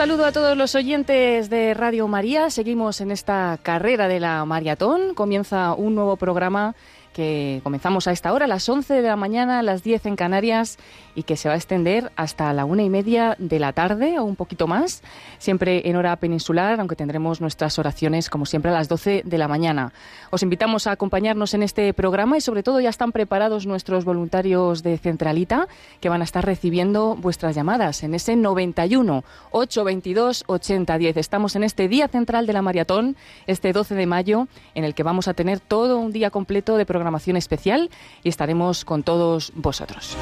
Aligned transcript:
saludo 0.00 0.24
a 0.24 0.32
todos 0.32 0.56
los 0.56 0.74
oyentes 0.74 1.50
de 1.50 1.74
Radio 1.74 2.08
María. 2.08 2.48
Seguimos 2.48 3.02
en 3.02 3.10
esta 3.10 3.58
carrera 3.62 4.08
de 4.08 4.18
la 4.18 4.42
maratón. 4.46 5.12
Comienza 5.14 5.74
un 5.74 5.94
nuevo 5.94 6.16
programa 6.16 6.74
que 7.20 7.60
comenzamos 7.62 8.08
a 8.08 8.12
esta 8.12 8.32
hora, 8.32 8.46
a 8.46 8.48
las 8.48 8.66
11 8.66 8.94
de 8.94 9.06
la 9.06 9.14
mañana, 9.14 9.58
a 9.58 9.62
las 9.62 9.82
10 9.82 10.06
en 10.06 10.16
Canarias, 10.16 10.78
y 11.14 11.24
que 11.24 11.36
se 11.36 11.50
va 11.50 11.54
a 11.54 11.58
extender 11.58 12.10
hasta 12.16 12.50
la 12.54 12.64
una 12.64 12.82
y 12.82 12.88
media 12.88 13.36
de 13.38 13.58
la 13.58 13.74
tarde 13.74 14.18
o 14.18 14.24
un 14.24 14.36
poquito 14.36 14.66
más, 14.66 15.02
siempre 15.38 15.86
en 15.90 15.96
hora 15.96 16.16
peninsular, 16.16 16.80
aunque 16.80 16.96
tendremos 16.96 17.42
nuestras 17.42 17.78
oraciones 17.78 18.30
como 18.30 18.46
siempre 18.46 18.70
a 18.70 18.74
las 18.74 18.88
12 18.88 19.24
de 19.26 19.38
la 19.38 19.48
mañana. 19.48 19.92
Os 20.30 20.42
invitamos 20.42 20.86
a 20.86 20.92
acompañarnos 20.92 21.52
en 21.52 21.62
este 21.62 21.92
programa 21.92 22.38
y 22.38 22.40
sobre 22.40 22.62
todo 22.62 22.80
ya 22.80 22.88
están 22.88 23.12
preparados 23.12 23.66
nuestros 23.66 24.06
voluntarios 24.06 24.82
de 24.82 24.96
Centralita 24.96 25.68
que 26.00 26.08
van 26.08 26.22
a 26.22 26.24
estar 26.24 26.42
recibiendo 26.42 27.16
vuestras 27.16 27.54
llamadas 27.54 28.02
en 28.02 28.14
ese 28.14 28.34
91 28.34 29.24
822 29.50 30.44
8010. 30.46 31.18
Estamos 31.18 31.54
en 31.54 31.64
este 31.64 31.86
día 31.86 32.08
central 32.08 32.46
de 32.46 32.54
la 32.54 32.62
maratón, 32.62 33.14
este 33.46 33.74
12 33.74 33.94
de 33.94 34.06
mayo, 34.06 34.48
en 34.74 34.84
el 34.84 34.94
que 34.94 35.02
vamos 35.02 35.28
a 35.28 35.34
tener 35.34 35.60
todo 35.60 35.98
un 35.98 36.12
día 36.12 36.30
completo 36.30 36.78
de 36.78 36.86
programación 36.86 37.09
especial 37.18 37.90
y 38.22 38.28
estaremos 38.28 38.84
con 38.84 39.02
todos 39.02 39.52
vosotros. 39.54 40.16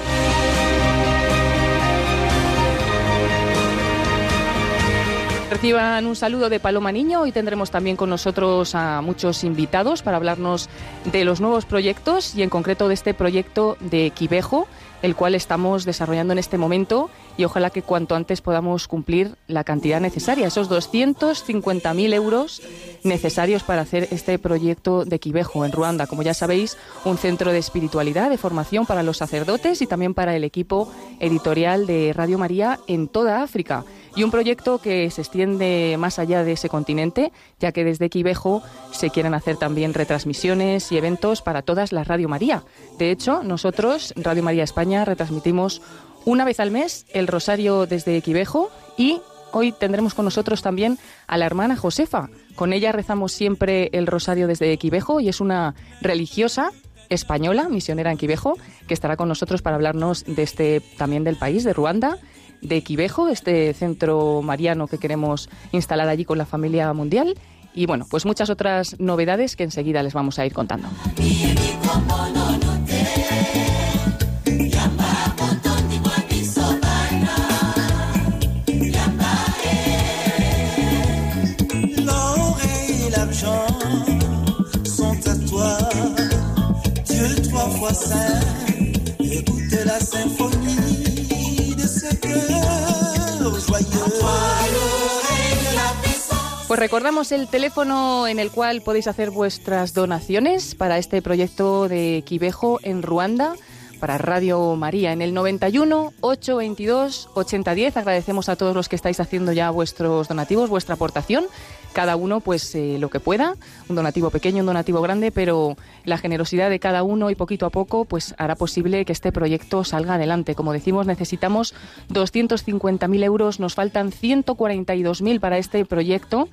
Reciban 5.51 6.07
un 6.07 6.15
saludo 6.15 6.51
de 6.51 6.61
Paloma 6.61 6.93
Niño. 6.93 7.23
Hoy 7.23 7.33
tendremos 7.33 7.71
también 7.71 7.97
con 7.97 8.11
nosotros 8.11 8.75
a 8.75 9.01
muchos 9.01 9.45
invitados 9.45 10.03
para 10.03 10.19
hablarnos 10.19 10.69
de 11.11 11.25
los 11.25 11.41
nuevos 11.41 11.65
proyectos 11.65 12.35
y 12.35 12.43
en 12.43 12.51
concreto 12.51 12.87
de 12.87 12.95
este 12.95 13.15
proyecto 13.15 13.79
de 13.81 14.11
Quivejo, 14.11 14.69
el 15.03 15.15
cual 15.15 15.35
estamos 15.35 15.85
desarrollando 15.85 16.33
en 16.33 16.39
este 16.39 16.59
momento 16.59 17.11
y 17.37 17.45
ojalá 17.45 17.71
que 17.71 17.83
cuanto 17.83 18.15
antes 18.17 18.41
podamos 18.41 18.89
cumplir 18.89 19.37
la 19.47 19.65
cantidad 19.65 20.01
necesaria, 20.01 20.49
esos 20.49 20.69
250.000 20.69 22.15
euros 22.15 22.63
necesarios 23.05 23.63
para 23.63 23.83
hacer 23.83 24.09
este 24.11 24.39
proyecto 24.39 25.05
de 25.05 25.21
Quivejo 25.21 25.65
en 25.65 25.73
Ruanda. 25.73 26.07
Como 26.07 26.23
ya 26.23 26.35
sabéis, 26.35 26.77
un 27.05 27.17
centro 27.17 27.53
de 27.53 27.59
espiritualidad, 27.59 28.31
de 28.31 28.39
formación 28.39 28.87
para 28.87 29.03
los 29.03 29.19
sacerdotes 29.19 29.83
y 29.83 29.87
también 29.87 30.15
para 30.15 30.35
el 30.35 30.45
equipo 30.45 30.93
editorial 31.21 31.87
de 31.87 32.13
Radio 32.13 32.39
María 32.39 32.81
en 32.89 33.09
toda 33.09 33.43
África 33.43 33.85
y 34.19 34.25
un 34.25 34.33
proyecto 34.33 34.79
que 34.79 35.09
se 35.13 35.21
extiende 35.21 35.95
más 35.97 36.19
allá 36.19 36.43
de 36.43 36.51
ese 36.51 36.69
continente, 36.69 37.31
ya 37.61 37.71
que 37.71 37.85
desde 37.85 38.11
Quivejo 38.11 38.65
se 38.91 39.11
quieren 39.11 39.33
hacer 39.33 39.57
también 39.57 39.95
retransmisiones 39.95 40.91
y 40.91 40.99
eventos 40.99 41.41
para 41.41 41.63
todas 41.63 41.93
las 41.93 42.09
Radio 42.09 42.29
María. 42.29 42.65
De 42.99 43.13
hecho, 43.13 43.45
nosotros, 43.45 44.13
Radio 44.17 44.43
María 44.43 44.65
España, 44.65 45.05
retransmitimos 45.05 45.83
una 46.25 46.45
vez 46.45 46.59
al 46.59 46.73
mes 46.73 47.07
el 47.15 47.29
Rosario 47.29 47.87
desde 47.87 48.21
Quivejo 48.21 48.73
y 48.97 49.21
hoy 49.53 49.71
tendremos 49.71 50.15
con 50.15 50.25
nosotros 50.25 50.63
también 50.63 50.99
a 51.29 51.37
la 51.37 51.47
hermana 51.47 51.77
Josefa. 51.77 52.29
Con 52.57 52.73
ella 52.73 52.91
rezamos 52.91 53.31
siempre 53.31 53.89
el 53.93 54.09
Rosario 54.09 54.49
desde 54.49 54.77
Quivejo 54.79 55.21
y 55.21 55.29
es 55.29 55.41
una 55.41 55.77
religiosa 56.01 56.73
española, 57.09 57.69
misionera 57.69 58.11
en 58.11 58.19
Quivejo, 58.19 58.57
que 58.89 58.95
estará 58.95 59.17
con 59.17 59.29
nosotros 59.29 59.63
para 59.63 59.77
hablarnos 59.77 60.25
de 60.25 60.43
este 60.43 60.83
también 60.97 61.23
del 61.23 61.37
país, 61.37 61.63
de 61.63 61.73
Ruanda 61.73 62.19
de 62.63 62.83
Quivejo, 62.83 63.29
este 63.29 63.73
centro 63.75 64.43
mariano 64.43 64.87
que 64.87 64.99
queremos 64.99 65.49
instalar 65.73 66.09
allí 66.09 66.25
con 66.25 66.39
la 66.39 66.47
familia 66.47 66.93
mundial. 66.93 67.35
Y 67.75 67.87
bueno, 67.87 68.07
pues 68.11 68.25
muchas 68.27 68.51
otras 68.51 68.99
novedades 68.99 69.55
que 69.55 69.65
enseguida 69.65 70.03
les 70.03 70.13
vamos 70.13 70.39
a 70.39 70.47
ir 70.47 70.53
contando. 70.53 70.89
Pues 96.69 96.81
recordamos 96.81 97.33
el 97.33 97.49
teléfono 97.49 98.29
en 98.29 98.39
el 98.39 98.51
cual 98.51 98.83
podéis 98.83 99.07
hacer 99.07 99.31
vuestras 99.31 99.95
donaciones 99.95 100.75
para 100.75 100.99
este 100.99 101.23
proyecto 101.23 101.89
de 101.89 102.23
Quivejo 102.27 102.79
en 102.83 103.03
Ruanda 103.03 103.55
para 103.99 104.19
Radio 104.19 104.77
María 104.77 105.13
en 105.13 105.23
el 105.23 105.35
91 105.35 106.13
822 106.21 107.31
8010. 107.35 107.97
Agradecemos 107.97 108.49
a 108.49 108.57
todos 108.57 108.75
los 108.75 108.89
que 108.89 108.97
estáis 108.97 109.19
haciendo 109.19 109.53
ya 109.53 109.71
vuestros 109.71 110.29
donativos, 110.29 110.69
vuestra 110.69 110.95
aportación 110.95 111.47
cada 111.93 112.17
uno 112.17 112.41
pues 112.41 112.75
eh, 112.75 112.97
lo 112.99 113.11
que 113.11 113.21
pueda, 113.21 113.55
un 113.89 113.97
donativo 113.97 114.31
pequeño, 114.31 114.61
un 114.61 114.67
donativo 114.67 115.01
grande, 115.01 115.31
pero 115.33 115.77
la 116.05 116.19
generosidad 116.19 116.71
de 116.71 116.79
cada 116.79 117.03
uno 117.03 117.31
y 117.31 117.35
poquito 117.35 117.67
a 117.67 117.71
poco 117.71 118.05
pues 118.05 118.35
hará 118.39 118.55
posible 118.57 119.05
que 119.05 119.13
este 119.13 119.33
proyecto 119.33 119.85
salga 119.85 120.15
adelante. 120.15 120.55
Como 120.55 120.73
decimos, 120.73 121.07
necesitamos 121.07 121.75
250.000 122.11 123.25
euros, 123.25 123.61
nos 123.61 123.75
faltan 123.75 124.11
142.000 124.13 125.41
para 125.41 125.59
este 125.59 125.85
proyecto 125.85 126.49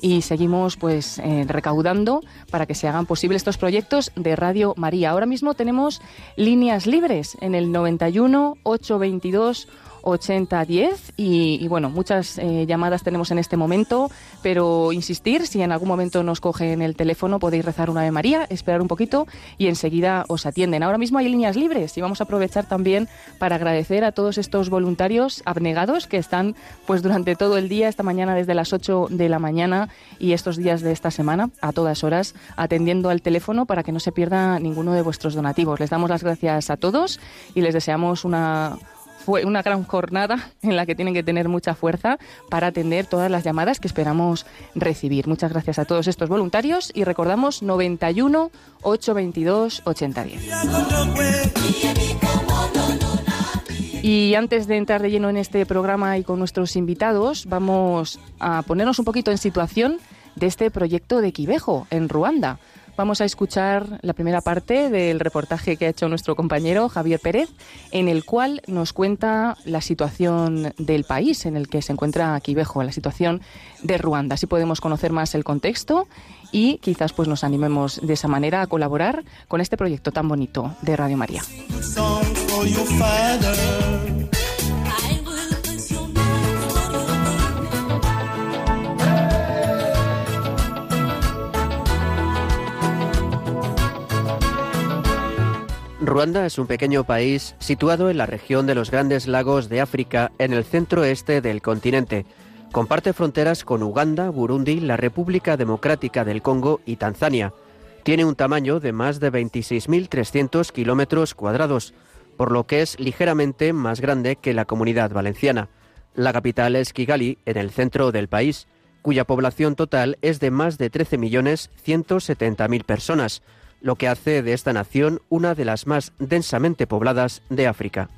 y 0.00 0.22
seguimos 0.22 0.76
pues 0.76 1.18
eh, 1.18 1.44
recaudando 1.46 2.22
para 2.50 2.66
que 2.66 2.74
se 2.74 2.88
hagan 2.88 3.06
posibles 3.06 3.40
estos 3.40 3.58
proyectos 3.58 4.12
de 4.16 4.36
Radio 4.36 4.74
María. 4.76 5.10
Ahora 5.10 5.26
mismo 5.26 5.54
tenemos 5.54 6.00
líneas 6.36 6.86
libres 6.86 7.36
en 7.40 7.54
el 7.54 7.72
91 7.72 8.56
822 8.62 9.68
8010 10.02 11.12
y, 11.16 11.58
y 11.60 11.68
bueno, 11.68 11.90
muchas 11.90 12.38
eh, 12.38 12.66
llamadas 12.66 13.02
tenemos 13.02 13.30
en 13.30 13.38
este 13.38 13.56
momento, 13.56 14.10
pero 14.42 14.92
insistir, 14.92 15.46
si 15.46 15.62
en 15.62 15.72
algún 15.72 15.88
momento 15.88 16.22
nos 16.22 16.40
cogen 16.40 16.82
el 16.82 16.96
teléfono 16.96 17.38
podéis 17.38 17.64
rezar 17.64 17.90
una 17.90 18.00
Ave 18.00 18.10
María, 18.10 18.46
esperar 18.50 18.80
un 18.80 18.88
poquito 18.88 19.26
y 19.58 19.66
enseguida 19.66 20.24
os 20.28 20.46
atienden. 20.46 20.82
Ahora 20.82 20.98
mismo 20.98 21.18
hay 21.18 21.28
líneas 21.28 21.56
libres 21.56 21.96
y 21.96 22.00
vamos 22.00 22.20
a 22.20 22.24
aprovechar 22.24 22.66
también 22.66 23.08
para 23.38 23.56
agradecer 23.56 24.04
a 24.04 24.12
todos 24.12 24.38
estos 24.38 24.70
voluntarios 24.70 25.42
abnegados 25.44 26.06
que 26.06 26.16
están 26.16 26.54
pues 26.86 27.02
durante 27.02 27.36
todo 27.36 27.58
el 27.58 27.68
día, 27.68 27.88
esta 27.88 28.02
mañana 28.02 28.34
desde 28.34 28.54
las 28.54 28.72
8 28.72 29.08
de 29.10 29.28
la 29.28 29.38
mañana 29.38 29.88
y 30.18 30.32
estos 30.32 30.56
días 30.56 30.80
de 30.80 30.92
esta 30.92 31.10
semana, 31.10 31.50
a 31.60 31.72
todas 31.72 32.04
horas, 32.04 32.34
atendiendo 32.56 33.10
al 33.10 33.22
teléfono 33.22 33.66
para 33.66 33.82
que 33.82 33.92
no 33.92 34.00
se 34.00 34.12
pierda 34.12 34.58
ninguno 34.58 34.92
de 34.92 35.02
vuestros 35.02 35.34
donativos. 35.34 35.80
Les 35.80 35.90
damos 35.90 36.10
las 36.10 36.22
gracias 36.22 36.70
a 36.70 36.76
todos 36.76 37.20
y 37.54 37.60
les 37.60 37.74
deseamos 37.74 38.24
una 38.24 38.78
una 39.44 39.62
gran 39.62 39.84
jornada 39.84 40.50
en 40.62 40.76
la 40.76 40.86
que 40.86 40.94
tienen 40.94 41.14
que 41.14 41.22
tener 41.22 41.48
mucha 41.48 41.74
fuerza 41.74 42.18
para 42.48 42.68
atender 42.68 43.06
todas 43.06 43.30
las 43.30 43.44
llamadas 43.44 43.80
que 43.80 43.88
esperamos 43.88 44.46
recibir. 44.74 45.26
Muchas 45.26 45.52
gracias 45.52 45.78
a 45.78 45.84
todos 45.84 46.08
estos 46.08 46.28
voluntarios 46.28 46.90
y 46.94 47.04
recordamos 47.04 47.62
91 47.62 48.50
822 48.82 49.82
8010. 49.84 50.50
Y 54.02 54.34
antes 54.34 54.66
de 54.66 54.76
entrar 54.78 55.02
de 55.02 55.10
lleno 55.10 55.28
en 55.28 55.36
este 55.36 55.66
programa 55.66 56.16
y 56.16 56.24
con 56.24 56.38
nuestros 56.38 56.74
invitados, 56.74 57.44
vamos 57.46 58.18
a 58.38 58.62
ponernos 58.62 58.98
un 58.98 59.04
poquito 59.04 59.30
en 59.30 59.38
situación 59.38 59.98
de 60.36 60.46
este 60.46 60.70
proyecto 60.70 61.20
de 61.20 61.32
Quivejo 61.32 61.86
en 61.90 62.08
Ruanda. 62.08 62.58
Vamos 63.00 63.22
a 63.22 63.24
escuchar 63.24 63.98
la 64.02 64.12
primera 64.12 64.42
parte 64.42 64.90
del 64.90 65.20
reportaje 65.20 65.78
que 65.78 65.86
ha 65.86 65.88
hecho 65.88 66.06
nuestro 66.10 66.36
compañero 66.36 66.90
Javier 66.90 67.18
Pérez, 67.18 67.48
en 67.92 68.08
el 68.08 68.26
cual 68.26 68.60
nos 68.66 68.92
cuenta 68.92 69.56
la 69.64 69.80
situación 69.80 70.74
del 70.76 71.04
país 71.04 71.46
en 71.46 71.56
el 71.56 71.68
que 71.68 71.80
se 71.80 71.94
encuentra 71.94 72.38
Quivejo, 72.40 72.82
la 72.82 72.92
situación 72.92 73.40
de 73.82 73.96
Ruanda. 73.96 74.34
Así 74.34 74.46
podemos 74.46 74.82
conocer 74.82 75.12
más 75.12 75.34
el 75.34 75.44
contexto 75.44 76.08
y 76.52 76.76
quizás 76.76 77.14
pues 77.14 77.26
nos 77.26 77.42
animemos 77.42 78.02
de 78.02 78.12
esa 78.12 78.28
manera 78.28 78.60
a 78.60 78.66
colaborar 78.66 79.24
con 79.48 79.62
este 79.62 79.78
proyecto 79.78 80.12
tan 80.12 80.28
bonito 80.28 80.76
de 80.82 80.94
Radio 80.94 81.16
María. 81.16 81.42
Ruanda 96.10 96.44
es 96.44 96.58
un 96.58 96.66
pequeño 96.66 97.04
país 97.04 97.54
situado 97.60 98.10
en 98.10 98.18
la 98.18 98.26
región 98.26 98.66
de 98.66 98.74
los 98.74 98.90
Grandes 98.90 99.28
Lagos 99.28 99.68
de 99.68 99.80
África, 99.80 100.32
en 100.38 100.52
el 100.52 100.64
centro-este 100.64 101.40
del 101.40 101.62
continente. 101.62 102.26
Comparte 102.72 103.12
fronteras 103.12 103.62
con 103.62 103.80
Uganda, 103.84 104.28
Burundi, 104.28 104.80
la 104.80 104.96
República 104.96 105.56
Democrática 105.56 106.24
del 106.24 106.42
Congo 106.42 106.80
y 106.84 106.96
Tanzania. 106.96 107.54
Tiene 108.02 108.24
un 108.24 108.34
tamaño 108.34 108.80
de 108.80 108.90
más 108.90 109.20
de 109.20 109.30
26.300 109.30 110.72
kilómetros 110.72 111.36
cuadrados, 111.36 111.94
por 112.36 112.50
lo 112.50 112.66
que 112.66 112.82
es 112.82 112.98
ligeramente 112.98 113.72
más 113.72 114.00
grande 114.00 114.34
que 114.34 114.52
la 114.52 114.64
comunidad 114.64 115.12
valenciana. 115.12 115.68
La 116.16 116.32
capital 116.32 116.74
es 116.74 116.92
Kigali, 116.92 117.38
en 117.46 117.56
el 117.56 117.70
centro 117.70 118.10
del 118.10 118.26
país, 118.26 118.66
cuya 119.00 119.24
población 119.24 119.76
total 119.76 120.18
es 120.22 120.40
de 120.40 120.50
más 120.50 120.76
de 120.76 120.90
13.170.000 120.90 122.84
personas, 122.84 123.42
lo 123.80 123.96
que 123.96 124.08
hace 124.08 124.42
de 124.42 124.52
esta 124.52 124.72
nación 124.72 125.20
una 125.28 125.54
de 125.54 125.64
las 125.64 125.86
más 125.86 126.12
densamente 126.18 126.86
pobladas 126.86 127.42
de 127.48 127.66
África. 127.66 128.08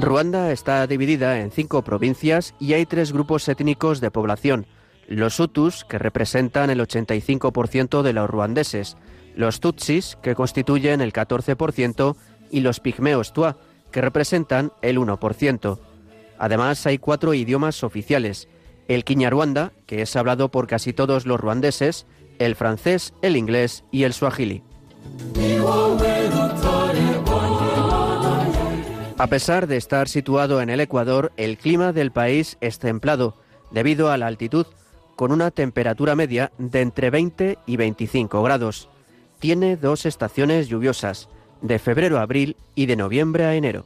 Ruanda 0.00 0.52
está 0.52 0.86
dividida 0.86 1.40
en 1.40 1.50
cinco 1.50 1.82
provincias 1.82 2.54
y 2.60 2.72
hay 2.72 2.86
tres 2.86 3.12
grupos 3.12 3.48
étnicos 3.48 4.00
de 4.00 4.10
población. 4.10 4.66
Los 5.08 5.40
Hutus, 5.40 5.84
que 5.84 5.98
representan 5.98 6.70
el 6.70 6.80
85% 6.80 8.02
de 8.02 8.12
los 8.12 8.30
ruandeses, 8.30 8.96
los 9.34 9.60
Tutsis, 9.60 10.16
que 10.22 10.34
constituyen 10.34 11.00
el 11.00 11.12
14%, 11.12 12.16
y 12.50 12.60
los 12.60 12.80
pigmeos 12.80 13.32
Tua, 13.32 13.56
que 13.90 14.00
representan 14.00 14.72
el 14.82 14.98
1%. 14.98 15.78
Además, 16.38 16.86
hay 16.86 16.98
cuatro 16.98 17.34
idiomas 17.34 17.82
oficiales, 17.82 18.48
el 18.88 19.04
Kinyarwanda, 19.04 19.72
que 19.86 20.02
es 20.02 20.16
hablado 20.16 20.50
por 20.50 20.66
casi 20.66 20.92
todos 20.92 21.26
los 21.26 21.38
ruandeses, 21.38 22.06
el 22.38 22.56
francés, 22.56 23.12
el 23.22 23.36
inglés 23.36 23.84
y 23.92 24.04
el 24.04 24.14
suajili. 24.14 24.62
A 29.18 29.26
pesar 29.26 29.66
de 29.66 29.76
estar 29.76 30.08
situado 30.08 30.60
en 30.62 30.70
el 30.70 30.80
Ecuador, 30.80 31.32
el 31.36 31.58
clima 31.58 31.92
del 31.92 32.12
país 32.12 32.56
es 32.60 32.78
templado, 32.78 33.34
debido 33.70 34.10
a 34.10 34.16
la 34.16 34.26
altitud, 34.26 34.66
con 35.16 35.32
una 35.32 35.50
temperatura 35.50 36.14
media 36.14 36.52
de 36.58 36.80
entre 36.80 37.10
20 37.10 37.58
y 37.66 37.76
25 37.76 38.42
grados. 38.42 38.88
Tiene 39.40 39.76
dos 39.76 40.06
estaciones 40.06 40.68
lluviosas, 40.68 41.28
de 41.60 41.80
febrero 41.80 42.18
a 42.18 42.22
abril 42.22 42.56
y 42.76 42.86
de 42.86 42.96
noviembre 42.96 43.44
a 43.44 43.54
enero. 43.54 43.84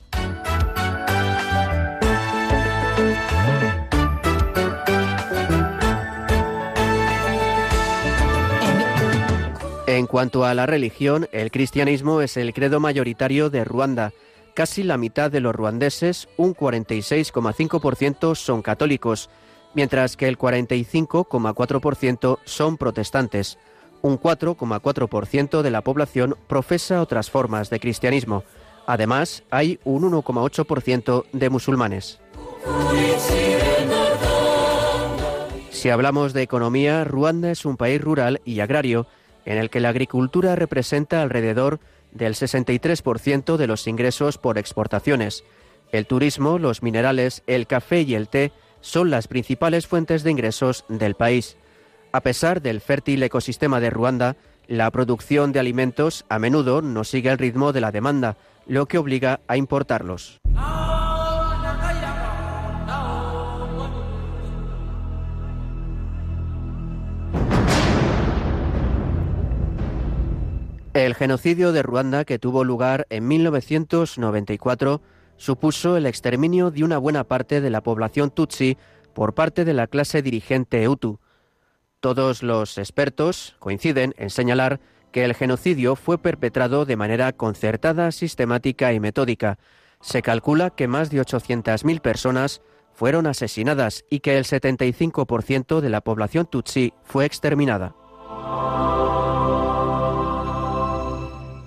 En 9.92 10.06
cuanto 10.06 10.46
a 10.46 10.54
la 10.54 10.64
religión, 10.64 11.28
el 11.32 11.50
cristianismo 11.50 12.22
es 12.22 12.38
el 12.38 12.54
credo 12.54 12.80
mayoritario 12.80 13.50
de 13.50 13.62
Ruanda. 13.62 14.14
Casi 14.54 14.84
la 14.84 14.96
mitad 14.96 15.30
de 15.30 15.40
los 15.40 15.54
ruandeses, 15.54 16.30
un 16.38 16.56
46,5%, 16.56 18.34
son 18.34 18.62
católicos, 18.62 19.28
mientras 19.74 20.16
que 20.16 20.28
el 20.28 20.38
45,4% 20.38 22.38
son 22.46 22.78
protestantes. 22.78 23.58
Un 24.00 24.18
4,4% 24.18 25.60
de 25.60 25.70
la 25.70 25.82
población 25.82 26.36
profesa 26.46 27.02
otras 27.02 27.28
formas 27.28 27.68
de 27.68 27.78
cristianismo. 27.78 28.44
Además, 28.86 29.42
hay 29.50 29.78
un 29.84 30.10
1,8% 30.10 31.24
de 31.34 31.50
musulmanes. 31.50 32.18
Si 35.70 35.90
hablamos 35.90 36.32
de 36.32 36.40
economía, 36.40 37.04
Ruanda 37.04 37.50
es 37.50 37.66
un 37.66 37.76
país 37.76 38.00
rural 38.00 38.40
y 38.46 38.60
agrario 38.60 39.06
en 39.44 39.58
el 39.58 39.70
que 39.70 39.80
la 39.80 39.88
agricultura 39.88 40.56
representa 40.56 41.22
alrededor 41.22 41.80
del 42.12 42.34
63% 42.34 43.56
de 43.56 43.66
los 43.66 43.86
ingresos 43.86 44.38
por 44.38 44.58
exportaciones. 44.58 45.44
El 45.90 46.06
turismo, 46.06 46.58
los 46.58 46.82
minerales, 46.82 47.42
el 47.46 47.66
café 47.66 48.02
y 48.02 48.14
el 48.14 48.28
té 48.28 48.52
son 48.80 49.10
las 49.10 49.28
principales 49.28 49.86
fuentes 49.86 50.22
de 50.22 50.30
ingresos 50.30 50.84
del 50.88 51.14
país. 51.14 51.56
A 52.12 52.20
pesar 52.20 52.60
del 52.60 52.80
fértil 52.80 53.22
ecosistema 53.22 53.80
de 53.80 53.90
Ruanda, 53.90 54.36
la 54.66 54.90
producción 54.90 55.52
de 55.52 55.60
alimentos 55.60 56.24
a 56.28 56.38
menudo 56.38 56.82
no 56.82 57.04
sigue 57.04 57.30
el 57.30 57.38
ritmo 57.38 57.72
de 57.72 57.80
la 57.80 57.90
demanda, 57.90 58.36
lo 58.66 58.86
que 58.86 58.98
obliga 58.98 59.40
a 59.48 59.56
importarlos. 59.56 60.40
El 70.94 71.14
genocidio 71.14 71.72
de 71.72 71.82
Ruanda, 71.82 72.26
que 72.26 72.38
tuvo 72.38 72.64
lugar 72.64 73.06
en 73.08 73.26
1994, 73.26 75.00
supuso 75.38 75.96
el 75.96 76.04
exterminio 76.04 76.70
de 76.70 76.84
una 76.84 76.98
buena 76.98 77.24
parte 77.24 77.62
de 77.62 77.70
la 77.70 77.82
población 77.82 78.30
tutsi 78.30 78.76
por 79.14 79.32
parte 79.34 79.64
de 79.64 79.72
la 79.72 79.86
clase 79.86 80.20
dirigente 80.20 80.86
Hutu. 80.86 81.18
Todos 82.00 82.42
los 82.42 82.76
expertos 82.76 83.56
coinciden 83.58 84.12
en 84.18 84.28
señalar 84.28 84.80
que 85.12 85.24
el 85.24 85.34
genocidio 85.34 85.96
fue 85.96 86.18
perpetrado 86.18 86.84
de 86.84 86.96
manera 86.96 87.32
concertada, 87.32 88.12
sistemática 88.12 88.92
y 88.92 89.00
metódica. 89.00 89.58
Se 90.02 90.20
calcula 90.20 90.70
que 90.70 90.88
más 90.88 91.08
de 91.10 91.22
800.000 91.22 92.00
personas 92.00 92.60
fueron 92.92 93.26
asesinadas 93.26 94.04
y 94.10 94.20
que 94.20 94.36
el 94.36 94.44
75% 94.44 95.80
de 95.80 95.88
la 95.88 96.02
población 96.02 96.46
tutsi 96.46 96.92
fue 97.02 97.24
exterminada. 97.24 97.94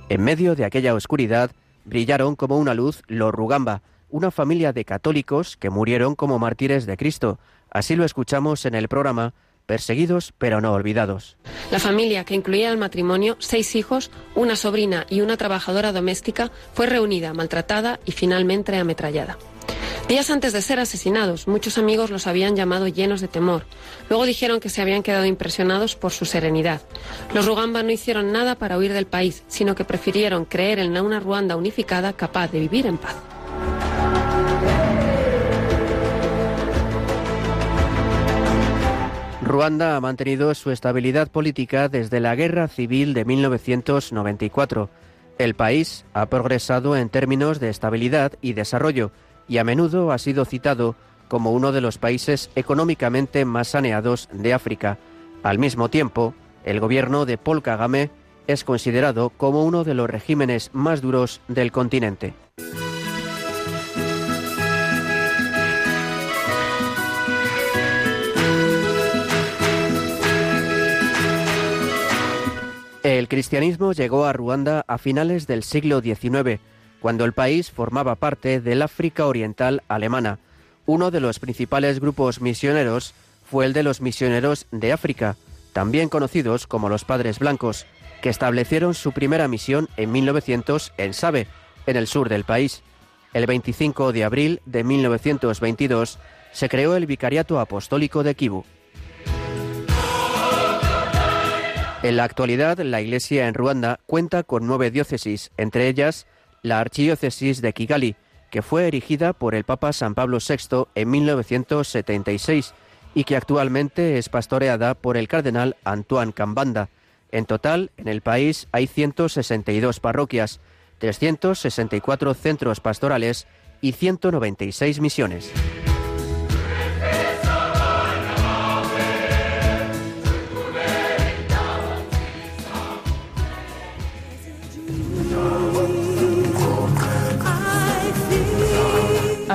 En 0.07 0.23
medio 0.23 0.55
de 0.55 0.65
aquella 0.65 0.93
oscuridad 0.93 1.51
brillaron 1.83 2.35
como 2.35 2.57
una 2.57 2.75
luz 2.75 3.01
los 3.07 3.33
Rugamba, 3.33 3.81
una 4.09 4.29
familia 4.29 4.71
de 4.71 4.85
católicos 4.85 5.57
que 5.57 5.71
murieron 5.71 6.15
como 6.15 6.37
mártires 6.37 6.85
de 6.85 6.95
Cristo. 6.95 7.39
Así 7.71 7.95
lo 7.95 8.05
escuchamos 8.05 8.65
en 8.65 8.75
el 8.75 8.87
programa 8.87 9.33
Perseguidos 9.65 10.31
pero 10.37 10.61
no 10.61 10.73
olvidados. 10.73 11.37
La 11.71 11.79
familia, 11.79 12.23
que 12.23 12.35
incluía 12.35 12.69
el 12.69 12.77
matrimonio, 12.77 13.35
seis 13.39 13.75
hijos, 13.75 14.11
una 14.35 14.55
sobrina 14.55 15.07
y 15.09 15.21
una 15.21 15.37
trabajadora 15.37 15.91
doméstica, 15.91 16.51
fue 16.73 16.85
reunida, 16.85 17.33
maltratada 17.33 17.99
y 18.05 18.11
finalmente 18.11 18.75
ametrallada. 18.77 19.39
Días 20.07 20.29
antes 20.29 20.53
de 20.53 20.61
ser 20.61 20.79
asesinados, 20.79 21.47
muchos 21.47 21.79
amigos 21.79 22.11
los 22.11 22.27
habían 22.27 22.55
llamado 22.55 22.87
llenos 22.87 23.21
de 23.21 23.27
temor. 23.27 23.63
Luego 24.07 24.27
dijeron 24.27 24.59
que 24.59 24.69
se 24.69 24.83
habían 24.83 25.01
quedado 25.01 25.25
impresionados 25.25 25.95
por 25.95 26.11
su 26.11 26.25
serenidad. 26.25 26.81
Los 27.33 27.47
Rugamba 27.47 27.81
no 27.81 27.89
hicieron 27.89 28.31
nada 28.31 28.53
para 28.53 28.77
huir 28.77 28.93
del 28.93 29.07
país, 29.07 29.43
sino 29.47 29.73
que 29.73 29.83
prefirieron 29.83 30.45
creer 30.45 30.77
en 30.77 30.95
una 30.95 31.19
Ruanda 31.19 31.55
unificada 31.55 32.13
capaz 32.13 32.51
de 32.51 32.59
vivir 32.59 32.85
en 32.85 32.99
paz. 32.99 33.15
Ruanda 39.41 39.95
ha 39.95 40.01
mantenido 40.01 40.53
su 40.53 40.69
estabilidad 40.69 41.31
política 41.31 41.89
desde 41.89 42.19
la 42.19 42.35
Guerra 42.35 42.67
Civil 42.67 43.15
de 43.15 43.25
1994. 43.25 44.89
El 45.39 45.55
país 45.55 46.05
ha 46.13 46.27
progresado 46.27 46.95
en 46.95 47.09
términos 47.09 47.59
de 47.59 47.69
estabilidad 47.69 48.33
y 48.41 48.53
desarrollo 48.53 49.11
y 49.47 49.57
a 49.57 49.63
menudo 49.63 50.11
ha 50.11 50.17
sido 50.17 50.45
citado 50.45 50.95
como 51.27 51.51
uno 51.51 51.71
de 51.71 51.81
los 51.81 51.97
países 51.97 52.49
económicamente 52.55 53.45
más 53.45 53.69
saneados 53.69 54.29
de 54.31 54.53
África. 54.53 54.97
Al 55.43 55.59
mismo 55.59 55.89
tiempo, 55.89 56.33
el 56.63 56.79
gobierno 56.79 57.25
de 57.25 57.37
Paul 57.37 57.61
Kagame 57.61 58.09
es 58.47 58.63
considerado 58.63 59.29
como 59.31 59.63
uno 59.65 59.83
de 59.83 59.93
los 59.93 60.09
regímenes 60.09 60.69
más 60.73 61.01
duros 61.01 61.41
del 61.47 61.71
continente. 61.71 62.33
El 73.03 73.27
cristianismo 73.27 73.93
llegó 73.93 74.25
a 74.25 74.33
Ruanda 74.33 74.83
a 74.87 74.97
finales 74.97 75.45
del 75.45 75.61
siglo 75.61 76.01
XIX 76.01 76.59
cuando 77.05 77.23
el 77.25 77.33
país 77.33 77.69
formaba 77.69 78.15
parte 78.15 78.59
del 78.59 78.81
África 78.81 79.27
Oriental 79.27 79.83
Alemana. 79.87 80.39
Uno 80.87 81.11
de 81.11 81.19
los 81.19 81.37
principales 81.37 81.99
grupos 81.99 82.41
misioneros 82.41 83.13
fue 83.47 83.67
el 83.67 83.73
de 83.73 83.83
los 83.83 84.01
misioneros 84.01 84.65
de 84.71 84.91
África, 84.91 85.35
también 85.71 86.09
conocidos 86.09 86.65
como 86.65 86.89
los 86.89 87.05
Padres 87.05 87.37
Blancos, 87.37 87.85
que 88.23 88.29
establecieron 88.29 88.95
su 88.95 89.11
primera 89.11 89.47
misión 89.47 89.87
en 89.97 90.11
1900 90.11 90.93
en 90.97 91.13
Sabe, 91.13 91.45
en 91.85 91.95
el 91.95 92.07
sur 92.07 92.27
del 92.27 92.43
país. 92.43 92.81
El 93.33 93.45
25 93.45 94.11
de 94.11 94.23
abril 94.23 94.61
de 94.65 94.83
1922 94.83 96.17
se 96.53 96.69
creó 96.69 96.95
el 96.95 97.05
Vicariato 97.05 97.59
Apostólico 97.59 98.23
de 98.23 98.33
Kibu. 98.33 98.65
En 102.01 102.17
la 102.17 102.23
actualidad, 102.23 102.79
la 102.79 102.99
Iglesia 102.99 103.47
en 103.47 103.53
Ruanda 103.53 103.99
cuenta 104.07 104.41
con 104.41 104.65
nueve 104.65 104.89
diócesis, 104.89 105.51
entre 105.55 105.87
ellas 105.87 106.25
la 106.65 106.79
archidiócesis 106.79 107.61
de 107.61 107.73
Kigali, 107.73 108.15
que 108.49 108.63
fue 108.63 108.87
erigida 108.87 109.33
por 109.33 109.53
el 109.53 109.65
Papa 109.65 109.93
San 109.93 110.15
Pablo 110.15 110.39
VI 110.39 110.87
en 110.95 111.11
1976 111.11 112.73
y 113.13 113.23
que 113.23 113.35
actualmente 113.35 114.17
es 114.17 114.29
pastoreada 114.29 114.95
por 114.95 115.15
el 115.15 115.27
cardenal 115.27 115.75
Antoine 115.83 116.33
Cambanda. 116.33 116.89
En 117.31 117.45
total, 117.45 117.91
en 117.97 118.07
el 118.07 118.21
país 118.21 118.67
hay 118.71 118.87
162 118.87 119.99
parroquias, 119.99 120.59
364 120.97 122.33
centros 122.33 122.79
pastorales 122.79 123.45
y 123.81 123.91
196 123.91 125.01
misiones. 125.01 125.51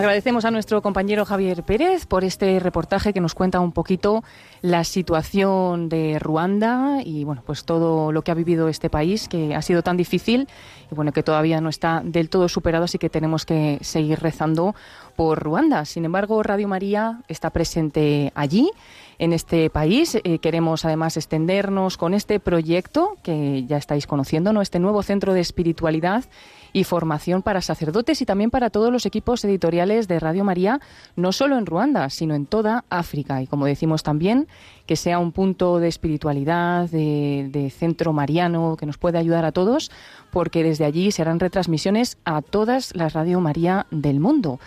Agradecemos 0.00 0.46
a 0.46 0.50
nuestro 0.50 0.80
compañero 0.80 1.26
Javier 1.26 1.62
Pérez 1.62 2.06
por 2.06 2.24
este 2.24 2.58
reportaje 2.58 3.12
que 3.12 3.20
nos 3.20 3.34
cuenta 3.34 3.60
un 3.60 3.72
poquito 3.72 4.24
la 4.62 4.82
situación 4.82 5.90
de 5.90 6.18
Ruanda 6.18 7.02
y 7.04 7.24
bueno, 7.24 7.42
pues 7.44 7.66
todo 7.66 8.10
lo 8.10 8.22
que 8.22 8.30
ha 8.30 8.34
vivido 8.34 8.68
este 8.68 8.88
país 8.88 9.28
que 9.28 9.54
ha 9.54 9.60
sido 9.60 9.82
tan 9.82 9.98
difícil 9.98 10.48
y 10.90 10.94
bueno, 10.94 11.12
que 11.12 11.22
todavía 11.22 11.60
no 11.60 11.68
está 11.68 12.00
del 12.02 12.30
todo 12.30 12.48
superado, 12.48 12.84
así 12.84 12.96
que 12.96 13.10
tenemos 13.10 13.44
que 13.44 13.76
seguir 13.82 14.20
rezando 14.20 14.74
por 15.16 15.38
Ruanda. 15.38 15.84
Sin 15.84 16.06
embargo, 16.06 16.42
Radio 16.42 16.66
María 16.66 17.20
está 17.28 17.50
presente 17.50 18.32
allí 18.34 18.70
en 19.18 19.34
este 19.34 19.68
país. 19.68 20.18
Eh, 20.24 20.38
queremos 20.38 20.86
además 20.86 21.18
extendernos 21.18 21.98
con 21.98 22.14
este 22.14 22.40
proyecto 22.40 23.18
que 23.22 23.66
ya 23.66 23.76
estáis 23.76 24.06
conociendo, 24.06 24.54
¿no? 24.54 24.62
Este 24.62 24.78
nuevo 24.78 25.02
centro 25.02 25.34
de 25.34 25.40
espiritualidad 25.40 26.24
y 26.72 26.84
formación 26.84 27.42
para 27.42 27.60
sacerdotes 27.60 28.20
y 28.22 28.26
también 28.26 28.50
para 28.50 28.70
todos 28.70 28.92
los 28.92 29.06
equipos 29.06 29.44
editoriales 29.44 30.08
de 30.08 30.20
Radio 30.20 30.44
María, 30.44 30.80
no 31.16 31.32
solo 31.32 31.58
en 31.58 31.66
Ruanda, 31.66 32.10
sino 32.10 32.34
en 32.34 32.46
toda 32.46 32.84
África. 32.90 33.42
Y 33.42 33.46
como 33.46 33.66
decimos 33.66 34.02
también, 34.02 34.48
que 34.86 34.96
sea 34.96 35.18
un 35.18 35.32
punto 35.32 35.78
de 35.78 35.88
espiritualidad, 35.88 36.88
de, 36.90 37.72
centro 37.76 38.12
mariano, 38.12 38.76
que 38.78 38.86
nos 38.86 38.98
pueda 38.98 39.18
ayudar 39.18 39.44
a 39.44 39.52
todos, 39.52 39.90
porque 40.30 40.62
desde 40.62 40.84
allí 40.84 41.12
se 41.12 41.22
harán 41.22 41.40
retransmisiones 41.40 42.18
a 42.24 42.42
todas 42.42 42.94
las 42.94 43.12
Radio 43.12 43.40
María 43.40 43.86
del 43.90 44.20
mundo. 44.20 44.60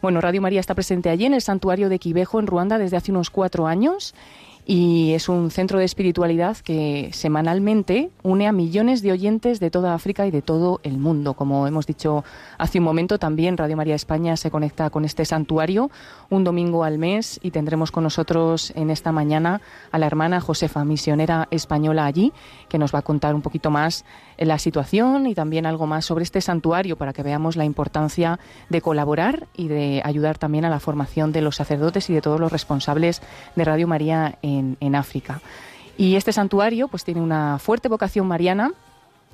Bueno, 0.00 0.20
Radio 0.20 0.42
María 0.42 0.60
está 0.60 0.74
presente 0.74 1.08
allí 1.08 1.24
en 1.24 1.34
el 1.34 1.40
santuario 1.40 1.88
de 1.88 1.98
Quibejo, 1.98 2.38
en 2.38 2.46
Ruanda, 2.46 2.78
desde 2.78 2.98
hace 2.98 3.10
unos 3.10 3.30
cuatro 3.30 3.66
años 3.66 4.14
y 4.66 5.12
es 5.12 5.28
un 5.28 5.50
centro 5.50 5.78
de 5.78 5.84
espiritualidad 5.84 6.56
que 6.58 7.10
semanalmente 7.12 8.10
une 8.22 8.46
a 8.46 8.52
millones 8.52 9.02
de 9.02 9.12
oyentes 9.12 9.60
de 9.60 9.70
toda 9.70 9.94
África 9.94 10.26
y 10.26 10.30
de 10.30 10.42
todo 10.42 10.80
el 10.82 10.98
mundo. 10.98 11.34
Como 11.34 11.66
hemos 11.66 11.86
dicho 11.86 12.24
hace 12.64 12.78
un 12.78 12.84
momento, 12.84 13.18
también 13.18 13.58
Radio 13.58 13.76
María 13.76 13.94
España 13.94 14.38
se 14.38 14.50
conecta 14.50 14.88
con 14.88 15.04
este 15.04 15.26
santuario 15.26 15.90
un 16.30 16.44
domingo 16.44 16.82
al 16.82 16.96
mes 16.96 17.38
y 17.42 17.50
tendremos 17.50 17.90
con 17.90 18.04
nosotros 18.04 18.72
en 18.74 18.88
esta 18.88 19.12
mañana 19.12 19.60
a 19.92 19.98
la 19.98 20.06
hermana 20.06 20.40
Josefa, 20.40 20.82
misionera 20.82 21.46
española 21.50 22.06
allí, 22.06 22.32
que 22.70 22.78
nos 22.78 22.94
va 22.94 23.00
a 23.00 23.02
contar 23.02 23.34
un 23.34 23.42
poquito 23.42 23.70
más 23.70 24.06
la 24.38 24.58
situación 24.58 25.26
y 25.26 25.34
también 25.34 25.66
algo 25.66 25.86
más 25.86 26.06
sobre 26.06 26.24
este 26.24 26.40
santuario 26.40 26.96
para 26.96 27.12
que 27.12 27.22
veamos 27.22 27.56
la 27.56 27.66
importancia 27.66 28.40
de 28.70 28.80
colaborar 28.80 29.46
y 29.54 29.68
de 29.68 30.00
ayudar 30.02 30.38
también 30.38 30.64
a 30.64 30.70
la 30.70 30.80
formación 30.80 31.32
de 31.32 31.42
los 31.42 31.56
sacerdotes 31.56 32.08
y 32.08 32.14
de 32.14 32.22
todos 32.22 32.40
los 32.40 32.50
responsables 32.50 33.20
de 33.56 33.64
Radio 33.64 33.86
María 33.86 34.38
en, 34.40 34.78
en 34.80 34.94
África. 34.94 35.42
Y 35.98 36.16
este 36.16 36.32
santuario 36.32 36.88
pues 36.88 37.04
tiene 37.04 37.20
una 37.20 37.58
fuerte 37.58 37.88
vocación 37.88 38.26
mariana 38.26 38.72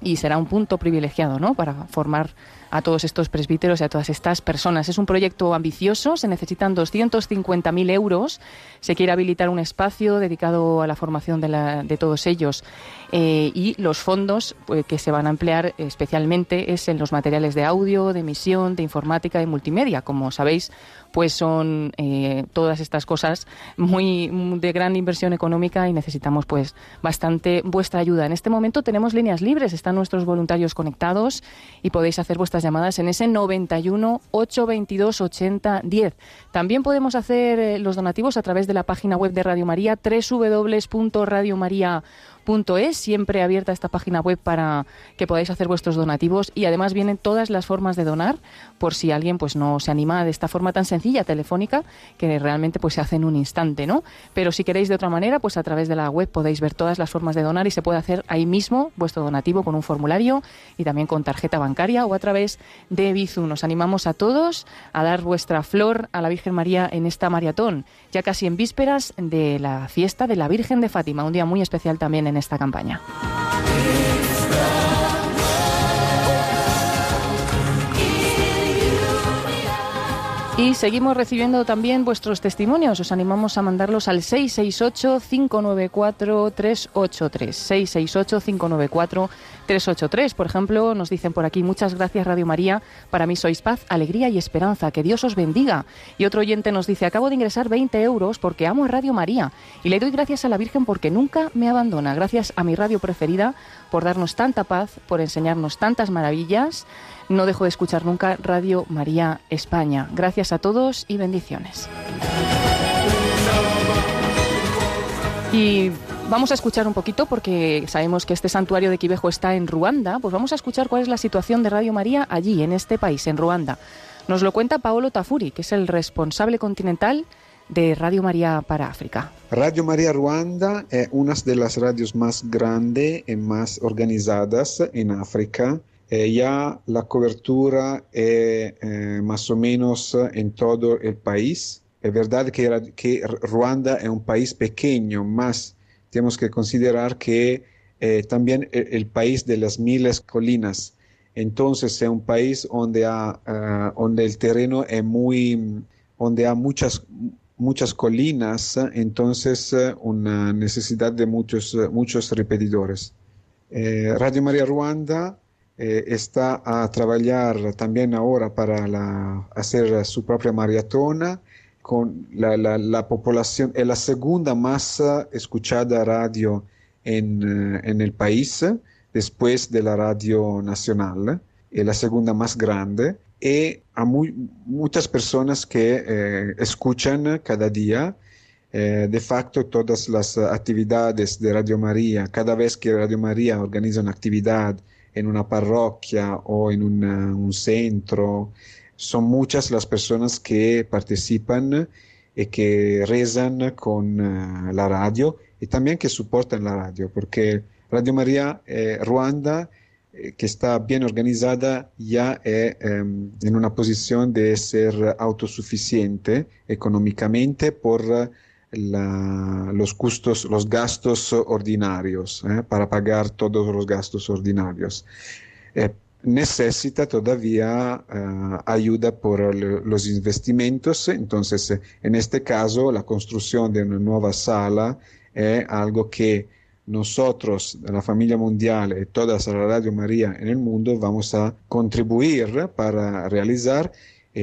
y 0.02 0.16
será 0.16 0.36
un 0.36 0.46
punto 0.46 0.78
privilegiado 0.78 1.38
¿no? 1.38 1.54
para 1.54 1.84
formar 1.84 2.30
a 2.70 2.82
todos 2.82 3.04
estos 3.04 3.28
presbíteros 3.28 3.80
y 3.80 3.84
a 3.84 3.88
todas 3.88 4.10
estas 4.10 4.40
personas. 4.40 4.88
Es 4.88 4.98
un 4.98 5.06
proyecto 5.06 5.54
ambicioso, 5.54 6.16
se 6.16 6.28
necesitan 6.28 6.74
250.000 6.76 7.90
euros, 7.90 8.40
se 8.80 8.94
quiere 8.94 9.12
habilitar 9.12 9.48
un 9.48 9.58
espacio 9.58 10.18
dedicado 10.18 10.82
a 10.82 10.86
la 10.86 10.96
formación 10.96 11.40
de, 11.40 11.96
todos 11.98 12.26
ellos 12.26 12.64
eh, 13.12 13.50
y 13.54 13.80
los 13.80 13.98
fondos 13.98 14.54
pues, 14.66 14.86
que 14.86 14.98
se 14.98 15.10
van 15.10 15.26
a 15.26 15.30
emplear 15.30 15.74
especialmente 15.78 16.72
es 16.72 16.88
en 16.88 16.98
los 16.98 17.12
materiales 17.12 17.54
de 17.54 17.64
audio, 17.64 18.12
de 18.12 18.20
emisión, 18.20 18.76
de 18.76 18.82
informática 18.82 19.42
y 19.42 19.46
multimedia. 19.46 20.02
Como 20.02 20.30
sabéis, 20.30 20.70
pues 21.12 21.32
son 21.32 21.92
eh, 21.96 22.44
todas 22.52 22.80
estas 22.80 23.06
cosas 23.06 23.46
muy 23.76 24.30
de 24.58 24.72
gran 24.72 24.96
inversión 24.96 25.32
económica 25.32 25.88
y 25.88 25.92
necesitamos 25.92 26.46
pues 26.46 26.74
bastante 27.02 27.62
vuestra 27.64 28.00
ayuda. 28.00 28.26
En 28.26 28.32
este 28.32 28.50
momento 28.50 28.82
tenemos 28.82 29.14
líneas 29.14 29.40
libres, 29.40 29.72
están 29.72 29.94
nuestros 29.94 30.24
voluntarios 30.24 30.74
conectados 30.74 31.42
y 31.82 31.90
podéis 31.90 32.18
hacer 32.18 32.38
vuestras 32.38 32.62
llamadas 32.62 32.98
en 32.98 33.08
ese 33.08 33.28
91 33.28 34.20
822 34.30 35.20
80 35.20 35.82
10. 35.84 36.14
También 36.52 36.82
podemos 36.82 37.14
hacer 37.14 37.58
eh, 37.58 37.78
los 37.78 37.96
donativos 37.96 38.36
a 38.36 38.42
través 38.42 38.66
de 38.66 38.74
la 38.74 38.82
página 38.82 39.16
web 39.16 39.32
de 39.32 39.42
Radio 39.42 39.66
María 39.66 39.98
www.radiomaria.com 40.02 42.30
es 42.78 42.96
siempre 42.96 43.42
abierta 43.42 43.72
esta 43.72 43.88
página 43.88 44.20
web 44.20 44.38
para 44.38 44.86
que 45.16 45.26
podáis 45.26 45.50
hacer 45.50 45.68
vuestros 45.68 45.94
donativos 45.94 46.50
y 46.54 46.64
además 46.64 46.94
vienen 46.94 47.16
todas 47.16 47.48
las 47.48 47.66
formas 47.66 47.96
de 47.96 48.04
donar 48.04 48.38
por 48.78 48.94
si 48.94 49.12
alguien 49.12 49.38
pues 49.38 49.56
no 49.56 49.78
se 49.80 49.90
anima 49.90 50.24
de 50.24 50.30
esta 50.30 50.48
forma 50.48 50.72
tan 50.72 50.84
sencilla 50.84 51.24
telefónica 51.24 51.84
que 52.18 52.38
realmente 52.38 52.80
pues 52.80 52.94
se 52.94 53.00
hace 53.00 53.16
en 53.16 53.24
un 53.24 53.36
instante, 53.36 53.86
¿no? 53.86 54.02
Pero 54.34 54.52
si 54.52 54.64
queréis 54.64 54.88
de 54.88 54.94
otra 54.94 55.08
manera, 55.08 55.38
pues 55.38 55.56
a 55.56 55.62
través 55.62 55.88
de 55.88 55.96
la 55.96 56.10
web 56.10 56.28
podéis 56.28 56.60
ver 56.60 56.74
todas 56.74 56.98
las 56.98 57.10
formas 57.10 57.34
de 57.34 57.42
donar 57.42 57.66
y 57.66 57.70
se 57.70 57.82
puede 57.82 57.98
hacer 57.98 58.24
ahí 58.28 58.46
mismo 58.46 58.92
vuestro 58.96 59.22
donativo 59.22 59.62
con 59.62 59.74
un 59.74 59.82
formulario 59.82 60.42
y 60.76 60.84
también 60.84 61.06
con 61.06 61.24
tarjeta 61.24 61.58
bancaria 61.58 62.04
o 62.06 62.14
a 62.14 62.18
través 62.18 62.58
de 62.88 63.12
Bizu. 63.12 63.46
Nos 63.46 63.64
animamos 63.64 64.06
a 64.06 64.14
todos 64.14 64.66
a 64.92 65.02
dar 65.02 65.22
vuestra 65.22 65.62
flor 65.62 66.08
a 66.12 66.20
la 66.20 66.28
Virgen 66.28 66.54
María 66.54 66.88
en 66.90 67.06
esta 67.06 67.30
maratón, 67.30 67.84
ya 68.12 68.22
casi 68.22 68.46
en 68.46 68.56
vísperas 68.56 69.14
de 69.16 69.58
la 69.58 69.88
fiesta 69.88 70.26
de 70.26 70.36
la 70.36 70.48
Virgen 70.48 70.80
de 70.80 70.88
Fátima, 70.88 71.24
un 71.24 71.32
día 71.32 71.44
muy 71.44 71.62
especial 71.62 71.98
también 71.98 72.26
esta 72.36 72.58
campaña. 72.58 73.00
Y 80.60 80.74
seguimos 80.74 81.16
recibiendo 81.16 81.64
también 81.64 82.04
vuestros 82.04 82.42
testimonios. 82.42 83.00
Os 83.00 83.12
animamos 83.12 83.56
a 83.56 83.62
mandarlos 83.62 84.08
al 84.08 84.18
668-594-383. 84.18 86.92
668-594-383. 86.92 89.30
Por 90.36 90.46
ejemplo, 90.46 90.96
nos 90.96 91.10
dicen 91.10 91.32
por 91.32 91.44
aquí, 91.44 91.62
muchas 91.62 91.94
gracias 91.94 92.26
Radio 92.26 92.44
María. 92.44 92.82
Para 93.08 93.26
mí 93.26 93.36
sois 93.36 93.62
paz, 93.62 93.86
alegría 93.88 94.28
y 94.28 94.36
esperanza. 94.36 94.90
Que 94.90 95.04
Dios 95.04 95.22
os 95.22 95.36
bendiga. 95.36 95.84
Y 96.18 96.24
otro 96.24 96.40
oyente 96.40 96.72
nos 96.72 96.88
dice, 96.88 97.06
acabo 97.06 97.28
de 97.28 97.36
ingresar 97.36 97.68
20 97.68 98.02
euros 98.02 98.40
porque 98.40 98.66
amo 98.66 98.84
a 98.84 98.88
Radio 98.88 99.12
María. 99.12 99.52
Y 99.84 99.90
le 99.90 100.00
doy 100.00 100.10
gracias 100.10 100.44
a 100.44 100.48
la 100.48 100.56
Virgen 100.56 100.84
porque 100.84 101.12
nunca 101.12 101.50
me 101.54 101.68
abandona. 101.68 102.16
Gracias 102.16 102.52
a 102.56 102.64
mi 102.64 102.74
radio 102.74 102.98
preferida 102.98 103.54
por 103.92 104.02
darnos 104.02 104.34
tanta 104.34 104.64
paz, 104.64 104.90
por 105.06 105.20
enseñarnos 105.20 105.78
tantas 105.78 106.10
maravillas. 106.10 106.84
No 107.28 107.46
dejo 107.46 107.62
de 107.62 107.68
escuchar 107.68 108.04
nunca 108.04 108.36
Radio 108.42 108.86
María 108.88 109.40
España. 109.50 110.08
Gracias 110.12 110.50
a 110.50 110.58
todos 110.58 111.04
y 111.06 111.16
bendiciones. 111.16 111.88
Y 115.52 115.92
vamos 116.30 116.50
a 116.50 116.54
escuchar 116.54 116.86
un 116.86 116.94
poquito, 116.94 117.26
porque 117.26 117.84
sabemos 117.88 118.24
que 118.24 118.32
este 118.32 118.48
santuario 118.48 118.90
de 118.90 118.98
Quibejo 118.98 119.28
está 119.28 119.54
en 119.54 119.66
Ruanda, 119.66 120.18
pues 120.20 120.32
vamos 120.32 120.52
a 120.52 120.54
escuchar 120.54 120.88
cuál 120.88 121.02
es 121.02 121.08
la 121.08 121.18
situación 121.18 121.62
de 121.62 121.70
Radio 121.70 121.92
María 121.92 122.26
allí, 122.30 122.62
en 122.62 122.72
este 122.72 122.96
país, 122.96 123.26
en 123.26 123.36
Ruanda. 123.36 123.78
Nos 124.28 124.42
lo 124.42 124.52
cuenta 124.52 124.78
Paolo 124.78 125.10
Tafuri, 125.10 125.50
que 125.50 125.62
es 125.62 125.72
el 125.72 125.88
responsable 125.88 126.58
continental 126.58 127.26
de 127.68 127.94
Radio 127.94 128.22
María 128.22 128.62
para 128.66 128.88
África. 128.88 129.32
Radio 129.50 129.84
María 129.84 130.12
Ruanda 130.12 130.86
es 130.90 131.08
una 131.10 131.34
de 131.44 131.56
las 131.56 131.76
radios 131.76 132.14
más 132.14 132.48
grandes 132.48 133.24
y 133.26 133.36
más 133.36 133.80
organizadas 133.82 134.82
en 134.92 135.10
África 135.10 135.80
eh, 136.12 136.32
ya 136.32 136.80
la 136.86 137.04
cobertura 137.04 138.02
es 138.10 138.74
eh, 138.82 139.20
más 139.22 139.48
o 139.48 139.54
menos 139.54 140.16
en 140.32 140.50
todo 140.50 140.98
el 140.98 141.14
país. 141.14 141.84
Es 142.02 142.12
verdad 142.12 142.50
que, 142.50 142.92
que 142.96 143.22
Ruanda 143.24 143.94
es 143.94 144.08
un 144.08 144.24
país 144.24 144.52
pequeño, 144.52 145.22
más 145.22 145.76
tenemos 146.10 146.36
que 146.36 146.50
considerar 146.50 147.18
que 147.18 147.64
eh, 148.00 148.22
también 148.28 148.68
el, 148.72 148.88
el, 148.92 149.06
país 149.06 149.46
de 149.46 149.56
las 149.56 149.78
miles 149.78 150.20
colinas. 150.20 150.94
Entonces 151.34 152.00
es 152.02 152.08
un 152.08 152.20
país 152.20 152.68
donde, 152.70 153.06
ha, 153.06 153.92
donde 153.96 154.24
el 154.24 154.36
terreno 154.38 154.84
es 154.84 155.04
muy, 155.04 155.82
donde 156.18 156.46
hay 156.46 156.56
muchas, 156.56 157.02
muchas 157.56 157.94
colinas, 157.94 158.76
entonces 158.94 159.74
una 160.00 160.52
necesidad 160.52 161.12
de 161.12 161.26
muchos, 161.26 161.76
muchos 161.92 162.32
repetidores. 162.32 163.14
Radio 163.70 164.42
María 164.42 164.64
Ruanda 164.64 165.38
eh, 165.82 166.04
está 166.12 166.60
a 166.62 166.90
trabajar 166.90 167.72
también 167.74 168.12
ahora 168.12 168.54
para 168.54 169.48
hacer 169.56 170.04
su 170.04 170.26
propia 170.26 170.52
maratona 170.52 171.40
con 171.82 172.26
la, 172.32 172.56
la, 172.56 173.08
población, 173.08 173.72
es 173.74 173.86
la 173.86 173.96
segunda 173.96 174.54
más 174.54 175.02
escuchada 175.32 176.04
radio 176.04 176.64
en, 177.04 177.42
eh, 177.42 177.80
en, 177.84 178.00
el 178.00 178.12
país, 178.12 178.64
después 179.12 179.70
de 179.70 179.82
la 179.82 179.96
radio 179.96 180.60
nacional, 180.62 181.40
es 181.70 181.84
la 181.84 181.94
segunda 181.94 182.34
más 182.34 182.56
grande, 182.56 183.16
y 183.40 183.78
hay 183.94 184.34
muchas 184.66 185.08
personas 185.08 185.64
que 185.66 186.04
eh, 186.06 186.54
escuchan 186.58 187.40
cada 187.42 187.68
día. 187.68 188.14
de 188.72 189.20
facto, 189.20 189.66
todas 189.66 190.08
las 190.08 190.38
actividades 190.38 191.40
de 191.40 191.52
Radio 191.52 191.76
María, 191.76 192.28
cada 192.28 192.54
vez 192.54 192.76
que 192.76 192.92
Radio 192.92 193.18
María 193.18 193.60
organiza 193.60 194.00
una 194.00 194.12
actividad, 194.12 194.76
en 195.14 195.26
una 195.26 195.48
parroquia 195.48 196.36
o 196.44 196.70
en 196.70 196.82
un 196.82 197.52
centro. 197.52 198.52
Son 199.00 199.24
muchas 199.24 199.70
las 199.70 199.86
personas 199.86 200.38
que 200.38 200.86
participan 200.88 201.88
y 202.36 202.46
que 202.46 203.04
rezan 203.06 203.70
con 203.70 204.20
eh, 204.20 204.72
la 204.74 204.88
radio 204.88 205.38
y 205.58 205.66
también 205.66 205.96
que 205.96 206.08
soportan 206.08 206.64
la 206.64 206.76
radio, 206.76 207.10
porque 207.12 207.62
Radio 207.90 208.12
María 208.12 208.60
eh, 208.66 208.98
Ruanda 209.02 209.70
eh, 210.12 210.34
que 210.36 210.44
está 210.44 210.78
bien 210.78 211.02
organizada 211.02 211.90
ya 211.96 212.40
es 212.44 212.76
em, 212.80 213.30
en 213.42 213.56
una 213.56 213.74
posición 213.74 214.32
de 214.32 214.56
ser 214.56 215.16
autosuficiente 215.18 216.46
económicamente 216.68 217.72
por 217.72 218.30
los, 218.72 219.94
costos, 219.94 220.44
los 220.44 220.68
gastos 220.68 221.32
ordinarios, 221.32 222.44
eh, 222.48 222.62
para 222.62 222.88
pagar 222.88 223.30
todos 223.30 223.74
los 223.74 223.86
gastos 223.86 224.30
ordinarios. 224.30 225.04
Eh, 225.74 225.90
necesita 226.22 227.06
todavía 227.06 228.04
ayuda 228.66 229.12
por 229.12 229.54
los 229.54 230.06
investimentos, 230.06 231.08
entonces 231.08 231.80
en 232.02 232.14
este 232.14 232.42
caso 232.42 232.92
la 232.92 233.02
construcción 233.02 233.72
de 233.72 233.82
una 233.82 233.98
nueva 233.98 234.32
sala 234.32 234.98
es 235.34 235.64
algo 235.68 236.10
que 236.10 236.48
nosotros, 236.86 237.78
la 237.82 238.02
familia 238.02 238.36
mundial 238.36 238.96
y 239.00 239.06
toda 239.06 239.38
la 239.38 239.66
Radio 239.66 239.92
María 239.92 240.36
en 240.38 240.48
el 240.48 240.56
mundo 240.58 240.98
vamos 240.98 241.34
a 241.34 241.54
contribuir 241.68 242.68
para 242.74 243.28
realizar 243.28 243.92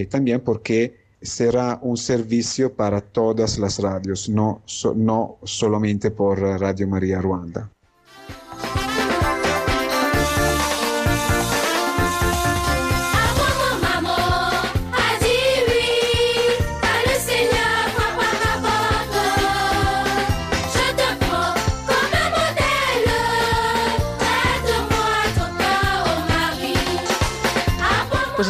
también 0.10 0.42
porque 0.42 0.96
será 1.22 1.80
un 1.82 1.98
servicio 1.98 2.74
para 2.74 3.02
todas 3.02 3.58
las 3.58 3.80
radios, 3.80 4.30
no, 4.30 4.62
no 4.96 5.38
solamente 5.44 6.12
por 6.12 6.40
Radio 6.40 6.88
María 6.88 7.22
Ruanda. 7.22 7.70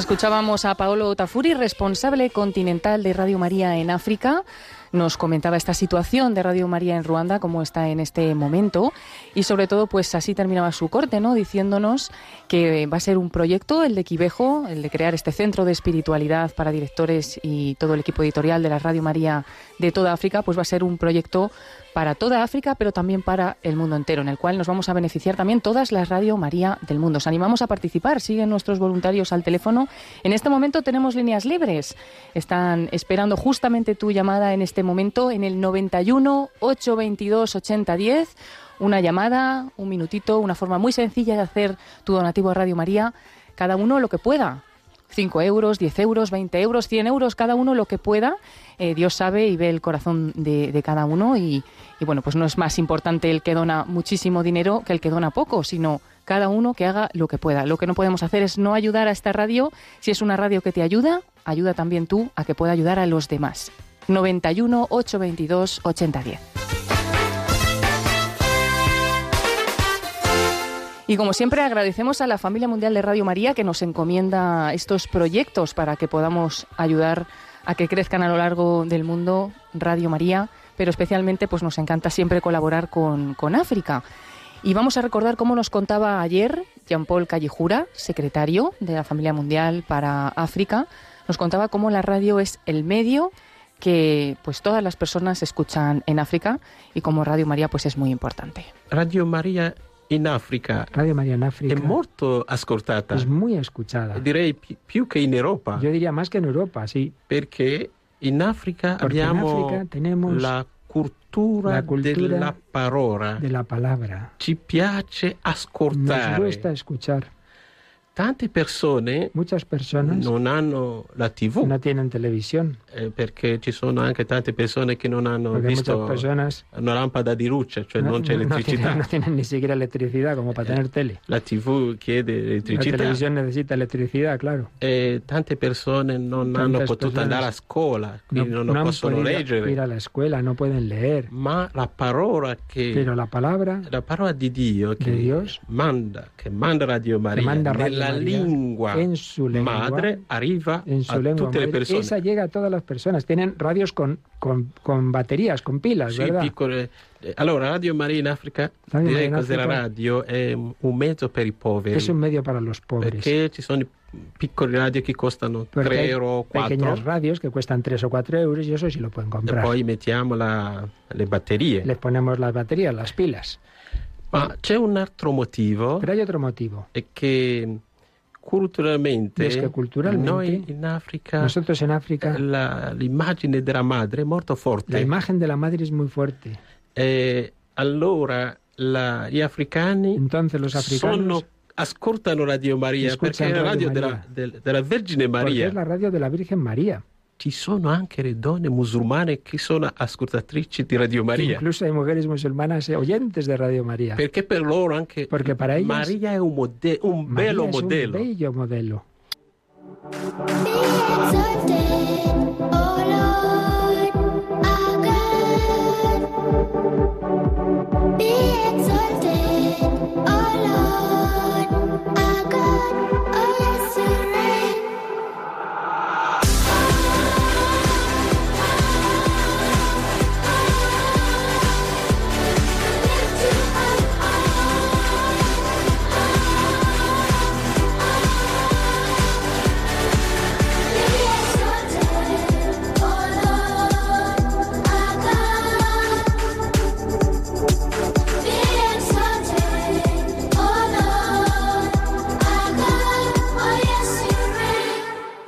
Escuchábamos 0.07 0.63
a 0.63 0.73
Paolo 0.75 1.13
Tafuri, 1.17 1.53
responsable 1.53 2.29
continental 2.29 3.03
de 3.03 3.11
Radio 3.11 3.37
María 3.37 3.75
en 3.75 3.91
África. 3.91 4.45
Nos 4.93 5.17
comentaba 5.17 5.57
esta 5.57 5.73
situación 5.73 6.33
de 6.33 6.43
Radio 6.43 6.69
María 6.69 6.95
en 6.95 7.03
Ruanda, 7.03 7.41
cómo 7.41 7.61
está 7.61 7.89
en 7.89 7.99
este 7.99 8.33
momento. 8.33 8.93
Y 9.35 9.43
sobre 9.43 9.67
todo, 9.67 9.87
pues 9.87 10.15
así 10.15 10.33
terminaba 10.33 10.71
su 10.71 10.87
corte, 10.87 11.19
¿no? 11.19 11.33
Diciéndonos 11.33 12.09
que 12.47 12.87
va 12.87 12.95
a 12.95 13.01
ser 13.01 13.17
un 13.17 13.29
proyecto, 13.29 13.83
el 13.83 13.95
de 13.95 14.05
Quivejo, 14.05 14.65
el 14.69 14.81
de 14.81 14.89
crear 14.89 15.13
este 15.13 15.33
centro 15.33 15.65
de 15.65 15.73
espiritualidad 15.73 16.55
para 16.55 16.71
directores 16.71 17.37
y 17.43 17.75
todo 17.75 17.93
el 17.93 17.99
equipo 17.99 18.23
editorial 18.23 18.63
de 18.63 18.69
la 18.69 18.79
Radio 18.79 19.03
María 19.03 19.45
de 19.79 19.91
toda 19.91 20.13
África, 20.13 20.41
pues 20.41 20.57
va 20.57 20.61
a 20.61 20.65
ser 20.65 20.83
un 20.83 20.97
proyecto 20.97 21.51
para 21.93 22.15
toda 22.15 22.43
África, 22.43 22.75
pero 22.75 22.91
también 22.91 23.23
para 23.23 23.57
el 23.63 23.75
mundo 23.75 23.95
entero, 23.95 24.21
en 24.21 24.29
el 24.29 24.37
cual 24.37 24.57
nos 24.57 24.67
vamos 24.67 24.87
a 24.87 24.93
beneficiar 24.93 25.35
también 25.35 25.61
todas 25.61 25.91
las 25.91 26.09
Radio 26.09 26.37
María 26.37 26.77
del 26.81 26.99
mundo. 26.99 27.17
Os 27.17 27.27
animamos 27.27 27.61
a 27.61 27.67
participar, 27.67 28.21
siguen 28.21 28.49
nuestros 28.49 28.77
voluntarios 28.77 29.33
al 29.33 29.43
teléfono. 29.43 29.87
En 30.23 30.33
este 30.33 30.49
momento 30.49 30.83
tenemos 30.83 31.15
líneas 31.15 31.45
libres. 31.45 31.95
Están 32.33 32.89
esperando 32.91 33.35
justamente 33.35 33.95
tu 33.95 34.11
llamada 34.11 34.53
en 34.53 34.61
este 34.61 34.83
momento 34.83 35.31
en 35.31 35.43
el 35.43 35.59
91 35.59 36.49
822 36.59 37.55
8010. 37.55 38.35
Una 38.79 39.01
llamada, 39.01 39.69
un 39.75 39.89
minutito, 39.89 40.37
una 40.39 40.53
forma 40.53 40.77
muy 40.77 40.91
sencilla 40.91 41.35
de 41.35 41.41
hacer 41.41 41.77
tu 42.03 42.13
donativo 42.13 42.51
a 42.51 42.53
Radio 42.53 42.75
María. 42.75 43.13
Cada 43.55 43.75
uno 43.75 43.99
lo 43.99 44.07
que 44.07 44.19
pueda. 44.19 44.63
5 45.09 45.41
euros, 45.41 45.79
10 45.79 45.99
euros, 45.99 46.31
20 46.31 46.61
euros, 46.61 46.87
100 46.87 47.07
euros, 47.07 47.35
cada 47.35 47.55
uno 47.55 47.75
lo 47.75 47.85
que 47.85 47.97
pueda. 47.97 48.35
Eh, 48.77 48.93
Dios 48.95 49.13
sabe 49.13 49.47
y 49.47 49.57
ve 49.57 49.69
el 49.69 49.81
corazón 49.81 50.33
de, 50.35 50.81
cada 50.83 51.05
uno 51.05 51.37
y, 51.37 51.63
y, 51.99 52.05
bueno, 52.05 52.21
pues 52.21 52.35
no 52.35 52.45
es 52.45 52.57
más 52.57 52.77
importante 52.77 53.31
el 53.31 53.41
que 53.41 53.53
dona 53.53 53.85
muchísimo 53.85 54.43
dinero 54.43 54.83
que 54.85 54.93
el 54.93 55.01
que 55.01 55.09
dona 55.09 55.31
poco, 55.31 55.63
sino 55.63 56.01
cada 56.25 56.49
uno 56.49 56.73
que 56.73 56.85
haga 56.85 57.09
lo 57.13 57.27
que 57.27 57.37
pueda. 57.37 57.65
Lo 57.65 57.77
que 57.77 57.87
no 57.87 57.95
podemos 57.95 58.21
hacer 58.21 58.43
es 58.43 58.57
no 58.57 58.73
ayudar 58.73 59.07
a 59.07 59.11
esta 59.11 59.31
radio. 59.31 59.71
Si 60.01 60.11
es 60.11 60.21
una 60.21 60.35
radio 60.35 60.61
que 60.61 60.73
te 60.73 60.81
ayuda, 60.81 61.21
ayuda 61.45 61.73
también 61.73 62.05
tú 62.05 62.29
a 62.35 62.43
que 62.43 62.53
pueda 62.53 62.73
ayudar 62.73 62.99
a 62.99 63.05
los 63.05 63.29
demás. 63.29 63.71
91 64.07 64.87
822 64.89 65.81
8010. 65.83 66.76
Y 71.09 71.15
como 71.15 71.31
siempre 71.31 71.61
agradecemos 71.61 72.19
a 72.19 72.27
la 72.27 72.37
familia 72.37 72.67
mundial 72.67 72.93
de 72.93 73.01
Radio 73.01 73.23
María 73.23 73.53
que 73.53 73.63
nos 73.63 73.81
encomienda 73.81 74.73
estos 74.73 75.07
proyectos 75.07 75.73
para 75.73 75.95
que 75.95 76.09
podamos 76.09 76.67
ayudar 76.75 77.27
a 77.65 77.75
que 77.75 77.87
crezcan 77.87 78.23
a 78.23 78.27
lo 78.27 78.35
largo 78.37 78.83
del 78.85 79.05
mundo 79.05 79.53
Radio 79.73 80.09
María, 80.09 80.49
pero 80.75 80.89
especialmente 80.89 81.47
pues 81.47 81.63
nos 81.63 81.77
encanta 81.77 82.09
siempre 82.09 82.41
colaborar 82.41 82.89
con, 82.89 83.35
con 83.35 83.55
África. 83.55 84.03
Y 84.63 84.73
vamos 84.73 84.97
a 84.97 85.01
recordar 85.01 85.37
cómo 85.37 85.55
nos 85.55 85.69
contaba 85.69 86.21
ayer 86.21 86.63
Jean-Paul 86.89 87.25
Callejura, 87.25 87.87
secretario 87.93 88.73
de 88.81 88.93
la 88.93 89.05
Familia 89.05 89.31
Mundial 89.31 89.85
para 89.87 90.27
África, 90.29 90.87
nos 91.27 91.37
contaba 91.37 91.69
cómo 91.69 91.89
la 91.89 92.01
radio 92.01 92.39
es 92.39 92.59
el 92.65 92.83
medio 92.83 93.31
que 93.79 94.37
pues 94.43 94.61
todas 94.61 94.83
las 94.83 94.95
personas 94.95 95.43
escuchan 95.43 96.03
en 96.05 96.19
África 96.19 96.59
y 96.93 97.01
como 97.01 97.23
Radio 97.23 97.45
María 97.45 97.67
pues 97.69 97.85
es 97.85 97.97
muy 97.97 98.09
importante. 98.11 98.65
Radio 98.89 99.25
María 99.25 99.75
in 100.09 100.25
Africa 100.27 100.85
Radio 100.91 101.13
María 101.13 101.33
en 101.35 101.43
África 101.43 101.73
è 101.73 101.77
molto 101.79 102.43
ascoltata. 102.47 103.15
es 103.15 103.25
muy 103.25 103.55
escuchada. 103.57 104.19
Direi 104.19 104.53
pi- 104.53 104.77
più 104.85 105.05
che 105.07 105.19
in 105.19 105.33
Europa, 105.33 105.79
Yo 105.81 105.91
diría 105.91 106.11
más 106.11 106.29
que 106.29 106.37
en 106.37 106.45
Europa, 106.45 106.87
sí. 106.87 107.11
perché 107.27 107.89
in 108.19 108.41
Africa 108.41 108.97
Porque 108.99 109.19
en 109.19 109.27
abbiamo 109.27 109.65
África 109.67 109.85
tenemos 109.89 110.41
la 110.41 110.65
cultura, 110.87 111.71
la 111.73 111.83
cultura 111.85 112.27
della 112.35 112.55
parola. 112.71 113.35
de 113.39 113.49
la 113.49 113.63
palabra. 113.63 114.31
Ci 114.37 114.55
piace 114.55 115.27
Nos 115.27 115.37
ascoltare. 115.43 116.43
gusta 116.43 116.71
escuchar. 116.71 117.27
Tante 118.17 118.49
persone 118.49 119.29
Muchas 119.33 119.63
personas 119.63 120.25
non 120.25 120.47
hanno 120.47 121.05
la 121.17 121.29
TV 121.29 121.63
no 121.67 121.79
tienen 121.79 122.09
televisión, 122.09 122.75
eh, 122.95 123.11
perché 123.11 123.59
ci 123.59 123.71
sono 123.71 124.01
anche 124.01 124.25
tante 124.25 124.53
persone 124.53 124.97
che 124.97 125.07
non 125.07 125.27
hanno 125.27 125.51
porque 125.51 125.67
visto 125.67 126.03
personas 126.05 126.65
una 126.77 126.95
lampada 126.95 127.35
di 127.35 127.45
luce, 127.45 127.85
cioè 127.85 128.01
no, 128.01 128.09
non 128.09 128.21
c'è 128.21 128.33
no 128.35 128.41
elettricità. 128.41 128.75
tienen, 128.75 128.97
no 128.97 129.05
tienen 129.07 129.35
ni 129.35 129.43
siquiera 129.43 129.75
electricidad 129.75 130.35
como 130.35 130.51
para 130.53 130.67
tener 130.67 130.89
tele. 130.89 131.19
La 131.25 131.39
TV 131.41 131.95
chiede 131.99 132.33
La 132.33 132.39
elettricità. 132.53 132.97
televisión 132.97 133.33
necesita 133.35 133.75
electricidad, 133.75 134.39
claro. 134.39 134.71
E 134.79 135.21
tante 135.23 135.55
persone 135.55 136.17
non 136.17 136.51
Tantas 136.53 136.63
hanno 136.63 136.83
potuto 136.85 137.19
andare 137.19 137.45
a 137.45 137.51
scuola, 137.51 138.19
quindi 138.25 138.49
non, 138.49 138.75
han 138.75 138.83
possono 138.83 139.21
leggere. 139.21 139.69
ir 139.69 139.79
a 139.79 139.85
la 139.85 139.97
escuela, 139.97 140.41
no 140.41 140.55
pueden 140.55 140.87
leer. 140.87 141.27
Ma 141.29 141.69
la 141.71 141.87
parola 141.87 142.57
che 142.65 142.93
Pero 142.95 143.13
la 143.13 143.27
palabra 143.27 143.79
la 143.91 144.01
parola 144.01 144.31
di 144.31 144.49
Dio 144.49 144.95
che 144.95 145.11
Dios, 145.11 145.59
manda, 145.67 146.29
che 146.33 146.49
manda 146.49 146.85
Radio 146.85 147.19
Maria 147.19 147.43
manda 147.43 147.71
Radio 147.73 148.06
nella 148.11 148.19
María 148.19 148.43
lingua 148.45 148.93
en 149.01 149.15
su 149.15 149.47
lengua, 149.49 149.73
madre 149.89 150.19
arriva 150.27 150.83
en 150.85 151.03
su 151.03 151.11
a 151.11 151.17
lengua 151.17 151.49
le 151.51 151.57
madre, 151.59 151.67
persone. 151.71 151.99
esa 151.99 152.17
llega 152.19 152.43
a 152.43 152.47
todas 152.47 152.69
las 152.71 152.81
personas. 152.83 153.25
Tienen 153.25 153.55
radios 153.57 153.91
con, 153.93 154.19
con, 154.39 154.71
con 154.83 155.11
baterías, 155.11 155.61
con 155.61 155.79
pilas, 155.79 156.13
Sì, 156.13 156.19
¿verdad? 156.23 156.41
piccole. 156.41 156.89
eh, 157.21 157.33
Allora, 157.37 157.69
Radio 157.69 157.93
Maria 157.95 158.19
in 158.19 158.27
Africa, 158.27 158.71
Radio 158.91 159.07
direi 159.09 159.29
cos'è 159.31 159.55
la 159.55 159.65
radio, 159.65 160.23
è 160.23 160.53
un 160.53 160.95
mezzo 160.95 161.29
per 161.29 161.45
i 161.45 161.51
poveri. 161.51 161.95
Es 161.97 162.07
un 162.09 162.17
medio 162.17 162.41
para 162.41 162.59
los 162.59 162.79
pobres. 162.81 163.11
Perché 163.23 163.49
ci 163.49 163.61
sono 163.61 163.83
piccoli 164.37 164.75
radio 164.75 165.01
che 165.01 165.13
costano 165.13 165.65
Porque 165.69 165.89
3 165.89 165.99
hay 165.99 166.09
euro, 166.09 166.45
4 166.47 166.69
pequeñas 166.75 167.03
radios 167.03 167.39
que 167.39 167.49
cuestan 167.49 167.81
3 167.81 168.03
o 168.03 168.09
4 168.09 168.37
euros 168.39 168.65
y 168.65 168.73
eso 168.73 168.89
sí 168.89 168.99
lo 168.99 169.09
pueden 169.09 169.27
e 169.29 169.31
comprar. 169.31 169.63
poi 169.63 169.83
mettiamo 169.83 170.33
la- 170.35 170.87
le 171.09 171.25
batterie. 171.25 171.83
Les 171.85 171.97
ponemos 171.97 172.39
las 172.39 172.53
baterías, 172.53 172.93
las 172.95 173.11
pilas. 173.13 173.59
Ma 174.29 174.55
c'è 174.59 174.75
un 174.75 174.97
altro 174.97 175.31
motivo, 175.31 175.99
Pero 175.99 176.11
hay 176.11 176.19
otro 176.21 176.37
motivo. 176.39 176.87
è 176.91 177.03
che 177.13 177.77
culturalmente, 178.49 179.45
Es 179.45 179.57
que 179.57 179.67
culturalmente, 179.67 180.31
noi 180.31 180.63
in 180.67 180.85
Africa 180.85 181.41
Nosotros 181.41 181.81
en 181.81 181.91
África, 181.91 182.39
la- 182.39 182.93
l'immagine 182.93 183.61
della 183.61 183.83
madre 183.83 184.21
è 184.21 184.25
molto 184.25 184.55
forte. 184.55 184.93
la 184.93 185.01
imagen 185.01 185.37
de 185.37 185.47
la 185.47 185.57
madre 185.57 185.83
es 185.83 185.91
muy 185.91 186.07
fuerte. 186.07 186.57
Allora 187.75 188.57
la- 188.77 189.29
gli 189.29 189.41
africani 189.41 190.15
Entonces 190.15 190.59
los 190.61 190.75
africanos, 190.75 191.17
sono, 191.17 191.41
ascoltano 191.75 192.45
Radio 192.45 192.77
la 193.57 193.63
radio 193.63 193.89
Radio 193.91 194.83
Vergine 194.87 195.27
porque 195.29 195.43
Maria. 195.43 195.67
es 195.67 195.73
la 195.73 195.83
radio 195.83 196.09
de 196.09 196.19
la 196.19 196.29
Virgen 196.29 196.59
María. 196.59 197.03
Ci 197.37 197.51
sono 197.51 197.89
anche 197.89 198.23
le 198.23 198.39
donne 198.39 198.67
musulmane 198.67 199.41
che 199.43 199.59
sono 199.59 199.87
ascoltatrici 199.93 200.83
di 200.85 200.95
Radio 200.95 201.23
Maria. 201.23 201.53
Incluso 201.53 201.85
hay 201.85 201.91
mujeres 201.91 202.25
musulmanas 202.25 202.89
oyentes 202.89 203.45
de 203.45 203.55
Radio 203.55 203.83
María. 203.83 204.15
Perché 204.15 204.41
per 204.43 204.61
loro 204.61 204.95
anche 204.95 205.27
Porque 205.27 205.53
para 205.55 205.75
ellas 205.77 205.87
Maria 205.87 206.31
è 206.31 206.37
un, 206.37 206.55
mode- 206.55 206.97
un 207.03 207.25
María 207.27 207.51
bello 207.51 207.67
es 207.69 207.75
un 207.75 207.81
modello. 207.81 208.11
bello 208.17 208.53
modelo. 208.53 209.03
Be 218.17 218.33
exalted, 218.73 219.77
O 219.81 220.43
Lord, 220.65 221.69
our 222.17 222.43
God. 222.49 223.16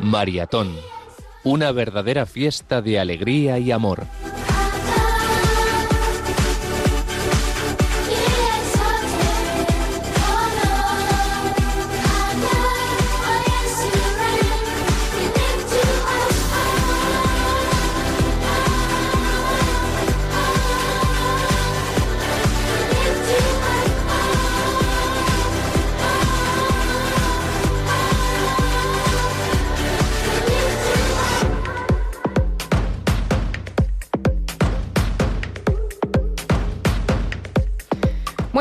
Maratón. 0.09 0.75
Una 1.43 1.71
verdadera 1.71 2.25
fiesta 2.25 2.81
de 2.81 2.99
alegría 2.99 3.59
y 3.59 3.71
amor. 3.71 4.07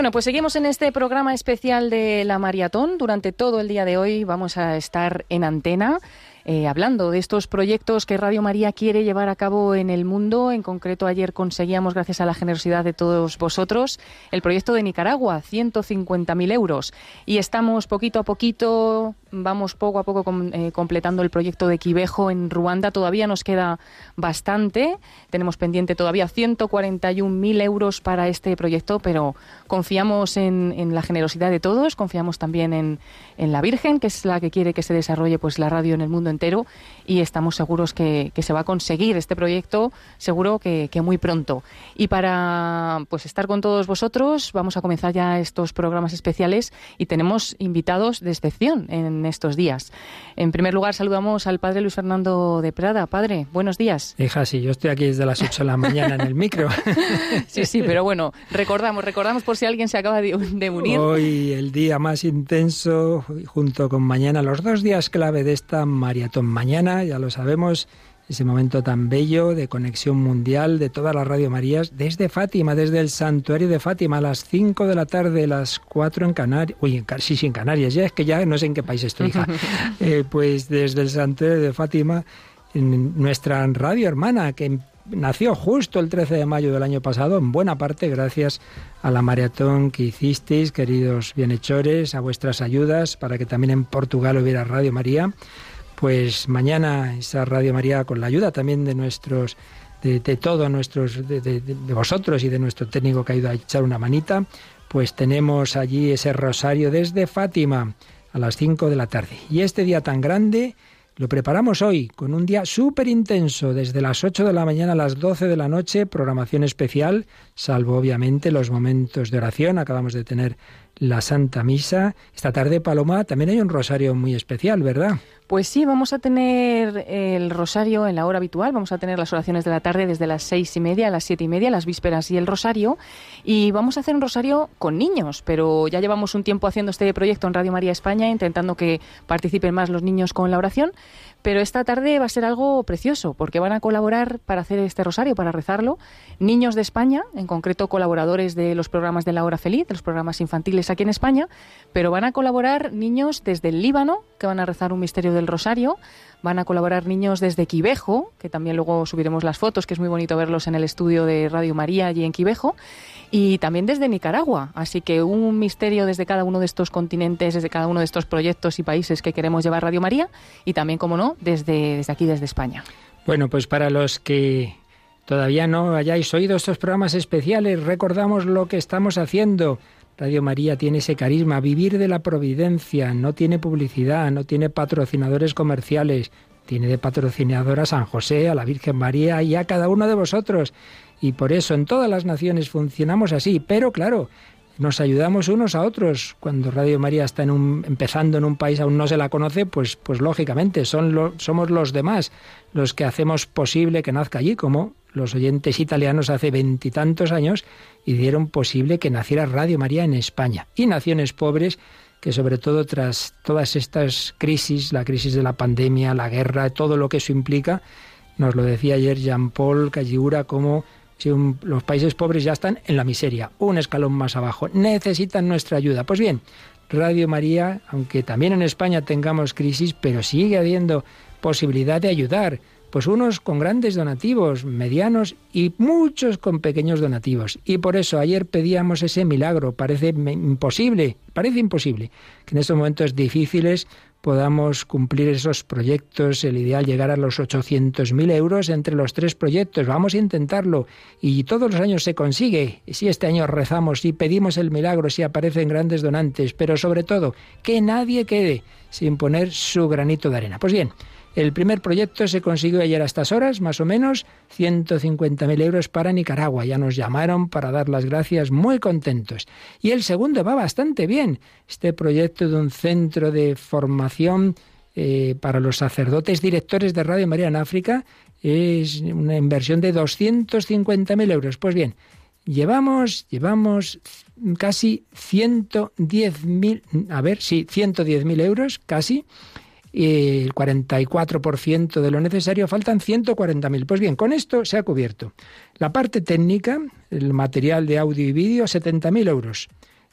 Bueno, 0.09 0.14
pues 0.14 0.25
seguimos 0.25 0.57
en 0.57 0.64
este 0.64 0.90
programa 0.90 1.35
especial 1.35 1.90
de 1.90 2.25
la 2.25 2.38
maratón. 2.38 2.97
Durante 2.97 3.31
todo 3.31 3.61
el 3.61 3.68
día 3.68 3.85
de 3.85 3.99
hoy 3.99 4.25
vamos 4.25 4.57
a 4.57 4.79
estar 4.79 5.27
en 5.29 5.44
antena. 5.44 5.99
eh, 6.47 6.66
hablando 6.66 7.11
de 7.11 7.18
estos 7.18 7.47
proyectos 7.47 8.07
que 8.07 8.16
Radio 8.16 8.40
María 8.40 8.73
quiere 8.73 9.05
llevar 9.05 9.29
a 9.29 9.37
cabo 9.37 9.75
en 9.75 9.90
el 9.90 10.07
mundo. 10.07 10.51
En 10.51 10.62
concreto, 10.62 11.07
ayer 11.07 11.35
conseguíamos, 11.35 11.92
gracias 11.92 12.23
a 12.23 12.25
la 12.25 12.33
generosidad 12.33 12.85
de 12.85 12.94
todos 12.94 13.37
vosotros, 13.37 14.01
el 14.31 14.40
proyecto 14.40 14.73
de 14.73 14.83
Nicaragua, 14.83 15.42
150.000 15.42 16.53
euros. 16.53 16.94
Y 17.27 17.37
estamos 17.37 17.87
poquito 17.87 18.18
a 18.18 18.23
poquito, 18.23 19.14
vamos 19.31 19.75
poco 19.75 19.99
a 19.99 20.03
poco 20.05 20.25
com- 20.25 20.51
eh, 20.53 20.73
completando 20.73 21.23
el 21.23 21.31
proyecto 21.31 21.67
de 21.69 21.79
Quivejo 21.79 22.31
en 22.31 22.51
Ruanda. 22.51 22.91
Todavía 22.91 23.27
nos 23.27 23.45
queda 23.45 23.79
bastante. 24.17 24.97
Tenemos 25.31 25.57
pendiente 25.57 25.95
todavía 25.95 26.27
141.000 26.29 27.61
euros 27.62 28.01
para 28.01 28.29
este 28.29 28.57
proyecto, 28.57 28.99
pero 28.99 29.35
confiamos 29.67 30.37
en, 30.37 30.75
en 30.77 30.95
la 30.95 31.03
generosidad 31.03 31.51
de 31.51 31.61
todos, 31.61 31.97
confiamos 31.97 32.38
también 32.38 32.73
en, 32.73 32.99
en 33.37 33.53
la 33.53 33.61
Virgen, 33.61 34.01
que 34.01 34.07
es 34.09 34.25
la 34.25 34.41
que 34.41 34.51
quiere 34.51 34.75
que 34.75 34.83
se 34.83 34.95
desarrolle 34.95 35.38
pues 35.38 35.59
la 35.59 35.69
radio 35.69 35.95
en 35.95 36.01
el 36.01 36.09
mundo 36.09 36.31
entero, 36.31 36.67
y 37.07 37.21
estamos 37.21 37.57
seguros 37.57 37.95
que, 37.95 38.33
que 38.35 38.43
se 38.43 38.53
va 38.53 38.61
a 38.61 38.64
conseguir 38.64 39.17
este 39.17 39.37
proyecto, 39.37 39.93
seguro 40.19 40.59
que, 40.59 40.88
que 40.91 41.03
muy 41.03 41.19
pronto. 41.19 41.62
Y 41.97 42.09
para 42.09 43.01
pues 43.09 43.27
estar 43.27 43.47
con 43.47 43.61
todos 43.61 43.87
vosotros, 43.87 44.53
vamos 44.53 44.77
a 44.77 44.81
comenzar 44.83 45.12
ya 45.12 45.38
estos 45.38 45.73
programas 45.73 46.12
especiales 46.12 46.73
y 46.99 47.07
tenemos 47.07 47.57
invitados 47.59 48.21
de 48.21 48.31
excepción 48.31 48.87
en 48.88 49.17
estos 49.26 49.57
días. 49.57 49.92
En 50.37 50.52
primer 50.52 50.74
lugar, 50.74 50.94
saludamos 50.94 51.46
al 51.46 51.59
padre 51.59 51.81
Luis 51.81 51.94
Fernando 51.94 52.61
de 52.62 52.72
Prada. 52.72 53.07
Padre, 53.07 53.46
buenos 53.52 53.78
días. 53.78 54.14
Hija, 54.18 54.44
sí, 54.46 54.61
yo 54.61 54.70
estoy 54.70 54.90
aquí 54.90 55.07
desde 55.07 55.26
las 55.26 55.42
8 55.42 55.59
de 55.59 55.64
la 55.64 55.76
mañana 55.76 56.14
en 56.14 56.20
el 56.22 56.35
micro. 56.35 56.68
Sí, 57.46 57.64
sí, 57.64 57.83
pero 57.83 58.04
bueno, 58.04 58.33
recordamos, 58.50 59.04
recordamos 59.04 59.42
por 59.42 59.57
si 59.57 59.66
alguien 59.66 59.88
se 59.88 59.98
acaba 59.98 60.20
de, 60.20 60.37
de 60.37 60.70
unir. 60.70 60.98
Hoy 60.98 61.52
el 61.52 61.72
día 61.72 61.98
más 61.98 62.24
intenso, 62.24 63.24
junto 63.46 63.88
con 63.88 64.02
mañana, 64.02 64.42
los 64.42 64.62
dos 64.62 64.83
días 64.83 65.11
clave 65.11 65.44
de 65.44 65.52
esta 65.52 65.87
maratón. 65.87 66.46
Mañana, 66.46 67.04
ya 67.04 67.18
lo 67.18 67.31
sabemos, 67.31 67.88
ese 68.29 68.45
momento 68.45 68.83
tan 68.83 69.09
bello 69.09 69.55
de 69.55 69.69
conexión 69.69 70.17
mundial 70.19 70.79
de 70.79 70.91
todas 70.91 71.14
las 71.14 71.27
Radio 71.27 71.49
Marías 71.49 71.97
desde 71.97 72.29
Fátima, 72.29 72.75
desde 72.75 73.01
el 73.01 73.09
santuario 73.09 73.69
de 73.69 73.81
Fátima, 73.81 74.19
a 74.19 74.21
las 74.21 74.45
5 74.45 74.87
de 74.87 74.95
la 74.95 75.07
tarde, 75.07 75.47
las 75.47 75.79
4 75.79 76.27
en 76.27 76.33
Canarias. 76.35 76.79
Uy, 76.83 76.97
en, 76.99 77.07
sí, 77.21 77.37
sí, 77.37 77.47
en 77.47 77.53
Canarias, 77.53 77.95
ya 77.95 78.05
es 78.05 78.12
que 78.12 78.27
ya 78.27 78.45
no 78.45 78.59
sé 78.59 78.67
en 78.67 78.75
qué 78.75 78.83
país 78.83 79.03
estoy, 79.05 79.29
hija. 79.29 79.47
Eh, 80.01 80.25
pues 80.29 80.69
desde 80.69 81.03
el 81.03 81.11
santuario 81.11 81.61
de 81.61 81.73
Fátima, 81.73 82.25
en 82.75 83.21
nuestra 83.21 83.67
radio 83.67 84.07
hermana, 84.07 84.53
que 84.53 84.79
nació 85.11 85.55
justo 85.55 86.01
el 86.01 86.09
13 86.09 86.37
de 86.37 86.47
mayo 86.47 86.73
del 86.73 86.83
año 86.83 87.01
pasado, 87.01 87.38
en 87.38 87.53
buena 87.53 87.77
parte 87.79 88.09
gracias 88.09 88.61
a 89.03 89.11
la 89.11 89.23
maratón 89.23 89.91
que 89.91 90.05
hicisteis, 90.05 90.73
queridos 90.73 91.33
bienhechores, 91.35 92.14
a 92.14 92.21
vuestras 92.21 92.61
ayudas, 92.61 93.17
para 93.17 93.38
que 93.38 93.47
también 93.47 93.71
en 93.71 93.85
Portugal 93.85 94.37
hubiera 94.37 94.64
Radio 94.64 94.93
María. 94.93 95.33
Pues 96.00 96.48
mañana 96.48 97.16
esa 97.18 97.44
Radio 97.44 97.74
María, 97.74 98.04
con 98.04 98.20
la 98.20 98.28
ayuda 98.28 98.52
también 98.52 98.84
de 98.84 98.94
nuestros, 98.94 99.56
de, 100.02 100.20
todos 100.37 100.70
nuestros, 100.70 101.26
de, 101.26 101.40
de- 101.40 101.61
de 101.61 101.94
vosotros 101.94 102.44
y 102.44 102.48
de 102.48 102.58
nuestro 102.61 102.87
técnico 102.87 103.24
que 103.24 103.32
ha 103.32 103.37
ido 103.37 103.48
a 103.50 103.54
echar 103.54 103.82
una 103.82 103.98
manita, 103.98 104.44
pues 104.87 105.14
tenemos 105.14 105.74
allí 105.76 106.12
ese 106.12 106.32
rosario 106.32 106.90
desde 106.92 107.26
Fátima 107.26 107.94
a 108.32 108.38
las 108.38 108.56
5 108.56 108.88
de 108.90 108.96
la 108.96 109.08
tarde. 109.08 109.37
Y 109.50 109.62
este 109.62 109.82
día 109.82 110.00
tan 110.00 110.20
grande 110.20 110.76
lo 111.16 111.28
preparamos 111.28 111.82
hoy 111.82 112.06
con 112.06 112.32
un 112.32 112.46
día 112.46 112.64
súper 112.64 113.08
intenso, 113.08 113.74
desde 113.74 114.00
las 114.00 114.22
8 114.22 114.44
de 114.44 114.52
la 114.52 114.64
mañana 114.64 114.92
a 114.92 114.94
las 114.94 115.18
12 115.18 115.48
de 115.48 115.56
la 115.56 115.68
noche, 115.68 116.06
programación 116.06 116.62
especial, 116.62 117.26
salvo 117.56 117.96
obviamente 117.98 118.52
los 118.52 118.70
momentos 118.70 119.32
de 119.32 119.38
oración. 119.38 119.78
Acabamos 119.78 120.12
de 120.12 120.22
tener 120.22 120.56
la 120.94 121.20
Santa 121.20 121.64
Misa. 121.64 122.14
Esta 122.37 122.52
tarde, 122.52 122.80
Paloma, 122.80 123.24
también 123.24 123.50
hay 123.50 123.61
un 123.61 123.68
rosario 123.68 124.14
muy 124.14 124.37
especial, 124.37 124.82
¿verdad? 124.84 125.16
Pues 125.48 125.66
sí, 125.66 125.87
vamos 125.87 126.12
a 126.12 126.18
tener 126.18 127.06
el 127.08 127.48
rosario 127.48 128.06
en 128.06 128.16
la 128.16 128.26
hora 128.26 128.37
habitual, 128.37 128.72
vamos 128.72 128.92
a 128.92 128.98
tener 128.98 129.18
las 129.18 129.32
oraciones 129.32 129.64
de 129.64 129.70
la 129.70 129.80
tarde 129.80 130.06
desde 130.06 130.26
las 130.26 130.42
seis 130.42 130.76
y 130.76 130.80
media 130.80 131.08
a 131.08 131.11
las 131.11 131.24
siete 131.24 131.44
y 131.44 131.48
media, 131.48 131.70
las 131.70 131.87
vísperas 131.87 132.30
y 132.30 132.37
el 132.37 132.46
rosario, 132.46 132.98
y 133.44 133.70
vamos 133.70 133.96
a 133.96 134.00
hacer 134.00 134.14
un 134.14 134.20
rosario 134.20 134.68
con 134.78 134.98
niños, 134.98 135.40
pero 135.46 135.88
ya 135.88 136.00
llevamos 136.00 136.34
un 136.34 136.44
tiempo 136.44 136.66
haciendo 136.66 136.90
este 136.90 137.14
proyecto 137.14 137.46
en 137.46 137.54
Radio 137.54 137.72
María 137.72 137.92
España, 137.92 138.28
intentando 138.28 138.74
que 138.74 139.00
participen 139.26 139.72
más 139.72 139.88
los 139.88 140.02
niños 140.02 140.34
con 140.34 140.50
la 140.50 140.58
oración, 140.58 140.92
pero 141.48 141.61
esta 141.61 141.82
tarde 141.82 142.18
va 142.18 142.26
a 142.26 142.28
ser 142.28 142.44
algo 142.44 142.82
precioso, 142.82 143.32
porque 143.32 143.58
van 143.58 143.72
a 143.72 143.80
colaborar 143.80 144.38
para 144.38 144.61
hacer 144.61 144.80
este 144.80 145.02
rosario, 145.02 145.34
para 145.34 145.50
rezarlo, 145.50 145.96
niños 146.38 146.74
de 146.74 146.82
España, 146.82 147.22
en 147.34 147.46
concreto 147.46 147.88
colaboradores 147.88 148.54
de 148.54 148.74
los 148.74 148.90
programas 148.90 149.24
de 149.24 149.32
la 149.32 149.44
hora 149.44 149.56
feliz, 149.56 149.87
de 149.88 149.94
los 149.94 150.02
programas 150.02 150.42
infantiles 150.42 150.90
aquí 150.90 151.04
en 151.04 151.08
España, 151.08 151.48
pero 151.94 152.11
van 152.11 152.24
a 152.24 152.32
colaborar 152.32 152.92
niños 152.92 153.44
desde 153.44 153.70
el 153.70 153.80
Líbano, 153.80 154.24
que 154.38 154.46
van 154.46 154.61
a 154.61 154.66
rezar 154.66 154.92
un 154.92 155.00
misterio 155.00 155.32
del 155.32 155.46
Rosario, 155.46 155.96
van 156.42 156.59
a 156.59 156.64
colaborar 156.64 157.07
niños 157.07 157.40
desde 157.40 157.66
Quivejo, 157.66 158.33
que 158.38 158.48
también 158.48 158.77
luego 158.77 159.07
subiremos 159.07 159.44
las 159.44 159.59
fotos, 159.59 159.87
que 159.87 159.94
es 159.94 160.01
muy 160.01 160.09
bonito 160.09 160.37
verlos 160.37 160.66
en 160.66 160.74
el 160.74 160.85
estudio 160.85 161.24
de 161.24 161.48
Radio 161.48 161.74
María 161.74 162.07
allí 162.07 162.24
en 162.24 162.33
Quivejo, 162.33 162.77
y 163.31 163.59
también 163.59 163.87
desde 163.87 164.09
Nicaragua. 164.09 164.70
Así 164.74 165.01
que 165.01 165.22
un 165.22 165.59
misterio 165.59 166.07
desde 166.07 166.27
cada 166.27 166.44
uno 166.44 166.61
de 166.61 166.66
estos 166.66 166.90
continentes, 166.90 167.55
desde 167.55 167.70
cada 167.70 167.87
uno 167.87 168.01
de 168.01 168.05
estos 168.05 168.27
proyectos 168.27 168.79
y 168.79 168.83
países 168.83 169.22
que 169.22 169.33
queremos 169.33 169.64
llevar 169.64 169.83
Radio 169.83 170.01
María, 170.01 170.29
y 170.64 170.74
también, 170.74 170.98
como 170.98 171.16
no, 171.16 171.37
desde, 171.40 171.96
desde 171.96 172.12
aquí, 172.12 172.27
desde 172.27 172.44
España. 172.44 172.85
Bueno, 173.27 173.48
pues 173.48 173.66
para 173.66 173.90
los 173.90 174.18
que 174.18 174.77
todavía 175.27 175.66
no 175.66 175.94
hayáis 175.94 176.33
oído 176.33 176.57
estos 176.57 176.79
programas 176.79 177.14
especiales, 177.14 177.83
recordamos 177.83 178.46
lo 178.46 178.66
que 178.66 178.79
estamos 178.79 179.18
haciendo. 179.18 179.79
Radio 180.18 180.42
María 180.42 180.76
tiene 180.76 180.98
ese 180.98 181.14
carisma, 181.14 181.61
vivir 181.61 181.96
de 181.96 182.09
la 182.09 182.18
providencia, 182.18 183.14
no 183.14 183.35
tiene 183.35 183.61
publicidad, 183.61 184.33
no 184.33 184.42
tiene 184.42 184.68
patrocinadores 184.68 185.54
comerciales, 185.54 186.33
tiene 186.66 186.88
de 186.88 186.98
patrocinador 186.98 187.78
a 187.78 187.87
San 187.87 188.04
José, 188.04 188.48
a 188.48 188.54
la 188.57 188.64
Virgen 188.64 188.96
María 188.96 189.40
y 189.44 189.54
a 189.54 189.64
cada 189.64 189.88
uno 189.88 190.09
de 190.09 190.14
vosotros. 190.14 190.74
Y 191.20 191.35
por 191.35 191.52
eso 191.52 191.74
en 191.74 191.87
todas 191.87 192.11
las 192.11 192.24
naciones 192.24 192.68
funcionamos 192.68 193.33
así, 193.33 193.61
pero 193.61 193.92
claro, 193.92 194.28
nos 194.76 195.00
ayudamos 195.00 195.46
unos 195.46 195.76
a 195.76 195.83
otros. 195.83 196.35
Cuando 196.40 196.72
Radio 196.72 196.98
María 196.98 197.24
está 197.24 197.44
en 197.44 197.52
un, 197.52 197.85
empezando 197.87 198.38
en 198.38 198.44
un 198.44 198.57
país 198.57 198.81
aún 198.81 198.98
no 198.98 199.07
se 199.07 199.16
la 199.16 199.28
conoce, 199.28 199.66
pues, 199.66 199.94
pues 199.94 200.20
lógicamente 200.20 200.85
son 200.85 201.35
somos 201.37 201.70
los 201.70 201.92
demás 201.92 202.33
los 202.72 202.92
que 202.92 203.04
hacemos 203.04 203.46
posible 203.46 204.02
que 204.02 204.11
nazca 204.11 204.40
allí, 204.40 204.57
como 204.57 204.94
los 205.12 205.35
oyentes 205.35 205.81
italianos 205.81 206.31
hace 206.31 206.51
veintitantos 206.51 207.33
años 207.33 207.64
hicieron 208.05 208.49
posible 208.49 208.99
que 208.99 209.11
naciera 209.11 209.47
Radio 209.47 209.79
María 209.79 210.05
en 210.05 210.14
España. 210.14 210.66
Y 210.75 210.87
naciones 210.87 211.33
pobres 211.33 211.79
que 212.21 212.33
sobre 212.33 212.59
todo 212.59 212.85
tras 212.85 213.35
todas 213.44 213.77
estas 213.77 214.35
crisis, 214.38 214.92
la 214.92 215.05
crisis 215.05 215.35
de 215.35 215.42
la 215.42 215.53
pandemia, 215.53 216.14
la 216.14 216.29
guerra, 216.29 216.71
todo 216.71 216.97
lo 216.97 217.09
que 217.09 217.18
eso 217.18 217.33
implica, 217.33 217.81
nos 218.38 218.55
lo 218.55 218.62
decía 218.62 218.97
ayer 218.97 219.18
Jean-Paul 219.18 219.90
Calliura, 219.90 220.44
como 220.44 220.85
si 221.16 221.31
un- 221.31 221.59
los 221.62 221.83
países 221.85 222.14
pobres 222.14 222.44
ya 222.44 222.53
están 222.53 222.81
en 222.87 222.97
la 222.97 223.05
miseria, 223.05 223.51
un 223.59 223.79
escalón 223.79 224.12
más 224.12 224.37
abajo, 224.37 224.68
necesitan 224.68 225.49
nuestra 225.49 225.77
ayuda. 225.79 226.05
Pues 226.05 226.18
bien, 226.21 226.40
Radio 226.90 227.29
María, 227.29 227.83
aunque 227.88 228.23
también 228.23 228.53
en 228.53 228.62
España 228.62 229.03
tengamos 229.03 229.55
crisis, 229.55 229.94
pero 229.94 230.23
sigue 230.23 230.59
habiendo 230.59 231.05
posibilidad 231.40 232.01
de 232.01 232.09
ayudar. 232.09 232.61
Pues 232.90 233.07
unos 233.07 233.40
con 233.40 233.59
grandes 233.59 233.94
donativos, 233.94 234.64
medianos 234.64 235.37
y 235.53 235.72
muchos 235.77 236.38
con 236.38 236.61
pequeños 236.61 237.01
donativos. 237.01 237.59
Y 237.64 237.79
por 237.79 237.96
eso 237.96 238.18
ayer 238.18 238.46
pedíamos 238.46 239.03
ese 239.03 239.24
milagro. 239.27 239.72
Parece 239.72 240.09
imposible, 240.09 241.16
parece 241.35 241.59
imposible 241.59 242.11
que 242.46 242.55
en 242.55 242.61
estos 242.61 242.77
momentos 242.77 243.14
difíciles 243.14 243.87
podamos 244.20 244.85
cumplir 244.85 245.29
esos 245.29 245.64
proyectos, 245.64 246.42
el 246.44 246.57
ideal 246.57 246.85
llegar 246.85 247.11
a 247.11 247.16
los 247.16 247.38
800.000 247.38 248.33
euros 248.33 248.68
entre 248.68 248.94
los 248.94 249.12
tres 249.12 249.35
proyectos. 249.35 249.87
Vamos 249.87 250.14
a 250.14 250.18
intentarlo 250.18 250.87
y 251.20 251.44
todos 251.44 251.70
los 251.70 251.81
años 251.81 252.05
se 252.05 252.14
consigue. 252.14 252.83
Si 252.88 253.09
este 253.09 253.27
año 253.27 253.46
rezamos, 253.46 254.01
si 254.01 254.12
pedimos 254.12 254.57
el 254.57 254.70
milagro, 254.70 255.11
si 255.11 255.22
aparecen 255.22 255.68
grandes 255.68 256.03
donantes, 256.03 256.53
pero 256.53 256.77
sobre 256.77 257.05
todo 257.05 257.35
que 257.62 257.81
nadie 257.81 258.24
quede 258.24 258.62
sin 258.90 259.16
poner 259.16 259.53
su 259.53 259.88
granito 259.88 260.31
de 260.31 260.37
arena. 260.38 260.59
Pues 260.59 260.72
bien, 260.72 260.90
El 261.38 261.53
primer 261.53 261.81
proyecto 261.81 262.27
se 262.27 262.40
consiguió 262.40 262.81
ayer 262.81 263.01
a 263.01 263.05
estas 263.05 263.31
horas, 263.31 263.61
más 263.61 263.81
o 263.81 263.85
menos, 263.85 264.27
150.000 264.57 265.62
euros 265.62 265.88
para 265.88 266.11
Nicaragua. 266.11 266.64
Ya 266.64 266.79
nos 266.79 266.96
llamaron 266.96 267.48
para 267.48 267.70
dar 267.70 267.88
las 267.88 268.05
gracias 268.07 268.51
muy 268.51 268.81
contentos. 268.81 269.46
Y 269.81 269.92
el 269.92 270.03
segundo 270.03 270.42
va 270.42 270.57
bastante 270.57 271.07
bien. 271.07 271.38
Este 271.68 271.92
proyecto 271.92 272.48
de 272.48 272.57
un 272.57 272.72
centro 272.72 273.31
de 273.31 273.55
formación 273.55 274.57
eh, 274.96 275.37
para 275.40 275.61
los 275.61 275.77
sacerdotes 275.77 276.40
directores 276.40 276.92
de 276.92 277.05
Radio 277.05 277.29
María 277.29 277.46
en 277.46 277.55
África 277.55 278.05
es 278.42 279.01
una 279.03 279.37
inversión 279.37 279.81
de 279.81 279.94
250.000 279.94 281.31
euros. 281.31 281.57
Pues 281.57 281.72
bien, 281.72 281.94
llevamos, 282.46 283.29
llevamos 283.29 284.01
casi 284.59 285.05
110.000, 285.14 287.11
a 287.11 287.20
ver, 287.20 287.40
sí, 287.40 287.64
110.000 287.64 288.40
euros, 288.40 288.81
casi, 288.85 289.24
y 289.92 290.42
el 290.42 290.55
44% 290.55 292.01
de 292.01 292.11
lo 292.11 292.20
necesario, 292.20 292.68
faltan 292.68 293.01
140.000. 293.01 293.87
Pues 293.87 294.01
bien, 294.01 294.16
con 294.16 294.33
esto 294.33 294.64
se 294.64 294.79
ha 294.79 294.83
cubierto. 294.83 295.33
La 295.77 295.92
parte 295.92 296.20
técnica, 296.20 296.81
el 297.11 297.33
material 297.33 297.87
de 297.87 297.98
audio 297.98 298.27
y 298.27 298.33
vídeo, 298.33 298.64
70.000 298.64 299.29
euros. 299.29 299.68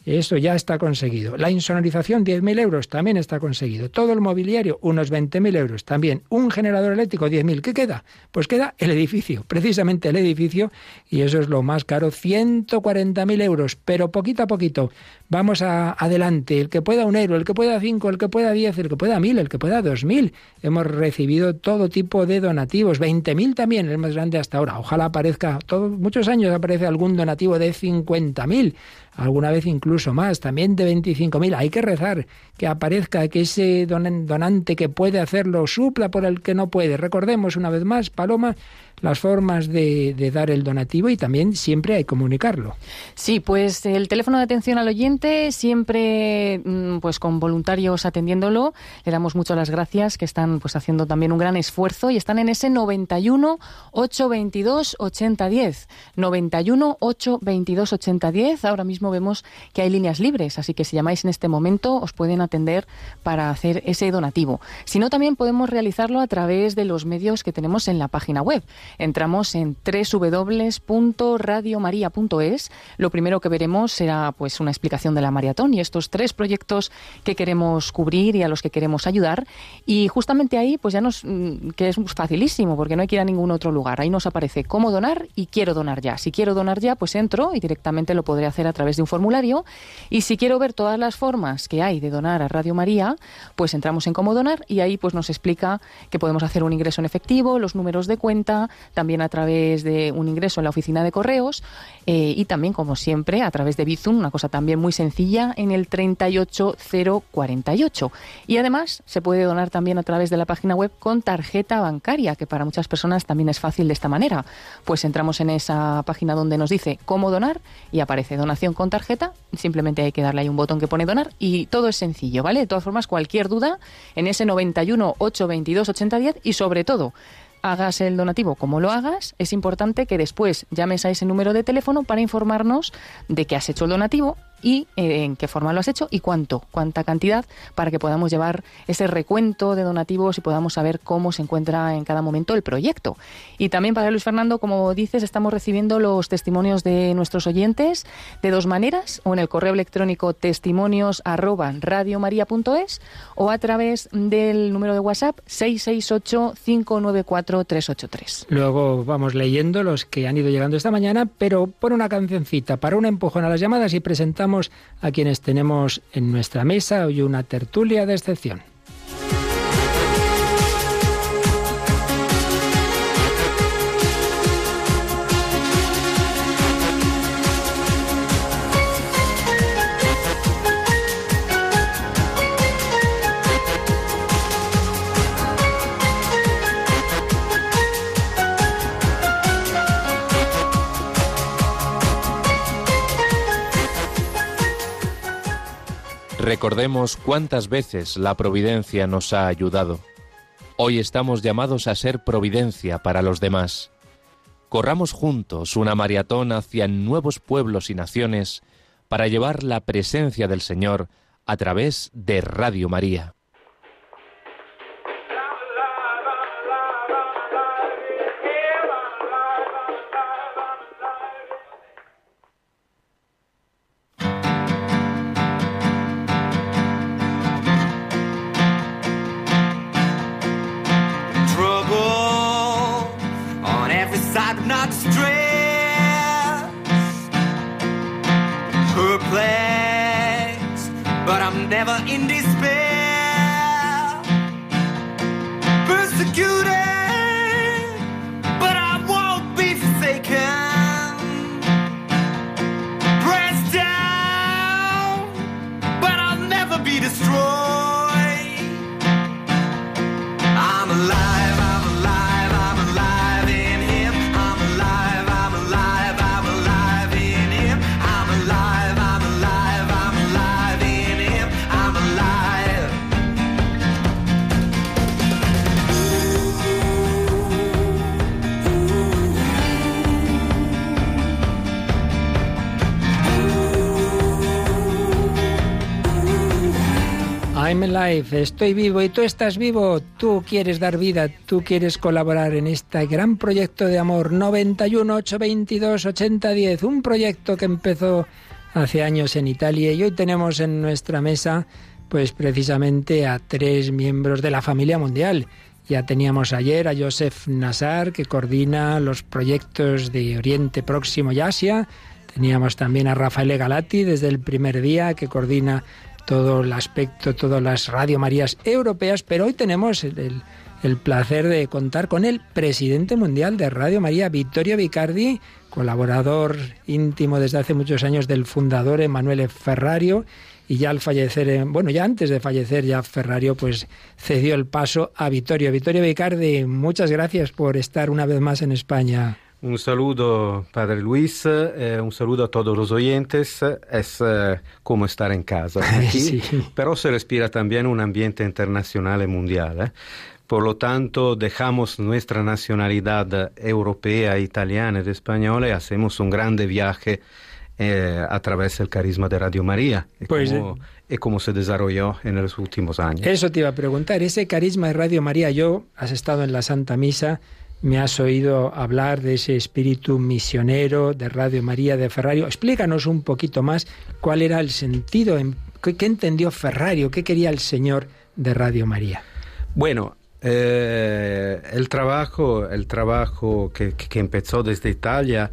Eso 0.06 0.38
ya 0.38 0.54
está 0.54 0.78
conseguido. 0.78 1.36
La 1.36 1.50
insonorización, 1.50 2.24
10.000 2.24 2.60
euros, 2.60 2.90
también 2.90 3.18
está 3.18 3.40
conseguido. 3.40 3.90
Todo 3.90 4.14
el 4.14 4.22
mobiliario, 4.22 4.78
unos 4.82 5.12
20.000 5.12 5.58
euros, 5.58 5.84
también. 5.84 6.22
Un 6.30 6.52
generador 6.52 6.94
eléctrico, 6.94 7.28
10.000. 7.28 7.62
¿Qué 7.62 7.74
queda? 7.74 8.04
Pues 8.32 8.48
queda 8.48 8.76
el 8.78 8.92
edificio, 8.92 9.44
precisamente 9.48 10.10
el 10.10 10.18
edificio, 10.18 10.72
y 11.10 11.22
eso 11.22 11.40
es 11.40 11.50
lo 11.50 11.64
más 11.64 11.86
caro, 11.86 12.12
140.000 12.12 13.42
euros, 13.42 13.78
pero 13.84 14.12
poquito 14.12 14.44
a 14.44 14.48
poquito. 14.48 14.92
Vamos 15.28 15.62
a, 15.64 15.92
adelante. 15.92 16.62
El 16.62 16.70
que 16.70 16.82
pueda 16.82 17.06
un 17.06 17.16
euro, 17.16 17.36
el 17.36 17.46
que 17.46 17.54
pueda 17.54 17.80
cinco, 17.80 18.10
el 18.10 18.18
que 18.18 18.30
pueda 18.30 18.52
diez, 18.52 18.78
el 18.78 18.90
que 18.90 18.96
pueda 18.96 19.20
mil, 19.20 19.40
el 19.40 19.50
que 19.50 19.58
pueda 19.58 19.82
dos 19.82 20.04
mil. 20.04 20.34
Hemos 20.62 20.86
recibido 20.86 21.56
todo 21.56 21.90
tipo 21.90 22.26
de 22.26 22.40
donativos. 22.40 23.02
20.000 23.02 23.56
también, 23.56 23.90
el 23.90 23.98
más 23.98 24.14
grande 24.14 24.38
hasta 24.38 24.60
ahora. 24.60 24.78
Ojalá 24.78 25.06
aparezca, 25.06 25.60
todos, 25.66 25.92
muchos 25.92 26.28
años 26.28 26.54
aparece 26.54 26.86
algún 26.86 27.16
donativo 27.16 27.58
de 27.58 27.72
50.000 27.72 28.76
alguna 29.18 29.52
vez 29.52 29.66
incluso 29.66 30.14
más, 30.14 30.40
también 30.40 30.76
de 30.76 30.94
25.000. 30.94 31.56
Hay 31.56 31.70
que 31.70 31.82
rezar 31.82 32.28
que 32.58 32.68
aparezca, 32.68 33.28
que 33.28 33.42
ese 33.42 33.86
donante 33.86 34.76
que 34.76 34.90
puede 34.90 35.20
hacerlo 35.20 35.68
supla 35.68 36.10
por 36.10 36.26
el 36.26 36.42
que 36.42 36.54
no 36.54 36.70
puede. 36.70 36.98
Recordemos 36.98 37.56
una 37.56 37.70
vez 37.70 37.86
más, 37.86 38.10
Paloma, 38.10 38.56
las 39.02 39.20
formas 39.20 39.68
de, 39.68 40.32
dar 40.34 40.50
el 40.50 40.64
donativo 40.64 41.10
y 41.10 41.18
también 41.18 41.56
siempre 41.56 41.96
hay 41.96 42.04
que 42.04 42.08
comunicarlo. 42.08 42.76
Sí, 43.14 43.40
pues 43.40 43.86
el 43.86 44.08
teléfono 44.08 44.38
de 44.38 44.44
atención 44.44 44.78
al 44.78 44.88
oyente 44.88 45.52
siempre 45.52 46.62
mm, 46.64 47.00
pues 47.00 47.20
con 47.20 47.40
voluntarios 47.40 48.06
atendiéndolo. 48.06 48.74
Le 49.04 49.12
damos 49.12 49.36
muchas 49.36 49.58
las 49.58 49.70
gracias 49.70 50.18
que 50.18 50.26
están 50.26 50.60
pues 50.60 50.76
haciendo 50.76 51.06
también 51.06 51.32
un 51.32 51.38
gran 51.38 51.58
esfuerzo 51.58 52.10
y 52.10 52.18
están 52.18 52.40
en 52.40 52.50
ese 52.50 52.70
91 52.70 53.60
822 53.92 54.96
8010. 55.00 55.88
91 56.16 56.98
822 57.00 57.94
8010. 57.94 58.66
Ahora 58.66 58.84
mismo 58.84 59.12
vemos 59.12 59.44
que 59.74 59.82
hay 59.82 59.90
líneas 59.90 60.20
libres, 60.20 60.58
así 60.58 60.74
que 60.74 60.84
si 60.84 60.96
llamáis 60.96 61.24
en 61.24 61.30
este 61.30 61.48
momento 61.48 61.96
os 61.96 62.14
pueden 62.14 62.42
atender 62.42 62.88
para 63.24 63.50
hacer 63.50 63.84
ese 63.86 64.10
donativo. 64.12 64.62
Si 64.86 65.00
no, 65.00 65.10
también 65.10 65.36
podemos 65.36 65.70
realizarlo 65.70 66.20
a 66.20 66.28
través 66.28 66.76
de 66.76 66.86
los 66.86 67.06
medios 67.06 67.44
que 67.44 67.52
tenemos 67.52 67.88
en 67.88 68.00
la 68.00 68.08
página 68.08 68.42
web 68.42 68.64
entramos 68.98 69.56
en 69.56 69.76
www.radiomaria.es. 69.86 72.72
Lo 72.98 73.10
primero 73.10 73.40
que 73.40 73.50
veremos 73.50 73.92
será 73.92 74.32
pues 74.32 74.60
una 74.60 74.72
explicación 74.72 75.16
de 75.16 75.22
la 75.22 75.32
maratón 75.32 75.74
y 75.74 75.80
estos 75.80 76.10
tres 76.10 76.34
proyectos 76.34 76.92
que 77.24 77.36
queremos 77.36 77.92
cubrir 77.92 78.36
y 78.36 78.44
a 78.44 78.48
los 78.48 78.62
que 78.62 78.70
queremos 78.70 79.08
ayudar. 79.08 79.46
Y 79.86 80.08
justamente 80.08 80.58
ahí, 80.58 80.78
pues 80.78 80.94
ya 80.94 81.02
nos 81.02 81.24
mm, 81.24 81.70
que 81.76 81.90
es 81.90 81.96
facilísimo 82.16 82.76
porque 82.76 82.96
no 82.96 83.02
hay 83.02 83.08
que 83.08 83.16
ir 83.16 83.22
a 83.22 83.26
ningún 83.26 83.52
otro 83.52 83.72
lugar. 83.72 84.02
Ahí 84.02 84.10
nos 84.10 84.26
aparece 84.26 84.64
cómo 84.64 84.92
donar 84.92 85.28
y 85.36 85.48
quiero 85.48 85.74
donar 85.74 86.02
ya. 86.02 86.18
Si 86.18 86.32
quiero 86.32 86.54
donar 86.54 86.80
ya, 86.80 86.96
pues 86.96 87.16
entro 87.16 87.52
y 87.54 87.60
directamente 87.60 88.14
lo 88.14 88.24
podré 88.24 88.46
hacer 88.46 88.68
a 88.68 88.74
través 88.74 88.96
de 88.96 89.04
un 89.04 89.08
formulario. 89.08 89.66
Y 90.10 90.22
si 90.22 90.38
quiero 90.38 90.60
ver 90.60 90.74
todas 90.74 91.00
las 91.00 91.16
formas 91.16 91.68
que 91.68 91.82
hay 91.82 92.00
de 92.00 92.10
donar 92.10 92.42
a 92.42 92.48
Radio 92.48 92.74
María, 92.74 93.16
pues 93.56 93.74
entramos 93.74 94.08
en 94.08 94.14
cómo 94.14 94.34
donar 94.34 94.66
y 94.68 94.80
ahí 94.80 94.98
pues 94.98 95.14
nos 95.14 95.30
explica 95.30 95.82
que 96.10 96.20
podemos 96.20 96.44
hacer 96.44 96.64
un 96.64 96.74
ingreso 96.74 97.02
en 97.02 97.06
efectivo, 97.06 97.60
los 97.60 97.76
números 97.76 98.08
de 98.08 98.18
cuenta, 98.18 98.70
también 98.94 99.22
a 99.22 99.30
través 99.30 99.84
de 99.84 100.12
un 100.12 100.28
ingreso 100.28 100.60
en 100.60 100.66
la 100.66 100.70
oficina 100.70 101.04
de 101.04 101.12
correos 101.12 101.64
eh, 102.06 102.34
y 102.36 102.46
también, 102.46 102.74
como 102.74 102.96
siempre, 102.96 103.42
a 103.42 103.50
través 103.52 103.78
de 103.78 103.86
Bizum, 103.86 104.18
una 104.18 104.32
cosa 104.32 104.50
también 104.50 104.80
muy 104.80 104.92
sencilla, 104.92 105.54
en 105.58 105.72
el 105.72 105.88
38048. 105.88 108.12
Y 108.48 108.58
además 108.58 109.04
se 109.06 109.22
puede 109.22 109.44
donar 109.44 109.70
también 109.70 109.98
a 109.98 110.04
través 110.04 110.30
de 110.30 110.38
la 110.38 110.46
página 110.46 110.76
web 110.76 110.92
con 111.00 111.22
tarjeta 111.22 111.82
bancaria, 111.82 112.36
que 112.36 112.48
para 112.48 112.66
muchas 112.66 112.88
personas 112.88 113.26
también 113.26 113.50
es 113.50 113.60
fácil 113.60 113.88
de 113.88 113.94
esta 113.94 114.10
manera. 114.10 114.46
Pues 114.84 115.06
entramos 115.06 115.40
en 115.42 115.50
esa 115.50 116.04
página 116.06 116.36
donde 116.36 116.58
nos 116.58 116.70
dice 116.70 117.00
cómo 117.06 117.32
donar 117.32 117.62
y 117.92 118.00
aparece 118.00 118.38
donación 118.38 118.74
con 118.74 118.90
tarjeta, 118.90 119.34
simplemente 119.54 120.04
hay 120.04 120.12
que 120.12 120.22
darle 120.22 120.42
ahí 120.42 120.50
un 120.50 120.56
botón 120.56 120.80
que 120.80 120.88
pone 120.88 121.06
donar 121.06 121.32
y 121.40 121.66
todo 121.68 121.88
es 121.88 121.96
sencillo, 121.96 122.44
¿vale? 122.44 122.60
De 122.60 122.68
todas 122.68 122.84
formas, 122.84 123.08
cualquier 123.08 123.50
duda 123.50 123.80
en 124.16 124.28
ese 124.28 124.46
91 124.46 125.16
822 125.18 125.90
8010 125.90 126.36
y 126.44 126.54
sobre 126.54 126.84
todo 126.84 127.14
hagas 127.72 128.00
el 128.02 128.16
donativo 128.16 128.56
como 128.56 128.80
lo 128.80 128.92
hagas, 128.92 129.36
es 129.40 129.52
importante 129.52 130.06
que 130.06 130.18
después 130.18 130.68
llames 130.70 131.06
a 131.06 131.10
ese 131.10 131.26
número 131.26 131.54
de 131.54 131.64
teléfono 131.64 132.04
para 132.04 132.22
informarnos 132.22 132.94
de 133.28 133.46
que 133.46 133.56
has 133.56 133.70
hecho 133.70 133.86
el 133.86 133.92
donativo 133.92 134.38
y 134.66 134.88
eh, 134.96 135.24
en 135.24 135.36
qué 135.36 135.48
forma 135.48 135.74
lo 135.74 135.80
has 135.80 135.88
hecho 135.88 136.08
y 136.10 136.22
cuánto, 136.22 136.64
cuánta 136.72 137.04
cantidad, 137.04 137.46
para 137.76 137.92
que 137.92 138.00
podamos 138.00 138.32
llevar 138.32 138.64
ese 138.88 139.06
recuento 139.06 139.76
de 139.76 139.84
donativos 139.84 140.40
y 140.40 140.42
podamos 140.42 140.74
saber 140.74 141.00
cómo 141.00 141.32
se 141.32 141.44
encuentra 141.44 141.96
en 141.96 142.04
cada 142.04 142.24
momento 142.24 142.56
el 142.56 142.64
proyecto. 142.64 143.16
Y 143.60 143.70
también 143.70 143.94
para 143.94 144.10
Luis 144.10 144.24
Fernando, 144.24 144.58
como 144.58 144.96
dices, 144.96 145.22
estamos 145.22 145.54
recibiendo 145.54 146.00
los 146.00 146.30
testimonios 146.30 146.84
de 146.84 147.14
nuestros 147.14 147.46
oyentes 147.46 148.08
de 148.42 148.50
dos 148.50 148.66
maneras, 148.66 149.22
o 149.24 149.34
en 149.34 149.40
el 149.40 149.50
correo 149.50 149.76
electrónico 149.76 150.34
testimonios 150.34 151.22
arroba 151.26 151.72
o 153.36 153.52
a 153.52 153.58
través 153.60 154.10
del 154.12 154.74
número 154.74 154.94
de 154.94 155.00
WhatsApp 155.00 155.38
668-594-383. 155.48 158.48
Luego 158.50 159.06
vamos 159.06 159.36
leyendo 159.36 159.84
los 159.84 160.06
que 160.06 160.28
han 160.28 160.38
ido 160.38 160.50
llegando 160.50 160.76
esta 160.76 160.90
mañana, 160.90 161.30
pero 161.38 161.68
pon 161.68 161.94
una 161.94 162.10
cancioncita 162.10 162.78
para 162.78 162.98
un 162.98 163.06
empujón 163.06 163.46
a 163.46 163.50
las 163.50 163.60
llamadas 163.60 163.94
y 163.94 164.00
presentamos 164.00 164.55
a 165.02 165.12
quienes 165.12 165.42
tenemos 165.42 166.02
en 166.14 166.32
nuestra 166.32 166.64
mesa 166.64 167.06
hoy 167.06 167.22
una 167.22 167.44
tertulia 167.44 168.06
de 168.06 168.14
excepción. 168.14 168.75
Recordemos 196.46 197.18
cuántas 197.18 197.70
veces 197.70 198.18
la 198.18 198.38
providencia 198.38 199.08
nos 199.08 199.34
ha 199.34 199.48
ayudado. 199.48 200.00
Hoy 200.78 201.00
estamos 201.00 201.42
llamados 201.42 201.88
a 201.88 201.96
ser 201.96 202.24
providencia 202.24 203.00
para 203.00 203.24
los 203.24 203.40
demás. 203.40 203.90
Corramos 204.70 205.12
juntos 205.12 205.76
una 205.76 205.96
maratón 205.96 206.52
hacia 206.52 206.88
nuevos 206.88 207.40
pueblos 207.40 207.90
y 207.90 207.96
naciones 207.96 208.62
para 209.08 209.28
llevar 209.28 209.64
la 209.64 209.80
presencia 209.80 210.48
del 210.48 210.62
Señor 210.62 211.10
a 211.48 211.58
través 211.58 212.12
de 212.14 212.42
Radio 212.42 212.90
María. 212.90 213.35
Never 241.86 242.10
in 242.10 242.35
I'm 287.76 287.84
alive, 287.84 288.42
estoy 288.42 288.74
vivo 288.74 289.02
y 289.02 289.10
tú 289.10 289.22
estás 289.22 289.58
vivo. 289.58 290.00
Tú 290.00 290.46
quieres 290.48 290.80
dar 290.80 290.98
vida, 290.98 291.28
tú 291.46 291.62
quieres 291.62 291.98
colaborar 291.98 292.54
en 292.54 292.68
este 292.68 293.06
gran 293.06 293.36
proyecto 293.36 293.86
de 293.86 294.00
amor 294.00 294.32
91 294.32 295.14
822 295.14 296.06
8010, 296.06 296.84
un 296.84 297.02
proyecto 297.02 297.58
que 297.58 297.66
empezó 297.66 298.28
hace 298.74 299.04
años 299.04 299.36
en 299.36 299.50
Italia 299.50 299.92
y 299.92 300.04
hoy 300.04 300.12
tenemos 300.12 300.62
en 300.62 300.82
nuestra 300.82 301.20
mesa 301.20 301.68
pues 302.08 302.32
precisamente 302.32 303.28
a 303.28 303.40
tres 303.40 303.92
miembros 303.92 304.42
de 304.42 304.52
la 304.52 304.62
familia 304.62 304.98
mundial. 304.98 305.46
Ya 305.90 306.06
teníamos 306.06 306.54
ayer 306.54 306.88
a 306.88 306.96
Joseph 306.96 307.46
Nassar, 307.48 308.14
que 308.14 308.24
coordina 308.24 309.02
los 309.02 309.22
proyectos 309.22 310.14
de 310.14 310.38
Oriente 310.38 310.82
Próximo 310.82 311.34
y 311.34 311.42
Asia. 311.42 311.90
Teníamos 312.34 312.78
también 312.78 313.10
a 313.10 313.16
Rafael 313.16 313.58
Galati 313.58 314.06
desde 314.06 314.30
el 314.30 314.40
primer 314.40 314.82
día, 314.82 315.14
que 315.14 315.28
coordina 315.28 315.84
todo 316.26 316.62
el 316.62 316.74
aspecto, 316.74 317.36
todas 317.36 317.62
las 317.62 317.88
Radio 317.88 318.20
Marías 318.20 318.58
europeas, 318.64 319.24
pero 319.24 319.46
hoy 319.46 319.54
tenemos 319.54 320.04
el, 320.04 320.20
el- 320.84 320.98
placer 320.98 321.48
de 321.48 321.68
contar 321.68 322.08
con 322.08 322.26
el 322.26 322.42
presidente 322.54 323.16
mundial 323.16 323.58
de 323.58 323.70
Radio 323.72 324.02
María, 324.02 324.30
Vittorio 324.30 324.78
Vicardi, 324.78 325.42
colaborador 325.72 326.58
íntimo 326.86 327.40
desde 327.40 327.58
hace 327.58 327.74
muchos 327.74 328.04
años 328.04 328.28
del 328.28 328.46
fundador 328.46 329.02
Emanuele 329.02 329.48
Ferrario, 329.48 330.26
y 330.68 330.78
ya 330.78 330.90
al 330.92 331.00
fallecer, 331.00 331.48
eh, 331.50 331.64
bueno, 331.64 331.90
ya 331.92 332.04
antes 332.04 332.30
de 332.30 332.40
fallecer, 332.40 332.86
ya 332.86 333.02
Ferrario 333.04 333.56
pues 333.56 333.88
cedió 334.18 334.56
el 334.56 334.66
paso 334.66 335.12
a 335.16 335.30
Vittorio. 335.30 335.72
Vittorio 335.72 336.02
Vicardi, 336.02 336.66
muchas 336.66 337.12
gracias 337.12 337.52
por 337.52 337.78
estar 337.78 338.10
una 338.10 338.26
vez 338.26 338.40
más 338.42 338.62
en 338.64 338.72
España. 338.72 339.38
Un 339.66 339.80
saludo, 339.80 340.64
Padre 340.72 341.02
Luis, 341.02 341.42
eh, 341.48 342.00
un 342.00 342.12
saludo 342.12 342.44
a 342.44 342.48
todos 342.50 342.78
los 342.78 342.92
oyentes. 342.92 343.62
Es 343.92 344.22
eh, 344.24 344.60
como 344.84 345.06
estar 345.08 345.32
en 345.32 345.42
casa 345.42 345.80
aquí, 345.98 346.20
Sí. 346.20 346.42
pero 346.76 346.96
se 346.96 347.10
respira 347.10 347.50
también 347.50 347.88
un 347.88 348.00
ambiente 348.00 348.44
internacional 348.44 349.24
y 349.24 349.28
mundial. 349.28 349.82
eh. 349.82 349.92
Por 350.46 350.62
lo 350.62 350.76
tanto, 350.76 351.36
dejamos 351.36 351.98
nuestra 352.00 352.44
nacionalidad 352.44 353.52
europea, 353.58 354.38
italiana 354.38 355.02
y 355.04 355.10
española 355.10 355.68
y 355.68 355.72
hacemos 355.72 356.20
un 356.20 356.30
grande 356.30 356.68
viaje 356.68 357.22
eh, 357.80 358.24
a 358.30 358.40
través 358.42 358.78
del 358.78 358.88
carisma 358.90 359.28
de 359.30 359.40
Radio 359.40 359.64
María 359.64 360.06
y, 360.22 360.26
Pues, 360.26 360.52
cómo, 360.52 360.78
y 361.10 361.18
cómo 361.18 361.40
se 361.40 361.54
desarrolló 361.54 362.18
en 362.24 362.36
los 362.36 362.60
últimos 362.60 363.00
años. 363.00 363.26
Eso 363.26 363.52
te 363.52 363.62
iba 363.62 363.70
a 363.70 363.76
preguntar, 363.76 364.22
ese 364.22 364.46
carisma 364.46 364.88
de 364.88 364.94
Radio 364.94 365.24
María, 365.24 365.50
yo, 365.50 365.86
has 365.96 366.12
estado 366.12 366.44
en 366.44 366.52
la 366.54 366.62
Santa 366.62 366.96
Misa, 366.96 367.42
me 367.82 368.00
has 368.00 368.20
oído 368.20 368.74
hablar 368.74 369.22
de 369.22 369.36
ese 369.36 369.56
espíritu 369.56 370.18
misionero 370.20 371.14
de 371.14 371.30
Radio 371.30 371.62
María 371.62 371.98
de 371.98 372.10
Ferrario. 372.10 372.46
Explícanos 372.46 373.06
un 373.06 373.22
poquito 373.22 373.62
más 373.64 373.86
cuál 374.22 374.42
era 374.42 374.60
el 374.60 374.70
sentido, 374.72 375.38
en- 375.38 375.56
qué, 375.84 375.96
qué 375.96 376.06
entendió 376.08 376.50
Ferrario, 376.52 377.12
qué 377.12 377.24
quería 377.24 377.50
el 377.50 377.60
Señor 377.60 378.08
de 378.36 378.54
Radio 378.54 378.86
María. 378.88 379.22
Bueno, 379.76 380.16
eh, 380.42 381.62
el 381.74 381.90
trabajo, 381.90 382.68
el 382.70 382.88
trabajo 382.88 383.72
que 383.74 383.94
empezó 384.20 384.64
desde 384.64 384.90
Italia 384.90 385.52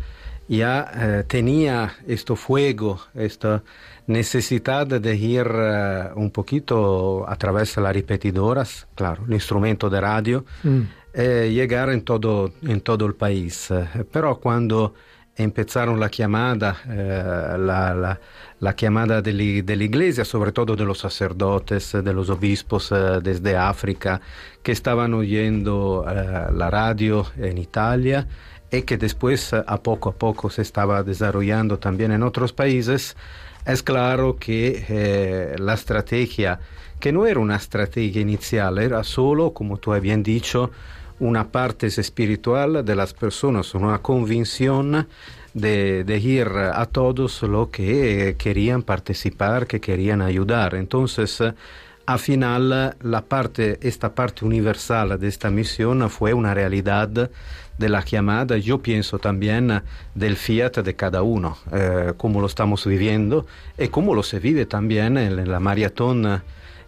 ya 0.49 0.91
eh, 0.95 1.25
tenía 1.27 1.95
este 2.07 2.35
fuego, 2.37 3.01
esta 3.15 3.63
necesidad 4.07 4.87
de 4.87 5.17
ir 5.17 5.47
eh, 5.51 6.09
un 6.17 6.31
poquito 6.31 7.25
a 7.29 7.37
través 7.37 7.75
de 7.75 7.83
las 7.83 7.95
repetidoras, 7.95 8.87
claro, 8.95 9.25
el 9.27 9.35
instrumento 9.35 9.89
de 9.91 10.01
radio, 10.01 10.45
Mm. 10.63 10.81
Eh, 11.15 11.51
llegar 11.53 11.91
en 11.91 12.03
todo, 12.03 12.53
en 12.63 12.81
todo 12.81 13.07
el 13.07 13.15
país. 13.15 13.71
Eh, 13.71 14.05
Pero 14.11 14.31
la 16.01 16.11
llamada, 16.11 16.77
eh, 16.89 17.57
la, 17.59 17.95
la- 17.95 18.21
la 18.61 18.77
llamada 18.77 19.21
de 19.23 19.33
de 19.63 19.75
la 19.77 19.85
los 20.85 20.99
sacerdotes, 20.99 21.93
de 21.93 22.13
los 22.13 22.31
obispos 22.31 22.93
eh, 22.93 23.19
desde 23.23 23.57
África, 23.57 24.21
que 24.63 24.73
estaban 24.73 25.15
oyendo 25.15 26.05
eh, 26.09 26.47
la 26.53 26.71
radio 26.71 27.27
en 27.37 27.59
Italia 27.59 28.29
y 28.71 28.83
que 28.83 28.97
después 28.99 29.53
eh, 29.53 29.63
a 29.67 29.83
poco 29.83 30.11
a 30.11 30.13
poco 30.15 30.49
se 30.51 30.63
estaba 30.63 31.03
desarrollando 31.03 31.79
también 31.79 32.13
en 32.13 32.23
otros 32.23 32.53
países, 32.53 33.17
es 33.67 33.83
claro 33.83 34.37
que 34.39 34.85
eh, 34.89 35.57
la 35.59 35.75
estrategia, 35.75 36.61
que 37.01 37.13
no 37.13 37.27
era 37.27 37.41
una 37.41 37.57
estrategia 37.57 38.21
inicial, 38.21 38.79
era 38.79 39.03
solo, 39.05 39.53
como 39.53 39.77
tú 39.79 39.93
habías 39.93 40.03
bien 40.03 40.23
dicho, 40.23 40.71
una 41.23 41.53
parte 41.53 41.87
espiritual 41.87 42.85
de 42.85 42.97
las 42.97 43.15
personas, 43.15 43.75
una 43.75 43.99
convicción 43.99 45.07
de, 45.55 46.03
de 46.03 46.19
ir 46.19 46.49
a 46.49 46.85
todos 46.87 47.43
los 47.43 47.69
que 47.69 48.35
querían 48.37 48.83
participar, 48.83 49.69
que 49.69 49.81
querían 49.81 50.21
ayudar. 50.21 50.75
Entonces, 50.75 51.41
al 52.07 52.19
final, 52.19 52.97
la 53.01 53.21
parte, 53.23 53.79
esta 53.83 54.13
parte 54.17 54.45
universal 54.45 55.21
de 55.21 55.29
esta 55.29 55.49
misión 55.51 56.11
fue 56.11 56.35
una 56.35 56.55
realidad 56.55 57.09
de 57.09 57.89
la 57.89 58.05
llamada, 58.05 58.57
yo 58.59 58.83
pienso 58.83 59.21
también 59.21 59.81
del 60.17 60.37
fiat 60.37 60.79
de 60.79 60.95
cada 60.97 61.23
uno, 61.23 61.57
eh, 61.73 62.15
cómo 62.17 62.41
lo 62.41 62.49
estamos 62.49 62.85
viviendo 62.85 63.47
y 63.79 63.89
cómo 63.89 64.15
lo 64.15 64.25
se 64.25 64.41
vive 64.41 64.67
también 64.67 65.17
en 65.17 65.49
la 65.49 65.61
maratón 65.61 66.43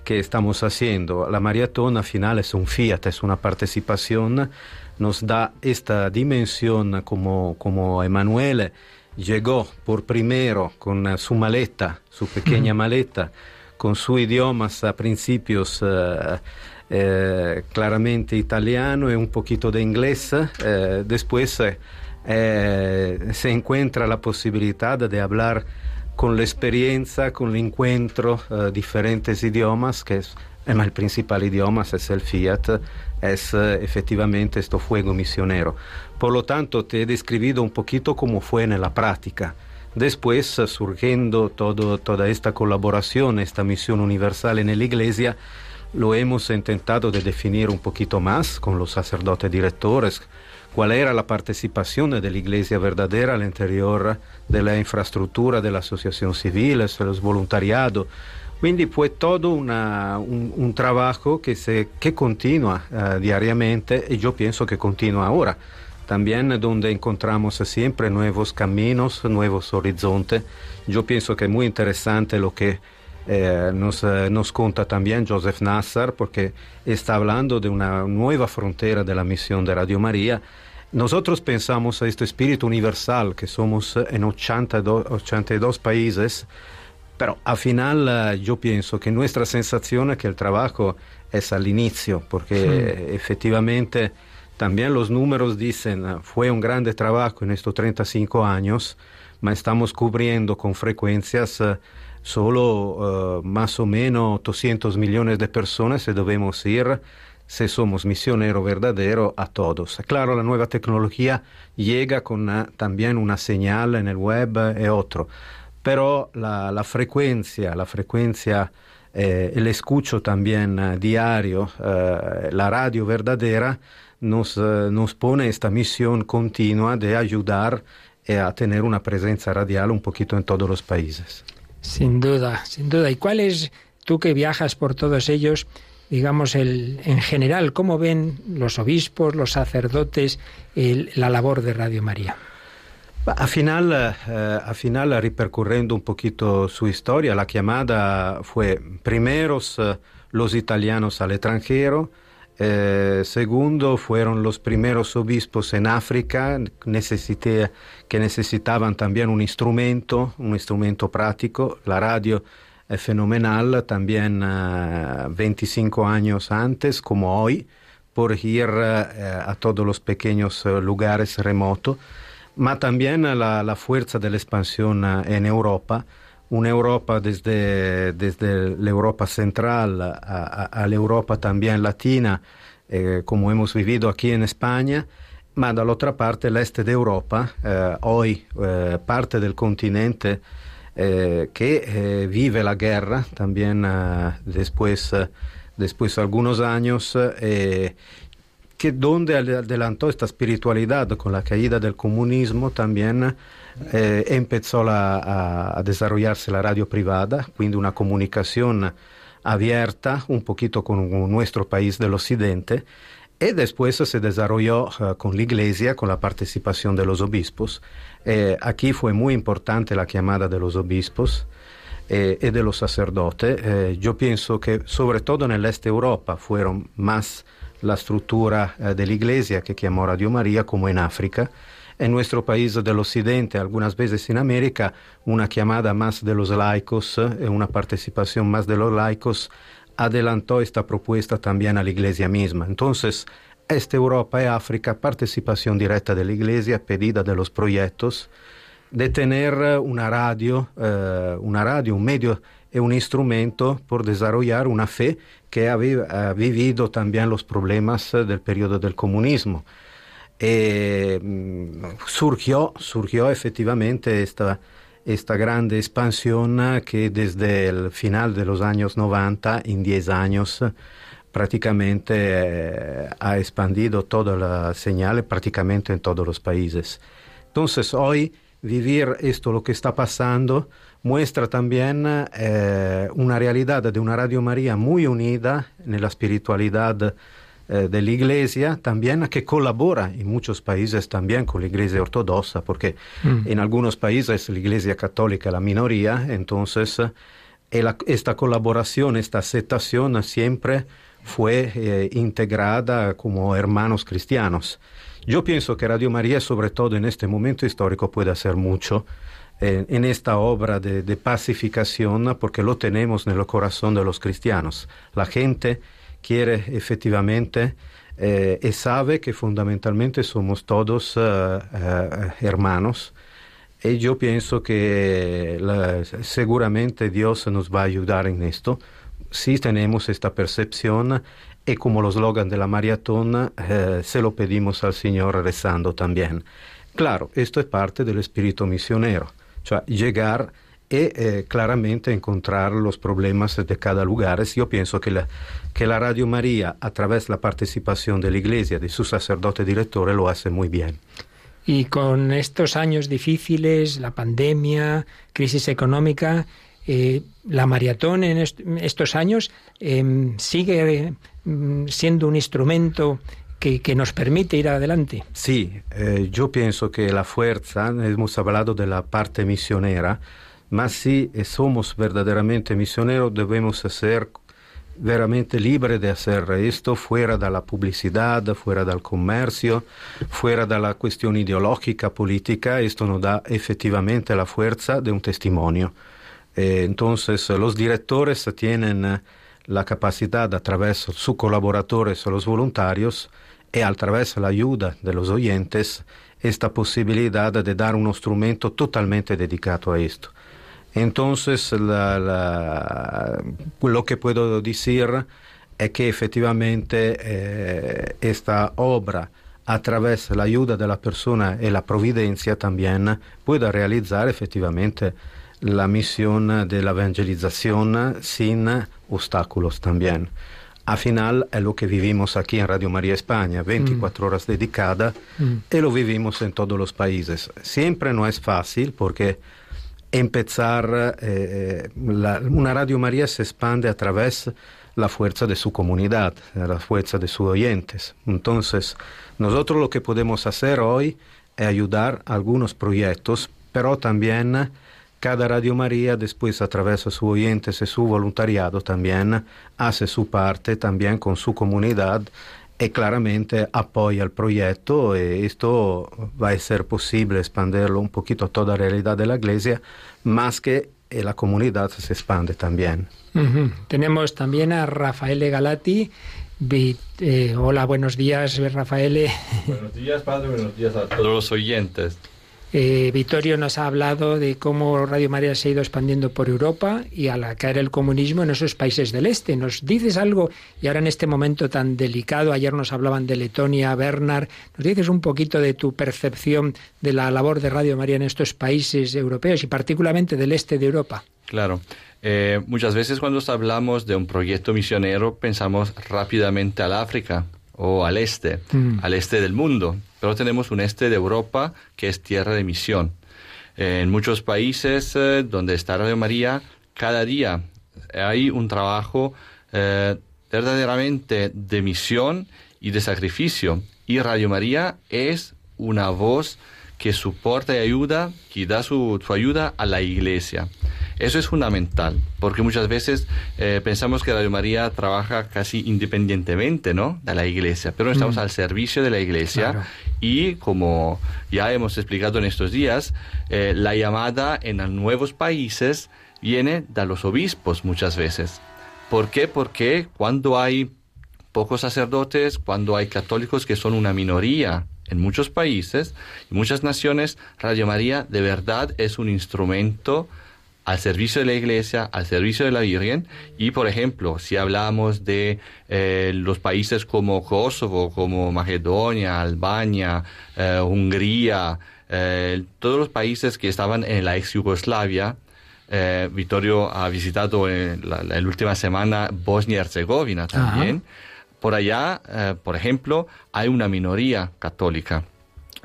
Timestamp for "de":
19.71-19.83, 24.99-25.21, 47.13-47.21, 52.11-52.31, 54.49-54.63, 55.61-55.71, 77.59-77.69, 79.03-79.15, 79.65-79.75, 105.39-105.47, 126.97-127.17, 141.63-141.75, 174.19-174.31, 196.15-196.23, 216.97-217.05, 220.49-220.59, 222.51-222.63, 225.89-225.95, 228.79-229.07, 236.25-236.35, 238.67-238.77, 246.15-246.25, 247.23-247.37, 248.91-249.09, 268.35-268.45, 283.83-284.01, 287.91-288.03, 310.81-311.03, 311.03-311.17, 313.95-314.05, 332.49-332.57, 343.57-343.77, 347.27-347.35, 348.21-348.31, 348.79-348.89, 368.75-368.87, 376.01-376.11, 377.37-377.51, 380.67-380.79, 385.01-385.11, 391.07-391.13, 394.37-394.41, 395.03-395.13, 397.53-397.75, 410.29-410.37, 410.77-410.87, 416.69-416.83, 435.47-435.57, 437.19-437.27, 447.05-447.11, 459.17-459.27, 474.41-474.57, 483.29-483.37, 485.61-485.75, 487.01-487.13, 487.61-487.71, 490.77-490.87, 494.05-494.17, 501.11-501.17, 502.55-502.65, 511.53-511.83, 512.93-513.03, 527.23-527.35, 529.03-529.11, 536.89-537.05, 548.27-548.41, 551.41-551.47, 552.65-552.71, 555.25-555.59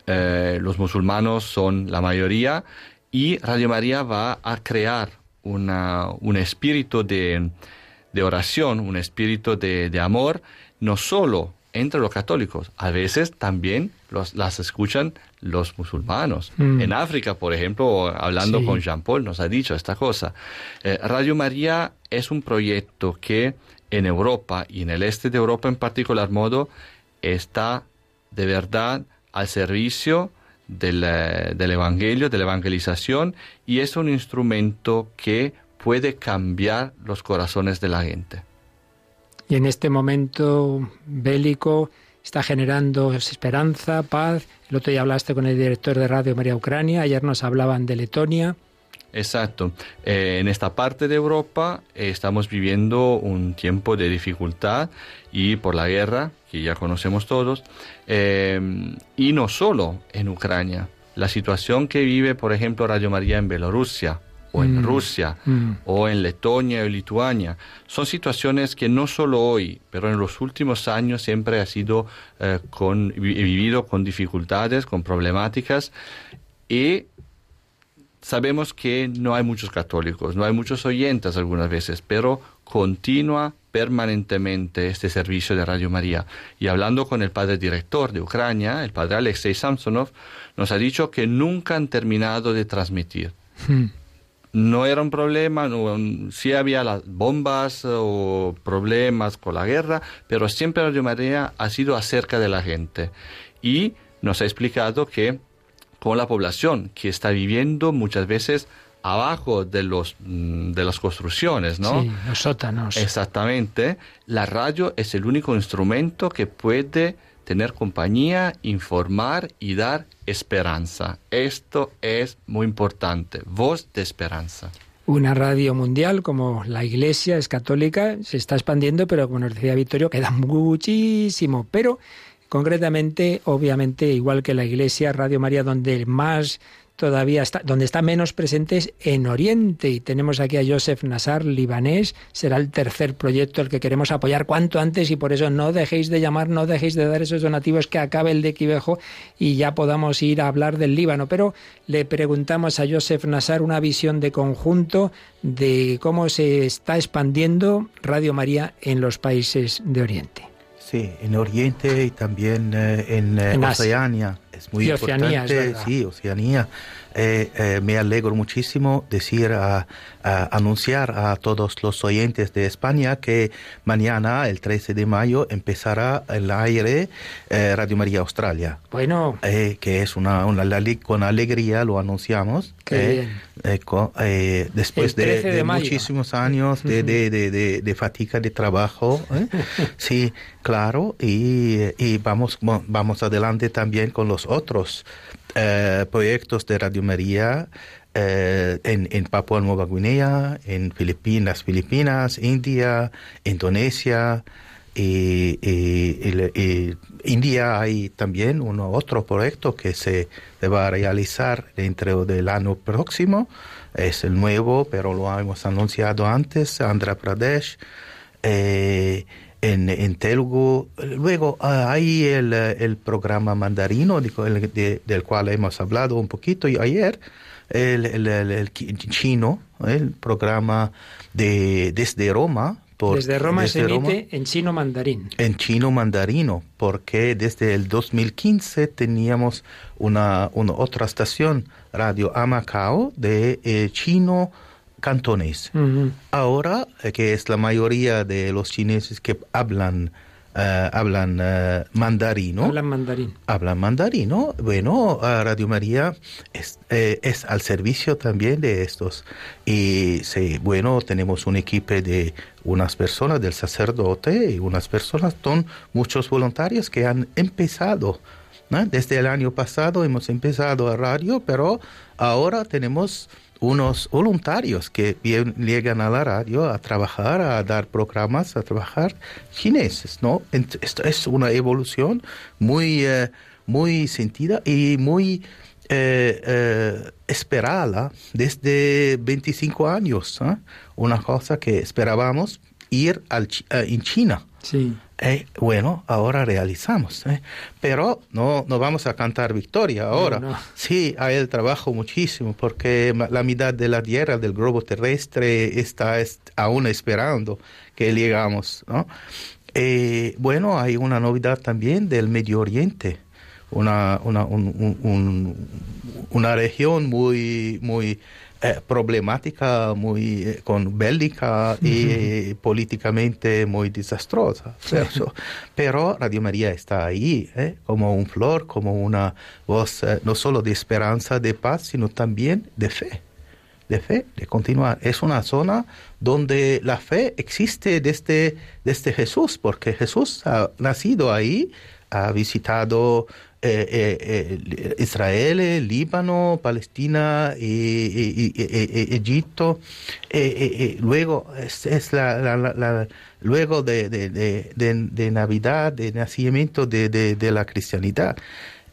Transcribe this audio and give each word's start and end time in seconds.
Los 0.08 0.80
musulmanos 0.80 1.44
son 1.44 1.92
la 1.92 2.02
mayoría 2.02 2.64
y 3.12 3.38
Radio 3.40 3.70
María 3.70 4.04
va 4.04 4.40
a 4.44 4.58
crear 4.58 5.10
una- 5.44 6.10
un 6.20 6.38
espíritu 6.38 7.04
de, 7.04 7.50
de 8.14 8.24
oración, 8.24 8.80
un 8.80 8.98
espíritu 8.98 9.58
de, 9.58 9.90
de 9.90 10.00
amor, 10.00 10.42
no 10.80 10.98
solo 10.98 11.54
entre 11.74 12.00
los 12.00 12.10
católicos, 12.10 12.72
a 12.78 12.90
veces 12.90 13.32
también 13.32 13.92
los, 14.10 14.34
las 14.34 14.60
escuchan 14.60 15.14
los 15.40 15.78
musulmanos. 15.78 16.52
Mm. 16.58 16.82
En 16.82 16.94
África, 16.94 17.36
por 17.36 17.54
ejemplo, 17.54 18.08
hablando 18.08 18.60
Sí. 18.60 18.66
con 18.66 18.80
Jean 18.82 19.02
Paul, 19.04 19.24
nos 19.24 19.40
ha 19.40 19.48
dicho 19.48 19.76
esta 19.76 19.96
cosa. 19.96 20.34
Eh, 20.84 20.98
Radio 21.04 21.36
María 21.36 21.92
es 22.10 22.32
un 22.32 22.42
proyecto 22.42 23.18
que 23.22 23.54
en 23.92 24.06
Europa 24.08 24.66
y 24.68 24.82
en 24.82 24.90
el 24.90 25.04
este 25.04 25.30
de 25.30 25.38
Europa 25.38 25.70
en 25.70 25.76
particular 25.76 26.30
modo 26.32 26.70
está 27.22 27.84
de 28.32 28.46
verdad 28.48 29.04
al 29.32 29.48
servicio 29.48 30.32
del, 30.70 31.02
del 31.02 31.72
Evangelio, 31.72 32.30
de 32.30 32.38
la 32.38 32.44
evangelización 32.46 33.36
y 33.66 33.80
es 33.80 33.98
un 33.98 34.08
instrumento 34.08 35.10
que 35.18 35.54
puede 35.84 36.16
cambiar 36.16 36.94
los 37.04 37.24
corazones 37.24 37.82
de 37.82 37.90
la 37.90 38.04
gente. 38.04 38.44
Y 39.50 39.56
en 39.56 39.66
este 39.66 39.90
momento 39.90 40.90
bélico 41.06 41.90
está 42.24 42.44
generando 42.44 43.14
esperanza, 43.14 44.04
paz. 44.04 44.46
El 44.70 44.78
otro 44.78 44.92
día 44.92 45.02
hablaste 45.02 45.34
con 45.34 45.48
el 45.48 45.58
director 45.58 45.98
de 45.98 46.08
Radio 46.08 46.36
María 46.36 46.56
Ucrania, 46.56 47.02
ayer 47.02 47.24
nos 47.24 47.44
hablaban 47.44 47.86
de 47.88 47.96
Letonia. 47.96 48.56
Exacto. 49.14 49.72
Eh, 50.06 50.38
en 50.40 50.48
esta 50.48 50.76
parte 50.76 51.08
de 51.08 51.16
Europa 51.16 51.82
eh, 51.96 52.10
estamos 52.10 52.48
viviendo 52.50 53.14
un 53.16 53.54
tiempo 53.56 53.98
de 53.98 54.08
dificultad 54.10 54.90
y 55.32 55.56
por 55.56 55.74
la 55.76 55.88
guerra, 55.88 56.32
que 56.52 56.62
ya 56.62 56.76
conocemos 56.76 57.26
todos, 57.26 57.64
eh, 58.08 58.60
y 59.18 59.34
no 59.34 59.48
solo 59.48 60.00
en 60.14 60.30
Ucrania. 60.30 60.88
La 61.16 61.28
situación 61.28 61.88
que 61.88 62.04
vive, 62.04 62.36
por 62.36 62.54
ejemplo, 62.54 62.88
Radio 62.88 63.10
María 63.10 63.38
en 63.38 63.48
Bielorrusia 63.50 64.20
o 64.52 64.64
en 64.64 64.82
Mm. 64.82 64.84
Rusia 64.84 65.38
Mm. 65.46 65.72
o 65.86 66.08
en 66.08 66.24
Letonia 66.24 66.82
o 66.84 66.88
Lituania, 66.90 67.58
son 67.88 68.06
situaciones 68.08 68.76
que 68.76 68.90
no 68.90 69.06
solo 69.06 69.42
hoy, 69.42 69.80
pero 69.92 70.10
en 70.12 70.18
los 70.18 70.42
últimos 70.42 70.88
años 70.88 71.22
siempre 71.22 71.60
ha 71.60 71.66
sido 71.68 72.08
con, 72.72 73.10
vi- 73.10 73.36
vivido 73.44 73.86
con 73.86 74.04
dificultades, 74.04 74.86
con 74.88 75.04
problemáticas 75.04 75.92
y 76.68 77.06
sabemos 78.22 78.74
que 78.74 79.08
no 79.08 79.36
hay 79.36 79.44
muchos 79.44 79.70
católicos, 79.70 80.36
no 80.36 80.44
hay 80.44 80.54
muchos 80.54 80.86
oyentes 80.86 81.38
algunas 81.38 81.70
veces, 81.70 82.02
pero 82.06 82.42
continúa 82.64 83.54
permanentemente 83.72 84.88
este 84.88 85.10
servicio 85.10 85.56
de 85.56 85.66
Radio 85.66 85.90
María. 85.90 86.26
Y 86.60 86.68
hablando 86.68 87.08
con 87.08 87.22
el 87.22 87.32
padre 87.32 87.58
director 87.58 88.12
de 88.12 88.22
Ucrania, 88.22 88.84
el 88.84 88.92
padre 88.92 89.16
Alexei 89.16 89.54
Samsonov, 89.54 90.10
nos 90.58 90.72
ha 90.72 90.78
dicho 90.78 91.12
que 91.12 91.28
nunca 91.28 91.76
han 91.76 91.88
terminado 91.88 92.54
de 92.54 92.66
transmitir. 92.66 93.34
Mm. 93.68 93.86
No 94.52 94.88
era 94.88 95.04
un 95.04 95.12
problema, 95.12 95.68
no, 95.68 96.32
sí 96.32 96.54
había 96.54 96.84
las 96.84 97.04
bombas 97.06 97.84
o 97.86 98.56
problemas 98.64 99.38
con 99.38 99.54
la 99.54 99.66
guerra, 99.66 100.02
pero 100.28 100.50
siempre 100.50 100.82
Radio 100.82 101.04
María 101.04 101.54
ha 101.60 101.70
sido 101.70 101.96
acerca 101.96 102.40
de 102.40 102.50
la 102.50 102.64
gente. 102.64 103.12
Y 103.62 103.94
nos 104.24 104.42
ha 104.42 104.46
explicado 104.46 105.06
que 105.06 105.40
con 106.00 106.18
la 106.18 106.28
población 106.28 106.92
que 106.94 107.10
está 107.10 107.30
viviendo 107.30 107.92
muchas 107.92 108.28
veces 108.28 108.68
abajo 109.02 109.66
de 109.66 109.84
los 109.84 110.16
mm, 110.20 110.72
de 110.72 110.84
las 110.84 111.00
construcciones, 111.00 111.80
¿no? 111.80 112.02
Sí, 112.02 112.12
los 112.28 112.40
sótanos. 112.40 112.98
Exactamente. 112.98 113.98
La 114.26 114.46
radio 114.46 114.94
es 114.98 115.16
el 115.16 115.26
único 115.26 115.56
instrumento 115.56 116.30
que 116.30 116.48
puede 116.48 117.16
tener 117.44 117.74
compañía, 117.74 118.54
informar 118.62 119.50
y 119.60 119.76
dar 119.76 120.06
esperanza. 120.26 121.18
Esto 121.32 121.92
es 122.02 122.38
muy 122.46 122.66
importante. 122.66 123.42
Voz 123.46 123.88
de 123.94 124.04
esperanza. 124.04 124.72
Una 125.08 125.34
radio 125.34 125.74
mundial 125.74 126.22
como 126.22 126.64
la 126.66 126.84
Iglesia 126.84 127.38
es 127.40 127.48
católica, 127.48 128.18
se 128.22 128.38
está 128.38 128.54
expandiendo, 128.54 129.08
pero 129.08 129.26
como 129.28 129.40
nos 129.40 129.56
decía 129.56 129.74
Vittorio, 129.74 130.12
queda 130.12 130.30
muchísimo. 130.30 131.66
Pero 131.72 131.98
concretamente, 132.50 133.42
obviamente, 133.46 134.12
igual 134.12 134.44
que 134.44 134.54
la 134.54 134.66
Iglesia, 134.66 135.14
Radio 135.14 135.40
María, 135.40 135.64
donde 135.64 136.06
más 136.06 136.60
todavía 137.00 137.44
está, 137.44 137.62
donde 137.64 137.86
está 137.86 138.02
menos 138.02 138.34
presente 138.34 138.78
es 138.78 138.94
en 139.00 139.26
Oriente. 139.26 139.90
Y 139.90 140.02
tenemos 140.02 140.42
aquí 140.42 140.58
a 140.58 140.66
Joseph 140.68 141.04
Nassar, 141.04 141.46
libanés. 141.46 142.14
Será 142.34 142.58
el 142.58 142.70
tercer 142.70 143.16
proyecto 143.16 143.62
el 143.62 143.70
que 143.70 143.80
queremos 143.80 144.12
apoyar 144.12 144.46
cuanto 144.46 144.80
antes 144.80 145.10
y 145.10 145.16
por 145.16 145.32
eso 145.32 145.50
no 145.50 145.72
dejéis 145.72 146.10
de 146.10 146.20
llamar, 146.20 146.50
no 146.50 146.68
dejéis 146.68 146.96
de 146.96 147.06
dar 147.06 147.22
esos 147.22 147.42
donativos 147.42 147.88
que 147.88 148.00
acabe 148.00 148.32
el 148.32 148.42
de 148.42 148.54
Quivejo 148.54 149.00
y 149.40 149.56
ya 149.56 149.76
podamos 149.76 150.22
ir 150.22 150.42
a 150.42 150.50
hablar 150.50 150.78
del 150.78 150.96
Líbano. 150.96 151.28
Pero 151.28 151.54
le 151.88 152.04
preguntamos 152.04 152.82
a 152.82 152.88
Joseph 152.88 153.24
Nassar 153.24 153.62
una 153.62 153.80
visión 153.80 154.20
de 154.20 154.34
conjunto 154.34 155.14
de 155.42 156.00
cómo 156.02 156.28
se 156.28 156.66
está 156.66 156.98
expandiendo 156.98 157.90
Radio 158.02 158.34
María 158.34 158.74
en 158.82 159.00
los 159.00 159.20
países 159.20 159.82
de 159.86 160.02
Oriente. 160.02 160.49
Sí, 160.90 161.12
en 161.22 161.36
Oriente 161.36 162.04
y 162.04 162.10
también 162.10 162.74
eh, 162.74 163.06
en, 163.18 163.38
eh, 163.38 163.54
En 163.54 163.64
Asia. 163.64 163.84
Oceanía. 163.86 164.40
Es 164.52 164.74
muy 164.74 164.88
Y 164.88 164.92
Oceanía, 164.92 165.46
es 165.46 165.52
importante. 165.52 165.86
sí, 165.86 166.04
Oceanía. 166.04 166.68
Eh, 167.16 167.50
eh, 167.56 167.80
me 167.84 167.98
alegro 167.98 168.36
muchísimo 168.36 169.06
decir, 169.10 169.52
a, 169.54 169.88
a 170.24 170.56
anunciar 170.56 171.12
a 171.18 171.36
todos 171.38 171.82
los 171.82 172.04
oyentes 172.04 172.54
de 172.54 172.66
España 172.66 173.16
que 173.18 173.52
mañana, 173.86 174.48
el 174.48 174.62
13 174.62 174.94
de 174.94 175.06
mayo, 175.06 175.48
empezará 175.50 176.24
el 176.30 176.52
aire 176.52 177.10
eh, 177.50 177.76
Radio 177.76 177.98
María 177.98 178.20
Australia. 178.20 178.78
Bueno, 178.92 179.38
Eh, 179.42 179.78
que 179.80 180.02
es 180.02 180.16
una, 180.16 180.46
una 180.46 180.64
con 181.04 181.24
alegría 181.24 181.84
lo 181.84 182.00
anunciamos 182.00 182.74
eh, 182.92 183.28
bien. 183.64 183.78
co- 183.80 184.12
eh, 184.20 184.70
después 184.74 185.16
de, 185.16 185.24
13 185.24 185.48
de 185.50 185.56
de 185.58 185.64
muchísimos 185.64 186.34
años 186.34 186.84
de, 186.84 187.04
de, 187.04 187.30
de, 187.30 187.52
de- 187.52 187.82
de 187.82 187.96
fatiga 187.96 188.40
de 188.40 188.50
trabajo 188.52 189.22
sí 189.98 190.34
claro 190.62 191.16
y, 191.20 191.80
y 191.98 192.18
vamos 192.20 192.58
mo- 192.62 192.84
vamos 192.88 193.24
adelante 193.24 193.70
también 193.70 194.12
con 194.12 194.28
los 194.28 194.46
otros 194.46 195.06
eh, 195.62 196.06
proyectos 196.10 196.66
de 196.66 196.78
Radio 196.78 197.04
María 197.04 197.68
eh, 198.14 198.80
en, 198.84 199.10
en 199.12 199.26
Papua 199.26 199.60
Nueva 199.60 199.86
Guinea, 199.86 200.58
en 200.66 200.92
Filipinas, 200.92 201.64
Filipinas, 201.64 202.38
India, 202.38 203.12
Indonesia, 203.44 204.46
y, 204.96 205.60
India 207.24 207.80
hay 207.80 208.10
también 208.10 208.62
un 208.62 208.80
otro 208.80 209.26
proyecto 209.26 209.76
que 209.76 209.94
se 209.94 210.28
va 210.64 210.88
a 210.88 210.92
realizar 210.92 211.66
dentro 211.76 212.26
del 212.26 212.50
año 212.50 212.76
próximo. 212.76 213.48
Es 213.94 214.24
el 214.24 214.40
nuevo, 214.40 214.86
pero 214.86 215.14
lo 215.14 215.38
hemos 215.38 215.66
anunciado 215.66 216.26
antes, 216.26 216.82
Andhra 216.82 217.16
Pradesh. 217.16 217.78
eh, 218.44 219.26
en, 219.62 219.90
en 219.90 220.16
Telugu. 220.16 220.88
Luego 220.98 221.58
ah, 221.60 221.92
hay 221.92 222.24
el, 222.26 222.54
eh, 222.54 222.78
el 222.80 222.98
programa 222.98 223.56
mandarino 223.56 224.20
de- 224.22 225.02
del 225.06 225.24
cual 225.24 225.50
hemos 225.50 225.80
hablado 225.82 226.16
un 226.16 226.28
poquito 226.28 226.68
y 226.68 226.78
ayer, 226.78 227.20
el, 227.70 228.06
el- 228.06 228.28
chino, 228.98 229.60
el 229.86 230.12
programa 230.12 230.92
de 231.34 231.92
desde 231.94 232.32
Roma. 232.34 232.78
por- 232.98 233.16
desde 233.18 233.38
Roma 233.40 233.68
se 233.68 233.84
desde 233.84 233.96
emite 233.96 234.36
en 234.36 234.44
chino 234.46 234.74
mandarín. 234.74 235.30
en 235.38 235.56
chino 235.56 235.90
mandarino, 235.92 236.64
porque 236.78 237.36
desde 237.36 237.74
el 237.76 237.88
2015 237.88 238.88
teníamos 238.88 239.64
una, 239.98 240.50
una 240.54 240.74
otra 240.74 241.06
estación, 241.06 241.66
Radio 241.94 242.36
Amacao, 242.36 243.14
de 243.16 243.60
eh, 243.64 243.90
chino 243.92 244.52
cantonés. 245.00 245.72
Ujú. 245.74 246.12
Ahora, 246.32 246.88
eh, 247.04 247.12
que 247.12 247.34
es 247.34 247.50
la 247.50 247.58
mayoría 247.58 248.24
de 248.24 248.52
los 248.54 248.72
chineses 248.72 249.20
que 249.22 249.40
hablan, 249.54 250.12
eh, 250.56 250.90
hablan 250.92 251.40
eh, 251.42 251.86
mandarino, 251.94 252.66
Hablan 252.66 252.86
mandarín. 252.86 253.34
hablan 253.48 253.78
mandarino, 253.78 254.56
bueno, 254.62 255.20
Radio 255.22 255.68
María 255.68 256.16
es, 256.54 256.80
eh, 256.90 257.20
es 257.22 257.46
al 257.46 257.62
servicio 257.62 258.18
también 258.18 258.60
de 258.60 258.82
estos. 258.84 259.24
Y 259.66 260.22
sí, 260.24 260.58
bueno, 260.62 261.02
tenemos 261.02 261.46
un 261.48 261.56
equipo 261.56 261.94
de 261.94 262.34
unas 262.64 262.96
personas 262.96 263.40
del 263.42 263.54
sacerdote 263.54 264.52
y 264.52 264.60
unas 264.60 264.88
personas, 264.88 265.36
son 265.44 265.66
muchos 265.94 266.30
voluntarios 266.30 266.90
que 266.90 267.06
han 267.06 267.28
empezado. 267.36 268.20
¿no? 268.72 268.86
Desde 268.86 269.18
el 269.18 269.28
año 269.28 269.52
pasado 269.52 270.04
hemos 270.04 270.30
empezado 270.30 270.90
a 270.90 270.98
radio, 270.98 271.40
pero 271.46 271.80
ahora 272.18 272.66
tenemos 272.66 273.30
unos 273.60 274.10
voluntarios 274.10 274.90
que 274.90 275.18
llegan 275.24 276.02
a 276.02 276.10
la 276.10 276.24
radio 276.24 276.70
a 276.70 276.78
trabajar, 276.80 277.42
a 277.42 277.64
dar 277.64 277.88
programas, 277.88 278.56
a 278.56 278.62
trabajar 278.62 279.16
chineses, 279.52 280.20
¿no? 280.22 280.42
Esto 280.52 281.04
es 281.04 281.28
una 281.28 281.52
evolución 281.52 282.24
muy, 282.58 283.06
eh, 283.06 283.32
muy 283.66 284.08
sentida 284.08 284.62
y 284.66 284.98
muy 284.98 285.44
eh, 285.92 286.40
eh, 286.46 287.12
esperada 287.28 288.12
desde 288.34 289.18
25 289.18 289.90
años. 289.90 290.40
¿ah? 290.40 290.60
Una 290.96 291.20
cosa 291.20 291.58
que 291.58 291.80
esperábamos 291.80 292.62
ir 292.92 293.24
al, 293.30 293.48
eh, 293.72 293.86
en 293.88 294.02
China. 294.02 294.46
Sí. 294.62 294.96
Eh, 295.22 295.46
bueno, 295.60 296.04
ahora 296.08 296.46
realizamos, 296.46 297.26
¿eh? 297.26 297.42
pero 297.82 298.22
no, 298.32 298.64
no 298.70 298.80
vamos 298.80 299.06
a 299.06 299.16
cantar 299.16 299.54
victoria 299.54 300.04
ahora. 300.08 300.40
no. 300.40 300.58
Sí, 300.76 301.14
hay 301.20 301.36
el 301.36 301.50
trabajo 301.50 301.94
muchísimo 301.94 302.54
porque 302.54 303.14
la 303.30 303.44
mitad 303.44 303.74
de 303.74 303.90
la 303.90 304.02
Tierra, 304.02 304.38
del 304.38 304.54
globo 304.54 304.82
terrestre, 304.82 305.80
está 305.82 306.22
es- 306.22 306.40
aún 306.56 306.88
esperando 306.88 307.60
que 307.96 308.14
llegamos. 308.14 308.86
¿no? 308.88 309.08
Eh, 309.74 310.36
bueno, 310.38 310.80
hay 310.80 310.96
una 310.96 311.20
novedad 311.20 311.60
también 311.60 312.08
del 312.08 312.30
Medio 312.30 312.62
Oriente, 312.62 313.18
una, 313.72 314.22
una, 314.24 314.46
un- 314.46 314.68
un- 314.80 315.00
un- 315.04 315.68
una 316.32 316.56
región 316.56 317.08
muy, 317.08 317.78
muy 317.82 318.20
eh, 318.62 318.82
problemática, 318.86 319.94
muy 319.96 320.44
eh, 320.44 320.62
con 320.64 320.98
bélica 320.98 321.78
y 321.82 322.10
eh, 322.10 322.56
políticamente 322.62 323.66
muy 323.66 323.90
desastrosa. 323.90 324.76
Pero, 324.90 325.34
pero 325.76 326.18
Radio 326.20 326.42
María 326.42 326.72
está 326.72 327.06
ahí, 327.06 327.50
¿eh? 327.56 327.76
como 327.86 328.14
un 328.14 328.26
flor, 328.26 328.68
como 328.68 328.94
una 328.94 329.34
voz 329.66 330.04
eh, 330.04 330.20
no 330.24 330.36
solo 330.36 330.62
de 330.62 330.72
esperanza, 330.72 331.40
de 331.40 331.54
paz, 331.54 331.84
sino 331.84 332.10
también 332.10 332.70
de 332.76 332.90
fe 332.90 333.22
de 333.88 334.00
fe, 334.00 334.28
de 334.36 334.46
continuar. 334.46 335.00
Es 335.02 335.24
una 335.24 335.42
zona 335.42 335.86
donde 336.20 336.80
la 336.84 336.98
fe 336.98 337.34
existe 337.38 338.00
desde, 338.02 338.56
desde 338.84 339.14
Jesús, 339.14 339.58
porque 339.58 339.94
Jesús 339.94 340.46
ha 340.46 340.70
nacido 340.78 341.34
ahí, 341.34 341.72
ha 342.12 342.32
visitado 342.32 343.26
eh, 343.62 343.88
eh, 343.92 344.58
eh, 344.78 344.96
Israel, 345.00 345.86
Líbano, 345.86 346.62
Palestina, 346.64 347.54
Egipto. 349.20 349.82
Luego 351.02 351.46
es, 351.58 352.14
la, 352.14 353.08
luego 353.42 353.84
de, 353.84 354.08
de- 354.10 354.30
de- 354.76 355.32
Navidad, 355.32 355.92
de 355.92 356.14
nacimiento 356.14 356.86
de, 356.86 357.38
la 357.52 357.66
cristianidad. 357.66 358.38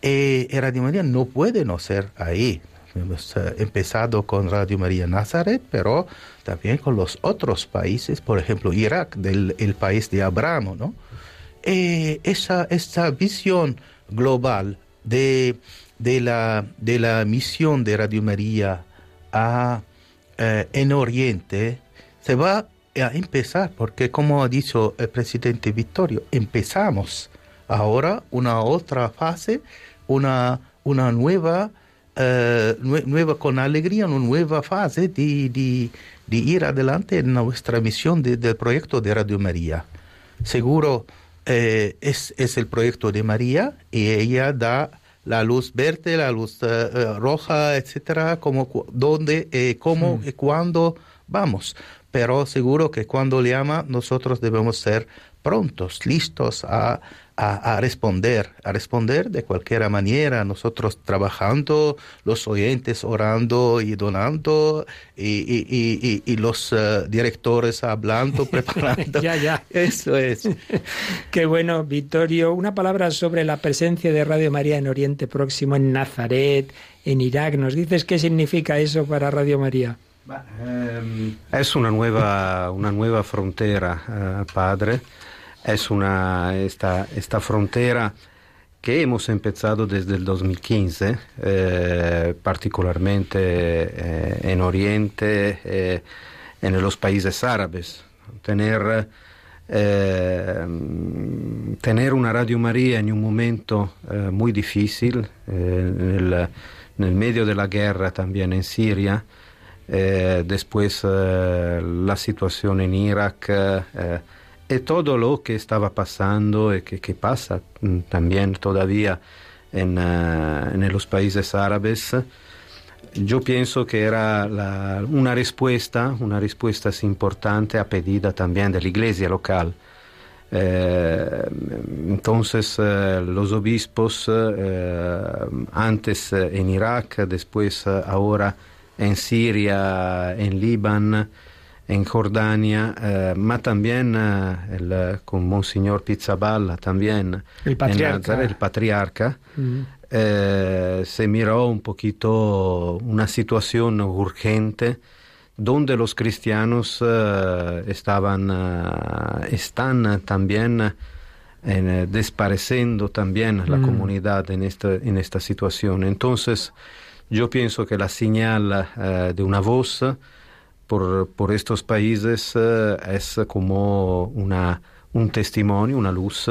Radio 0.03 0.83
María 0.83 1.05
no 1.05 1.27
puede 1.27 1.65
no 1.65 1.79
ser 1.79 2.09
ahí. 2.17 2.61
Hemos 2.97 3.35
empezado 3.59 4.25
con 4.25 4.51
Radio 4.51 4.79
María 4.79 5.07
Nazaret, 5.07 5.63
pero 5.71 6.09
también 6.43 6.79
con 6.79 6.97
los 6.97 7.19
otros 7.21 7.67
países, 7.67 8.21
por 8.21 8.39
ejemplo, 8.41 8.73
Irak, 8.73 9.15
del 9.17 9.55
el 9.59 9.75
país 9.75 10.11
de 10.11 10.23
Abraham, 10.25 10.77
¿no? 10.77 10.93
Esa, 11.63 12.67
esa 12.71 13.11
visión 13.11 13.77
global 14.11 14.79
de, 15.05 15.57
de, 15.99 16.21
la, 16.21 16.67
de 16.79 16.99
la 16.99 17.25
misión 17.25 17.85
de 17.85 17.97
Radio 17.97 18.23
María 18.23 18.85
a, 19.33 19.83
eh, 20.39 20.69
en 20.73 20.93
Oriente 20.93 21.79
se 22.21 22.35
va 22.35 22.59
a 22.97 23.11
empezar, 23.13 23.71
porque 23.77 24.11
como 24.11 24.43
ha 24.43 24.49
dicho 24.49 24.95
el 24.99 25.09
presidente 25.11 25.71
Vittorio, 25.73 26.23
empezamos 26.33 27.29
ahora 27.69 28.23
una 28.31 28.61
otra 28.61 29.11
fase, 29.11 29.61
una, 30.07 30.61
una 30.83 31.13
nueva, 31.13 31.71
eh, 32.17 32.75
nue- 32.81 33.05
nueva 33.05 33.39
con 33.39 33.59
alegría, 33.59 34.07
una 34.07 34.19
nueva 34.25 34.63
fase 34.63 35.09
de, 35.09 35.49
de- 35.51 35.91
ir 36.37 36.65
adelante 36.65 37.19
en 37.19 37.33
nuestra 37.35 37.81
misión 37.81 38.23
de- 38.23 38.37
del 38.39 38.57
proyecto 38.57 39.01
de 39.01 39.13
Radio 39.15 39.39
María. 39.39 39.85
Seguro 40.43 41.07
eh, 41.47 41.97
es, 42.01 42.35
es 42.37 42.57
el 42.57 42.67
proyecto 42.67 43.13
de 43.13 43.23
María 43.23 43.79
y 43.91 44.11
ella 44.11 44.53
da 44.53 44.91
la 45.25 45.43
luz 45.43 45.73
verde, 45.75 46.17
la 46.17 46.31
luz 46.31 46.59
eh, 46.63 47.15
roja, 47.19 47.77
etcétera, 47.77 48.39
como 48.39 48.87
dónde, 48.93 49.49
eh, 49.53 49.77
cómo 49.79 50.21
y 50.25 50.33
cuándo 50.33 50.97
vamos. 51.27 51.77
Pero 52.11 52.47
seguro 52.47 52.91
que 52.91 53.07
cuando 53.07 53.43
le 53.43 53.55
ama, 53.55 53.85
nosotros 53.89 54.41
debemos 54.41 54.79
ser 54.79 55.07
prontos, 55.43 56.07
listos 56.07 56.65
a, 56.65 57.01
a, 57.37 57.77
a 57.77 57.81
responder, 57.81 58.51
a 58.65 58.73
responder 58.73 59.31
de 59.31 59.45
cualquier 59.45 59.89
manera, 59.91 60.45
nosotros 60.45 60.99
trabajando, 61.05 61.97
los 62.25 62.49
oyentes 62.49 63.05
orando 63.05 63.81
y 63.83 63.95
donando, 63.95 64.87
y, 65.17 65.41
y- 65.41 65.67
y- 65.69 66.23
y- 66.27 66.33
y 66.33 66.37
los 66.37 66.73
eh, 66.73 67.05
directores 67.09 67.85
hablando, 67.85 68.47
preparando. 68.51 69.21
ya, 69.21 69.37
ya. 69.37 69.63
Eso 69.71 70.17
es. 70.17 70.49
Qué 71.31 71.47
bueno, 71.47 71.85
Vittorio. 71.85 72.55
Una 72.55 72.75
palabra 72.75 73.11
sobre 73.11 73.45
la 73.45 73.59
presencia 73.59 74.13
de 74.13 74.25
Radio 74.25 74.51
María 74.51 74.79
en 74.79 74.89
Oriente 74.89 75.27
Próximo, 75.27 75.77
en 75.77 75.93
Nazaret, 75.93 76.73
en 77.05 77.21
Irak. 77.21 77.55
¿Nos 77.57 77.75
dices 77.75 78.05
qué 78.05 78.19
significa 78.19 78.79
eso 78.79 79.05
para 79.05 79.31
Radio 79.31 79.59
María? 79.59 79.99
Es 81.53 81.77
una 81.77 81.91
nueva, 81.91 82.71
una 82.73 82.91
nueva 82.91 83.23
frontera, 83.23 84.03
eh, 84.09 84.45
padre. 84.53 85.01
Es 85.67 85.91
una, 85.91 86.57
esta, 86.57 87.09
esta 87.17 87.41
frontera 87.41 88.15
que 88.81 89.03
hemos 89.03 89.29
empezado 89.29 89.89
desde 89.89 90.15
el 90.15 90.25
2015, 90.25 91.19
eh, 91.43 92.35
particularmente 92.41 93.39
eh, 93.41 94.39
en 94.45 94.61
Oriente, 94.61 95.59
eh, 95.65 96.03
en 96.63 96.81
los 96.81 96.97
países 96.97 97.43
árabes. 97.43 98.05
Tener, 98.43 99.09
eh, 99.69 100.67
tener 101.81 102.15
una 102.15 102.33
Radio 102.33 102.61
María 102.61 103.01
en 103.01 103.11
un 103.11 103.21
momento 103.21 103.95
muy 104.31 104.53
difícil, 104.53 105.27
eh, 105.49 105.93
nel, 105.99 106.49
nel 106.97 107.13
medio 107.13 107.45
de 107.45 107.57
la 107.57 107.67
guerra 107.67 108.13
también 108.13 108.53
en 108.53 108.63
Siria, 108.63 109.25
después 109.89 111.03
la 111.05 112.17
situación 112.17 112.81
en 112.81 112.95
Irak 112.95 113.51
todo 114.85 115.17
lo 115.17 115.43
que 115.43 115.55
estaba 115.55 115.91
pasando 115.91 116.75
y 116.75 116.83
que, 116.83 117.01
que 117.01 117.15
pasa 117.15 117.61
también 118.09 118.55
todavía 118.55 119.21
eh, 119.73 119.81
en 119.81 120.93
los 120.93 121.07
países 121.07 121.55
árabes. 121.55 122.17
Yo 123.15 123.41
pienso 123.41 123.87
que 123.87 124.03
era 124.03 124.47
una 125.09 125.35
respuesta, 125.35 126.15
una 126.21 126.39
respuesta 126.39 126.91
importante 127.03 127.79
a 127.79 127.89
pedida 127.89 128.33
también 128.33 128.73
de 128.73 128.81
la 128.81 128.89
iglesia 128.89 129.29
local. 129.29 129.73
Eh, 130.51 131.49
entonces 132.09 132.77
eh, 132.79 133.21
los 133.27 133.53
obispos, 133.53 134.27
eh, 134.29 135.33
antes 135.73 136.33
eh, 136.33 136.51
en 136.53 136.71
Irak, 136.71 137.27
después 137.27 137.85
eh, 137.87 138.03
ahora 138.07 138.55
en 138.97 139.17
Siria, 139.17 140.37
en 140.37 140.61
Líbano, 140.61 141.27
en 141.89 142.05
Jordania, 142.05 142.95
eh, 143.01 143.35
ma 143.37 143.59
también 143.59 144.15
eh, 144.17 144.57
el, 144.77 145.21
con 145.25 145.47
Monseñor 145.49 146.03
Pizzaballa, 146.03 146.77
también 146.77 147.43
El 147.65 147.73
en 147.73 147.79
patriarca. 147.79 148.19
Nazaret, 148.19 148.51
el 148.51 148.57
patriarca, 148.57 149.39
Mm. 149.57 149.81
eh, 150.11 151.03
se 151.07 151.29
miró 151.29 151.67
un 151.69 151.81
poquito 151.81 152.99
una 153.05 153.27
situación 153.27 154.01
urgente 154.01 154.99
donde 155.57 155.97
los 155.97 156.15
cristianos 156.15 156.99
eh, 157.01 157.85
estaban, 157.87 158.51
están 159.51 160.21
también 160.25 160.95
en- 161.65 162.11
despareciendo 162.13 163.09
también 163.09 163.63
la 163.69 163.79
Mm. 163.79 163.83
comunidad 163.83 164.51
en 164.51 164.63
esta, 164.63 164.95
en 164.95 165.19
esta 165.19 165.41
situación. 165.41 166.05
Entonces, 166.05 166.73
yo 167.31 167.49
pienso 167.51 167.87
que 167.87 167.97
la 167.99 168.09
señal 168.09 168.87
de 169.35 169.43
una 169.43 169.61
voz 169.61 170.05
por, 170.87 171.29
por 171.29 171.53
estos 171.53 171.83
países 171.83 172.53
eh, 172.55 172.97
es 173.09 173.41
como 173.47 174.25
una, 174.25 174.81
un 175.13 175.31
testimonio, 175.31 175.99
una 175.99 176.13
luz, 176.13 176.51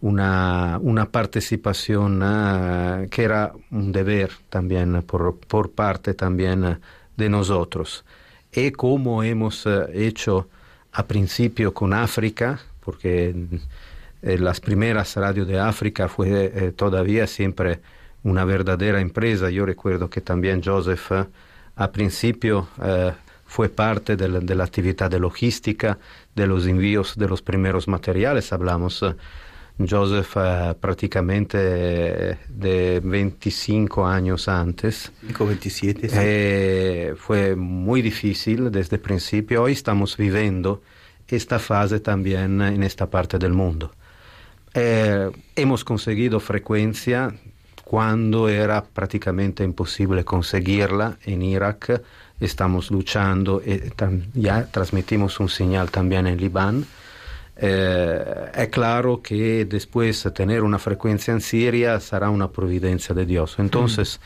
una, 0.00 0.78
una 0.80 1.10
participación 1.10 2.20
eh, 2.24 3.08
que 3.10 3.22
era 3.22 3.52
un 3.70 3.92
deber 3.92 4.30
también 4.48 5.02
por, 5.02 5.38
por 5.38 5.70
parte 5.70 6.14
también 6.14 6.64
eh, 6.64 6.78
de 7.16 7.28
nosotros. 7.28 8.04
Y 8.52 8.70
como 8.72 9.22
hemos 9.22 9.66
hecho 9.92 10.48
a 10.92 11.06
principio 11.06 11.72
con 11.72 11.92
África, 11.92 12.58
porque 12.80 13.32
las 14.22 14.60
primeras 14.60 15.14
radios 15.14 15.46
de 15.46 15.60
África 15.60 16.08
fue 16.08 16.72
todavía 16.76 17.28
siempre 17.28 17.80
una 18.22 18.44
verdadera 18.44 19.00
empresa. 19.00 19.50
Yo 19.50 19.64
recuerdo 19.66 20.10
que 20.10 20.20
también 20.20 20.62
Joseph 20.62 21.12
eh, 21.12 21.26
a 21.76 21.92
principio 21.92 22.68
fue 23.50 23.68
parte 23.68 24.14
de 24.14 24.28
la, 24.28 24.38
de 24.38 24.54
la 24.54 24.62
actividad 24.62 25.10
de 25.10 25.18
logística, 25.18 25.98
de 26.36 26.46
los 26.46 26.68
envíos 26.68 27.16
de 27.16 27.26
los 27.26 27.42
primeros 27.42 27.88
materiales. 27.88 28.52
Hablamos, 28.52 29.02
eh, 29.02 29.16
Joseph, 29.76 30.36
eh, 30.36 30.74
prácticamente 30.80 31.58
eh, 31.58 32.38
de 32.48 33.00
25 33.02 34.06
años 34.06 34.46
antes. 34.46 35.10
27, 35.36 36.08
sí. 36.08 36.16
Eh, 36.16 37.14
fue 37.16 37.56
muy 37.56 38.02
difícil 38.02 38.70
desde 38.70 38.96
el 38.96 39.02
principio. 39.02 39.64
Hoy 39.64 39.72
estamos 39.72 40.16
viviendo 40.16 40.80
esta 41.26 41.58
fase 41.58 41.98
también 41.98 42.62
en 42.62 42.84
esta 42.84 43.10
parte 43.10 43.36
del 43.36 43.52
mundo. 43.52 43.90
Eh, 44.74 45.28
hemos 45.56 45.82
conseguido 45.82 46.38
frecuencia 46.38 47.34
cuando 47.82 48.48
era 48.48 48.84
prácticamente 48.84 49.64
imposible 49.64 50.24
conseguirla 50.24 51.18
en 51.24 51.42
Irak. 51.42 52.00
Estamos 52.40 52.90
luchando 52.90 53.60
y 53.64 53.90
tam- 53.90 54.24
ya 54.34 54.64
transmitimos 54.66 55.38
un 55.40 55.48
señal 55.48 55.90
también 55.90 56.26
en 56.26 56.38
Libán. 56.38 56.86
Eh, 57.56 58.50
es 58.54 58.68
claro 58.68 59.20
que 59.22 59.66
después 59.66 60.26
tener 60.34 60.62
una 60.62 60.78
frecuencia 60.78 61.32
en 61.34 61.40
Siria 61.42 62.00
será 62.00 62.30
una 62.30 62.48
providencia 62.48 63.14
de 63.14 63.26
Dios. 63.26 63.56
Entonces, 63.58 64.20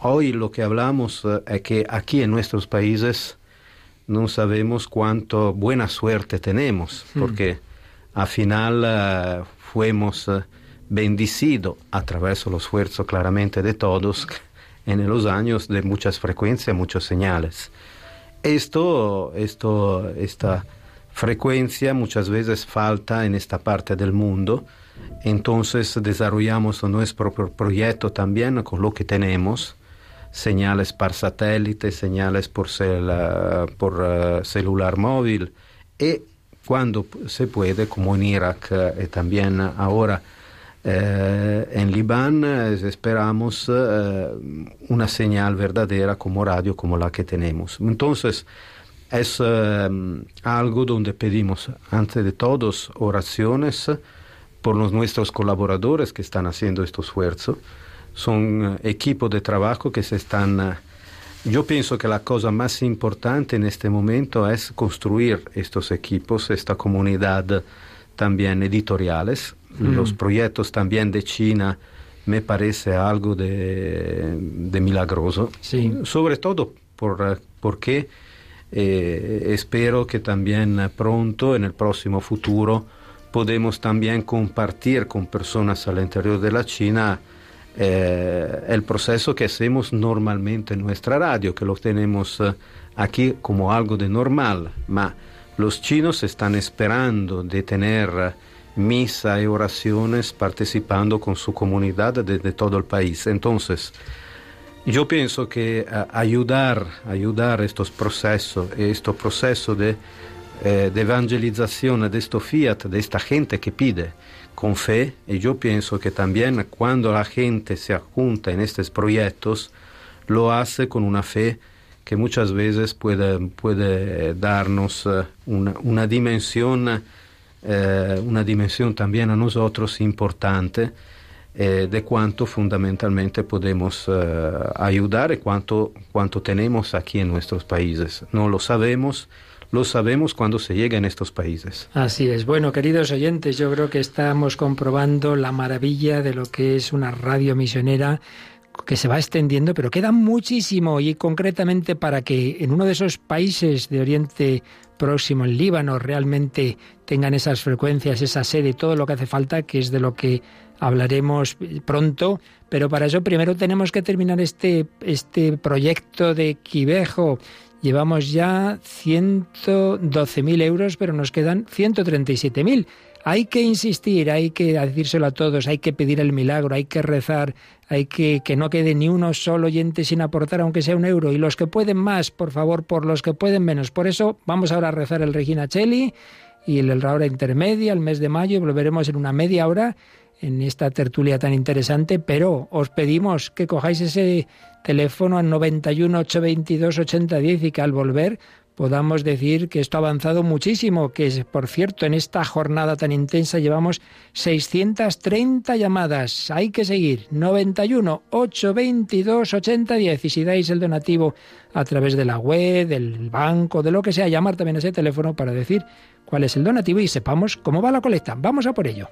hoy 0.00 0.32
lo 0.32 0.50
que 0.50 0.62
hablamos 0.62 1.22
eh, 1.24 1.42
es 1.46 1.60
que 1.62 1.86
aquí 1.88 2.22
en 2.22 2.32
nuestros 2.32 2.66
países 2.66 3.38
no 4.08 4.26
sabemos 4.28 4.88
cuánto 4.88 5.52
buena 5.52 5.86
suerte 5.88 6.38
tenemos, 6.40 7.04
Mm. 7.14 7.20
porque 7.20 7.58
al 8.14 8.26
final 8.26 8.82
eh, 8.84 9.42
fuimos 9.72 10.26
eh, 10.28 10.42
bendecidos 10.88 11.76
a 11.92 12.02
través 12.02 12.44
del 12.44 12.54
esfuerzo 12.54 13.06
claramente 13.06 13.62
de 13.62 13.74
todos 13.74 14.26
en 14.86 15.06
los 15.08 15.26
años 15.26 15.68
de 15.68 15.82
muchas 15.82 16.18
frecuencias, 16.18 16.74
muchos 16.76 17.04
señales. 17.04 17.70
Esto, 18.42 19.32
esto, 19.34 20.08
esta 20.10 20.64
frecuencia 21.12 21.94
muchas 21.94 22.28
veces 22.28 22.64
falta 22.66 23.24
en 23.26 23.34
esta 23.34 23.58
parte 23.58 23.96
del 23.96 24.12
mundo, 24.12 24.64
entonces 25.24 25.98
desarrollamos 26.02 26.82
nuestro 26.84 27.32
pro- 27.32 27.50
proyecto 27.52 28.12
también 28.12 28.62
con 28.62 28.80
lo 28.82 28.92
que 28.92 29.04
tenemos, 29.04 29.74
señales 30.30 30.92
por 30.92 31.12
satélite, 31.12 31.90
señales 31.90 32.48
por, 32.48 32.68
cel- 32.68 33.10
eh, 33.10 33.72
por 33.78 34.04
eh, 34.06 34.40
celular 34.44 34.96
móvil. 34.98 35.52
Y 35.98 36.20
cuando 36.66 37.06
se 37.26 37.46
puede, 37.46 37.88
como 37.88 38.14
en 38.14 38.22
Irak 38.22 38.70
y 39.02 39.06
también 39.06 39.60
ahora 39.60 40.20
eh, 40.88 41.68
en 41.72 41.90
Libán, 41.90 42.44
eh, 42.44 42.78
esperamos 42.84 43.68
eh, 43.68 44.28
una 44.88 45.08
señal 45.08 45.56
verdadera 45.56 46.14
como 46.14 46.44
radio, 46.44 46.76
como 46.76 46.96
la 46.96 47.10
que 47.10 47.24
tenemos. 47.24 47.78
Entonces, 47.80 48.46
es 49.10 49.42
eh, 49.44 49.88
algo 50.44 50.84
donde 50.84 51.12
pedimos, 51.12 51.70
antes 51.90 52.24
de 52.24 52.30
todos, 52.30 52.92
oraciones 52.94 53.90
por 54.62 54.76
los 54.76 54.92
nuestros 54.92 55.32
colaboradores 55.32 56.12
que 56.12 56.22
están 56.22 56.46
haciendo 56.46 56.84
este 56.84 57.00
esfuerzo. 57.00 57.58
Son 58.14 58.78
equipos 58.84 59.28
de 59.30 59.40
trabajo 59.40 59.90
que 59.90 60.04
se 60.04 60.14
están... 60.14 60.76
yo 61.44 61.66
pienso 61.66 61.98
que 61.98 62.06
la 62.06 62.20
cosa 62.20 62.52
más 62.52 62.80
importante 62.82 63.56
en 63.56 63.64
este 63.64 63.90
momento 63.90 64.48
es 64.48 64.70
construir 64.72 65.42
estos 65.54 65.90
equipos, 65.90 66.48
esta 66.50 66.76
comunidad 66.76 67.64
también 68.14 68.62
editoriales. 68.62 69.56
Mm. 69.78 69.94
Los 69.94 70.12
proyectos 70.12 70.72
también 70.72 71.10
de 71.10 71.22
China 71.22 71.78
me 72.26 72.40
parece 72.40 72.94
algo 72.94 73.34
de, 73.34 74.36
de 74.38 74.80
milagroso. 74.80 75.50
Sobre 76.04 76.36
todo 76.36 76.74
por, 76.96 77.40
porque 77.60 78.08
eh, 78.72 79.42
espero 79.48 80.06
que 80.06 80.18
también 80.18 80.90
pronto, 80.96 81.54
en 81.54 81.64
el 81.64 81.72
próximo 81.72 82.20
futuro, 82.20 82.86
podemos 83.30 83.80
también 83.80 84.22
compartir 84.22 85.06
con 85.06 85.26
personas 85.26 85.86
al 85.88 85.98
interior 85.98 86.40
de 86.40 86.50
la 86.50 86.64
China 86.64 87.20
eh, 87.78 88.64
el 88.68 88.82
proceso 88.82 89.34
que 89.34 89.44
hacemos 89.44 89.92
normalmente 89.92 90.74
en 90.74 90.80
nuestra 90.80 91.18
radio, 91.18 91.54
que 91.54 91.64
lo 91.64 91.74
tenemos 91.74 92.40
eh, 92.40 92.54
aquí 92.96 93.34
como 93.42 93.72
algo 93.72 93.96
de 93.96 94.08
normal, 94.08 94.72
ma 94.88 95.14
los 95.58 95.80
chinos 95.80 96.22
están 96.22 96.54
esperando 96.54 97.42
de 97.42 97.62
tener 97.62 98.34
misa 98.76 99.40
y 99.40 99.46
oraciones 99.46 100.32
participando 100.32 101.18
con 101.18 101.36
su 101.36 101.52
comunidad 101.52 102.14
desde 102.24 102.52
todo 102.52 102.78
el 102.78 102.84
país. 102.84 103.26
Entonces, 103.26 103.92
yo 104.84 105.08
pienso 105.08 105.48
que 105.48 105.80
eh, 105.80 105.86
ayudar, 106.12 106.86
ayudar 107.08 107.60
estos 107.62 107.90
procesos, 107.90 108.68
estos 108.78 109.16
procesos 109.16 109.76
de 109.76 109.96
eh, 110.64 110.90
de 110.92 111.02
evangelización 111.02 112.10
de 112.10 112.18
esto 112.18 112.40
fiat, 112.40 112.86
de 112.86 112.98
esta 112.98 113.18
gente 113.18 113.60
que 113.60 113.72
pide 113.72 114.12
con 114.54 114.74
fe, 114.74 115.12
y 115.26 115.38
yo 115.38 115.58
pienso 115.58 116.00
que 116.00 116.10
también 116.10 116.66
cuando 116.70 117.12
la 117.12 117.26
gente 117.26 117.76
se 117.76 117.98
junta 117.98 118.50
en 118.52 118.60
estos 118.60 118.90
proyectos, 118.90 119.70
lo 120.28 120.50
hace 120.50 120.88
con 120.88 121.04
una 121.04 121.22
fe 121.22 121.58
que 122.04 122.16
muchas 122.16 122.52
veces 122.52 122.94
puede, 122.94 123.38
puede 123.50 124.32
darnos 124.34 125.04
eh, 125.04 125.24
una 125.44 126.06
dimensión, 126.06 127.02
eh, 127.68 128.22
una 128.24 128.44
dimensión 128.44 128.94
también 128.94 129.30
a 129.30 129.36
nosotros 129.36 130.00
importante 130.00 130.92
eh, 131.58 131.88
de 131.90 132.04
cuánto 132.04 132.44
fundamentalmente 132.44 133.42
podemos 133.42 134.04
eh, 134.08 134.12
ayudar 134.76 135.32
y 135.32 135.38
cuánto, 135.38 135.92
cuánto 136.12 136.42
tenemos 136.42 136.94
aquí 136.94 137.18
en 137.18 137.28
nuestros 137.28 137.64
países. 137.64 138.24
No 138.30 138.48
lo 138.48 138.58
sabemos, 138.58 139.28
lo 139.72 139.82
sabemos 139.82 140.34
cuando 140.34 140.58
se 140.58 140.74
llega 140.74 140.98
en 140.98 141.06
estos 141.06 141.32
países. 141.32 141.88
Así 141.94 142.28
es. 142.28 142.44
Bueno, 142.44 142.72
queridos 142.72 143.10
oyentes, 143.10 143.56
yo 143.56 143.72
creo 143.72 143.88
que 143.90 144.00
estamos 144.00 144.56
comprobando 144.56 145.34
la 145.34 145.50
maravilla 145.50 146.20
de 146.22 146.34
lo 146.34 146.44
que 146.44 146.76
es 146.76 146.92
una 146.92 147.10
radio 147.10 147.56
misionera 147.56 148.20
que 148.84 148.96
se 148.96 149.08
va 149.08 149.18
extendiendo, 149.18 149.74
pero 149.74 149.90
queda 149.90 150.12
muchísimo 150.12 151.00
y 151.00 151.14
concretamente 151.14 151.96
para 151.96 152.22
que 152.22 152.58
en 152.60 152.72
uno 152.72 152.84
de 152.84 152.92
esos 152.92 153.18
países 153.18 153.88
de 153.88 154.00
Oriente 154.00 154.62
Próximo, 154.96 155.44
el 155.44 155.58
Líbano, 155.58 155.98
realmente 155.98 156.78
tengan 157.04 157.34
esas 157.34 157.60
frecuencias, 157.60 158.22
esa 158.22 158.44
sede, 158.44 158.72
todo 158.72 158.96
lo 158.96 159.06
que 159.06 159.12
hace 159.12 159.26
falta, 159.26 159.62
que 159.62 159.78
es 159.78 159.90
de 159.90 160.00
lo 160.00 160.14
que 160.14 160.42
hablaremos 160.78 161.56
pronto, 161.84 162.40
pero 162.68 162.88
para 162.88 163.06
eso 163.06 163.22
primero 163.22 163.54
tenemos 163.54 163.92
que 163.92 164.02
terminar 164.02 164.40
este, 164.40 164.86
este 165.00 165.56
proyecto 165.58 166.34
de 166.34 166.54
Quivejo. 166.54 167.38
Llevamos 167.82 168.32
ya 168.32 168.78
112.000 168.82 170.62
euros, 170.62 170.96
pero 170.96 171.12
nos 171.12 171.30
quedan 171.30 171.66
137.000. 171.66 172.86
Hay 173.28 173.46
que 173.46 173.60
insistir, 173.60 174.30
hay 174.30 174.50
que 174.50 174.74
decírselo 174.74 175.26
a 175.26 175.32
todos, 175.32 175.66
hay 175.66 175.78
que 175.78 175.92
pedir 175.92 176.20
el 176.20 176.32
milagro, 176.32 176.76
hay 176.76 176.84
que 176.84 177.02
rezar, 177.02 177.56
hay 177.88 178.06
que 178.06 178.40
que 178.44 178.54
no 178.54 178.70
quede 178.70 178.94
ni 178.94 179.08
uno 179.08 179.34
solo 179.34 179.66
oyente 179.66 180.04
sin 180.04 180.20
aportar, 180.20 180.60
aunque 180.60 180.80
sea 180.80 180.94
un 180.94 181.04
euro. 181.04 181.32
Y 181.32 181.36
los 181.36 181.56
que 181.56 181.66
pueden 181.66 181.96
más, 181.96 182.30
por 182.30 182.52
favor, 182.52 182.84
por 182.84 183.04
los 183.04 183.22
que 183.22 183.34
pueden 183.34 183.64
menos. 183.64 183.90
Por 183.90 184.06
eso 184.06 184.38
vamos 184.46 184.70
ahora 184.70 184.88
a 184.88 184.92
rezar 184.92 185.22
el 185.22 185.34
Regina 185.34 185.66
Cheli 185.66 186.14
y 186.68 186.78
el 186.78 186.86
la 187.00 187.12
hora 187.12 187.26
intermedia, 187.26 187.92
el 187.92 187.98
mes 187.98 188.20
de 188.20 188.28
mayo, 188.28 188.58
y 188.58 188.60
volveremos 188.60 189.08
en 189.08 189.16
una 189.16 189.32
media 189.32 189.66
hora 189.66 189.96
en 190.40 190.62
esta 190.62 190.92
tertulia 190.92 191.40
tan 191.40 191.52
interesante, 191.52 192.20
pero 192.20 192.68
os 192.70 192.90
pedimos 192.90 193.50
que 193.50 193.66
cojáis 193.66 194.02
ese 194.02 194.46
teléfono 194.84 195.38
al 195.38 195.50
91 195.50 196.16
822 196.16 197.00
8010 197.00 197.64
y 197.64 197.72
que 197.72 197.82
al 197.82 197.90
volver 197.90 198.38
podamos 198.76 199.24
decir 199.24 199.68
que 199.68 199.80
esto 199.80 199.96
ha 199.96 200.00
avanzado 200.00 200.44
muchísimo, 200.44 201.10
que 201.10 201.44
por 201.50 201.66
cierto 201.66 202.06
en 202.06 202.14
esta 202.14 202.44
jornada 202.44 202.94
tan 202.94 203.10
intensa 203.10 203.58
llevamos 203.58 204.00
630 204.34 205.76
llamadas. 205.76 206.50
Hay 206.50 206.70
que 206.70 206.84
seguir 206.84 207.26
91 207.30 208.22
822 208.30 209.54
8010 209.54 210.24
y 210.24 210.30
si 210.30 210.44
dais 210.44 210.70
el 210.70 210.78
donativo 210.78 211.34
a 211.74 211.84
través 211.84 212.16
de 212.16 212.24
la 212.24 212.38
web, 212.38 212.86
del 212.86 213.30
banco, 213.30 213.82
de 213.82 213.90
lo 213.90 214.02
que 214.02 214.12
sea, 214.12 214.28
llamar 214.28 214.56
también 214.56 214.76
a 214.76 214.78
ese 214.78 214.92
teléfono 214.92 215.34
para 215.34 215.52
decir 215.52 215.84
cuál 216.24 216.44
es 216.44 216.56
el 216.56 216.64
donativo 216.64 217.00
y 217.00 217.08
sepamos 217.08 217.56
cómo 217.56 217.80
va 217.82 217.90
la 217.90 218.02
colecta. 218.02 218.34
Vamos 218.36 218.66
a 218.66 218.74
por 218.74 218.86
ello. 218.86 219.08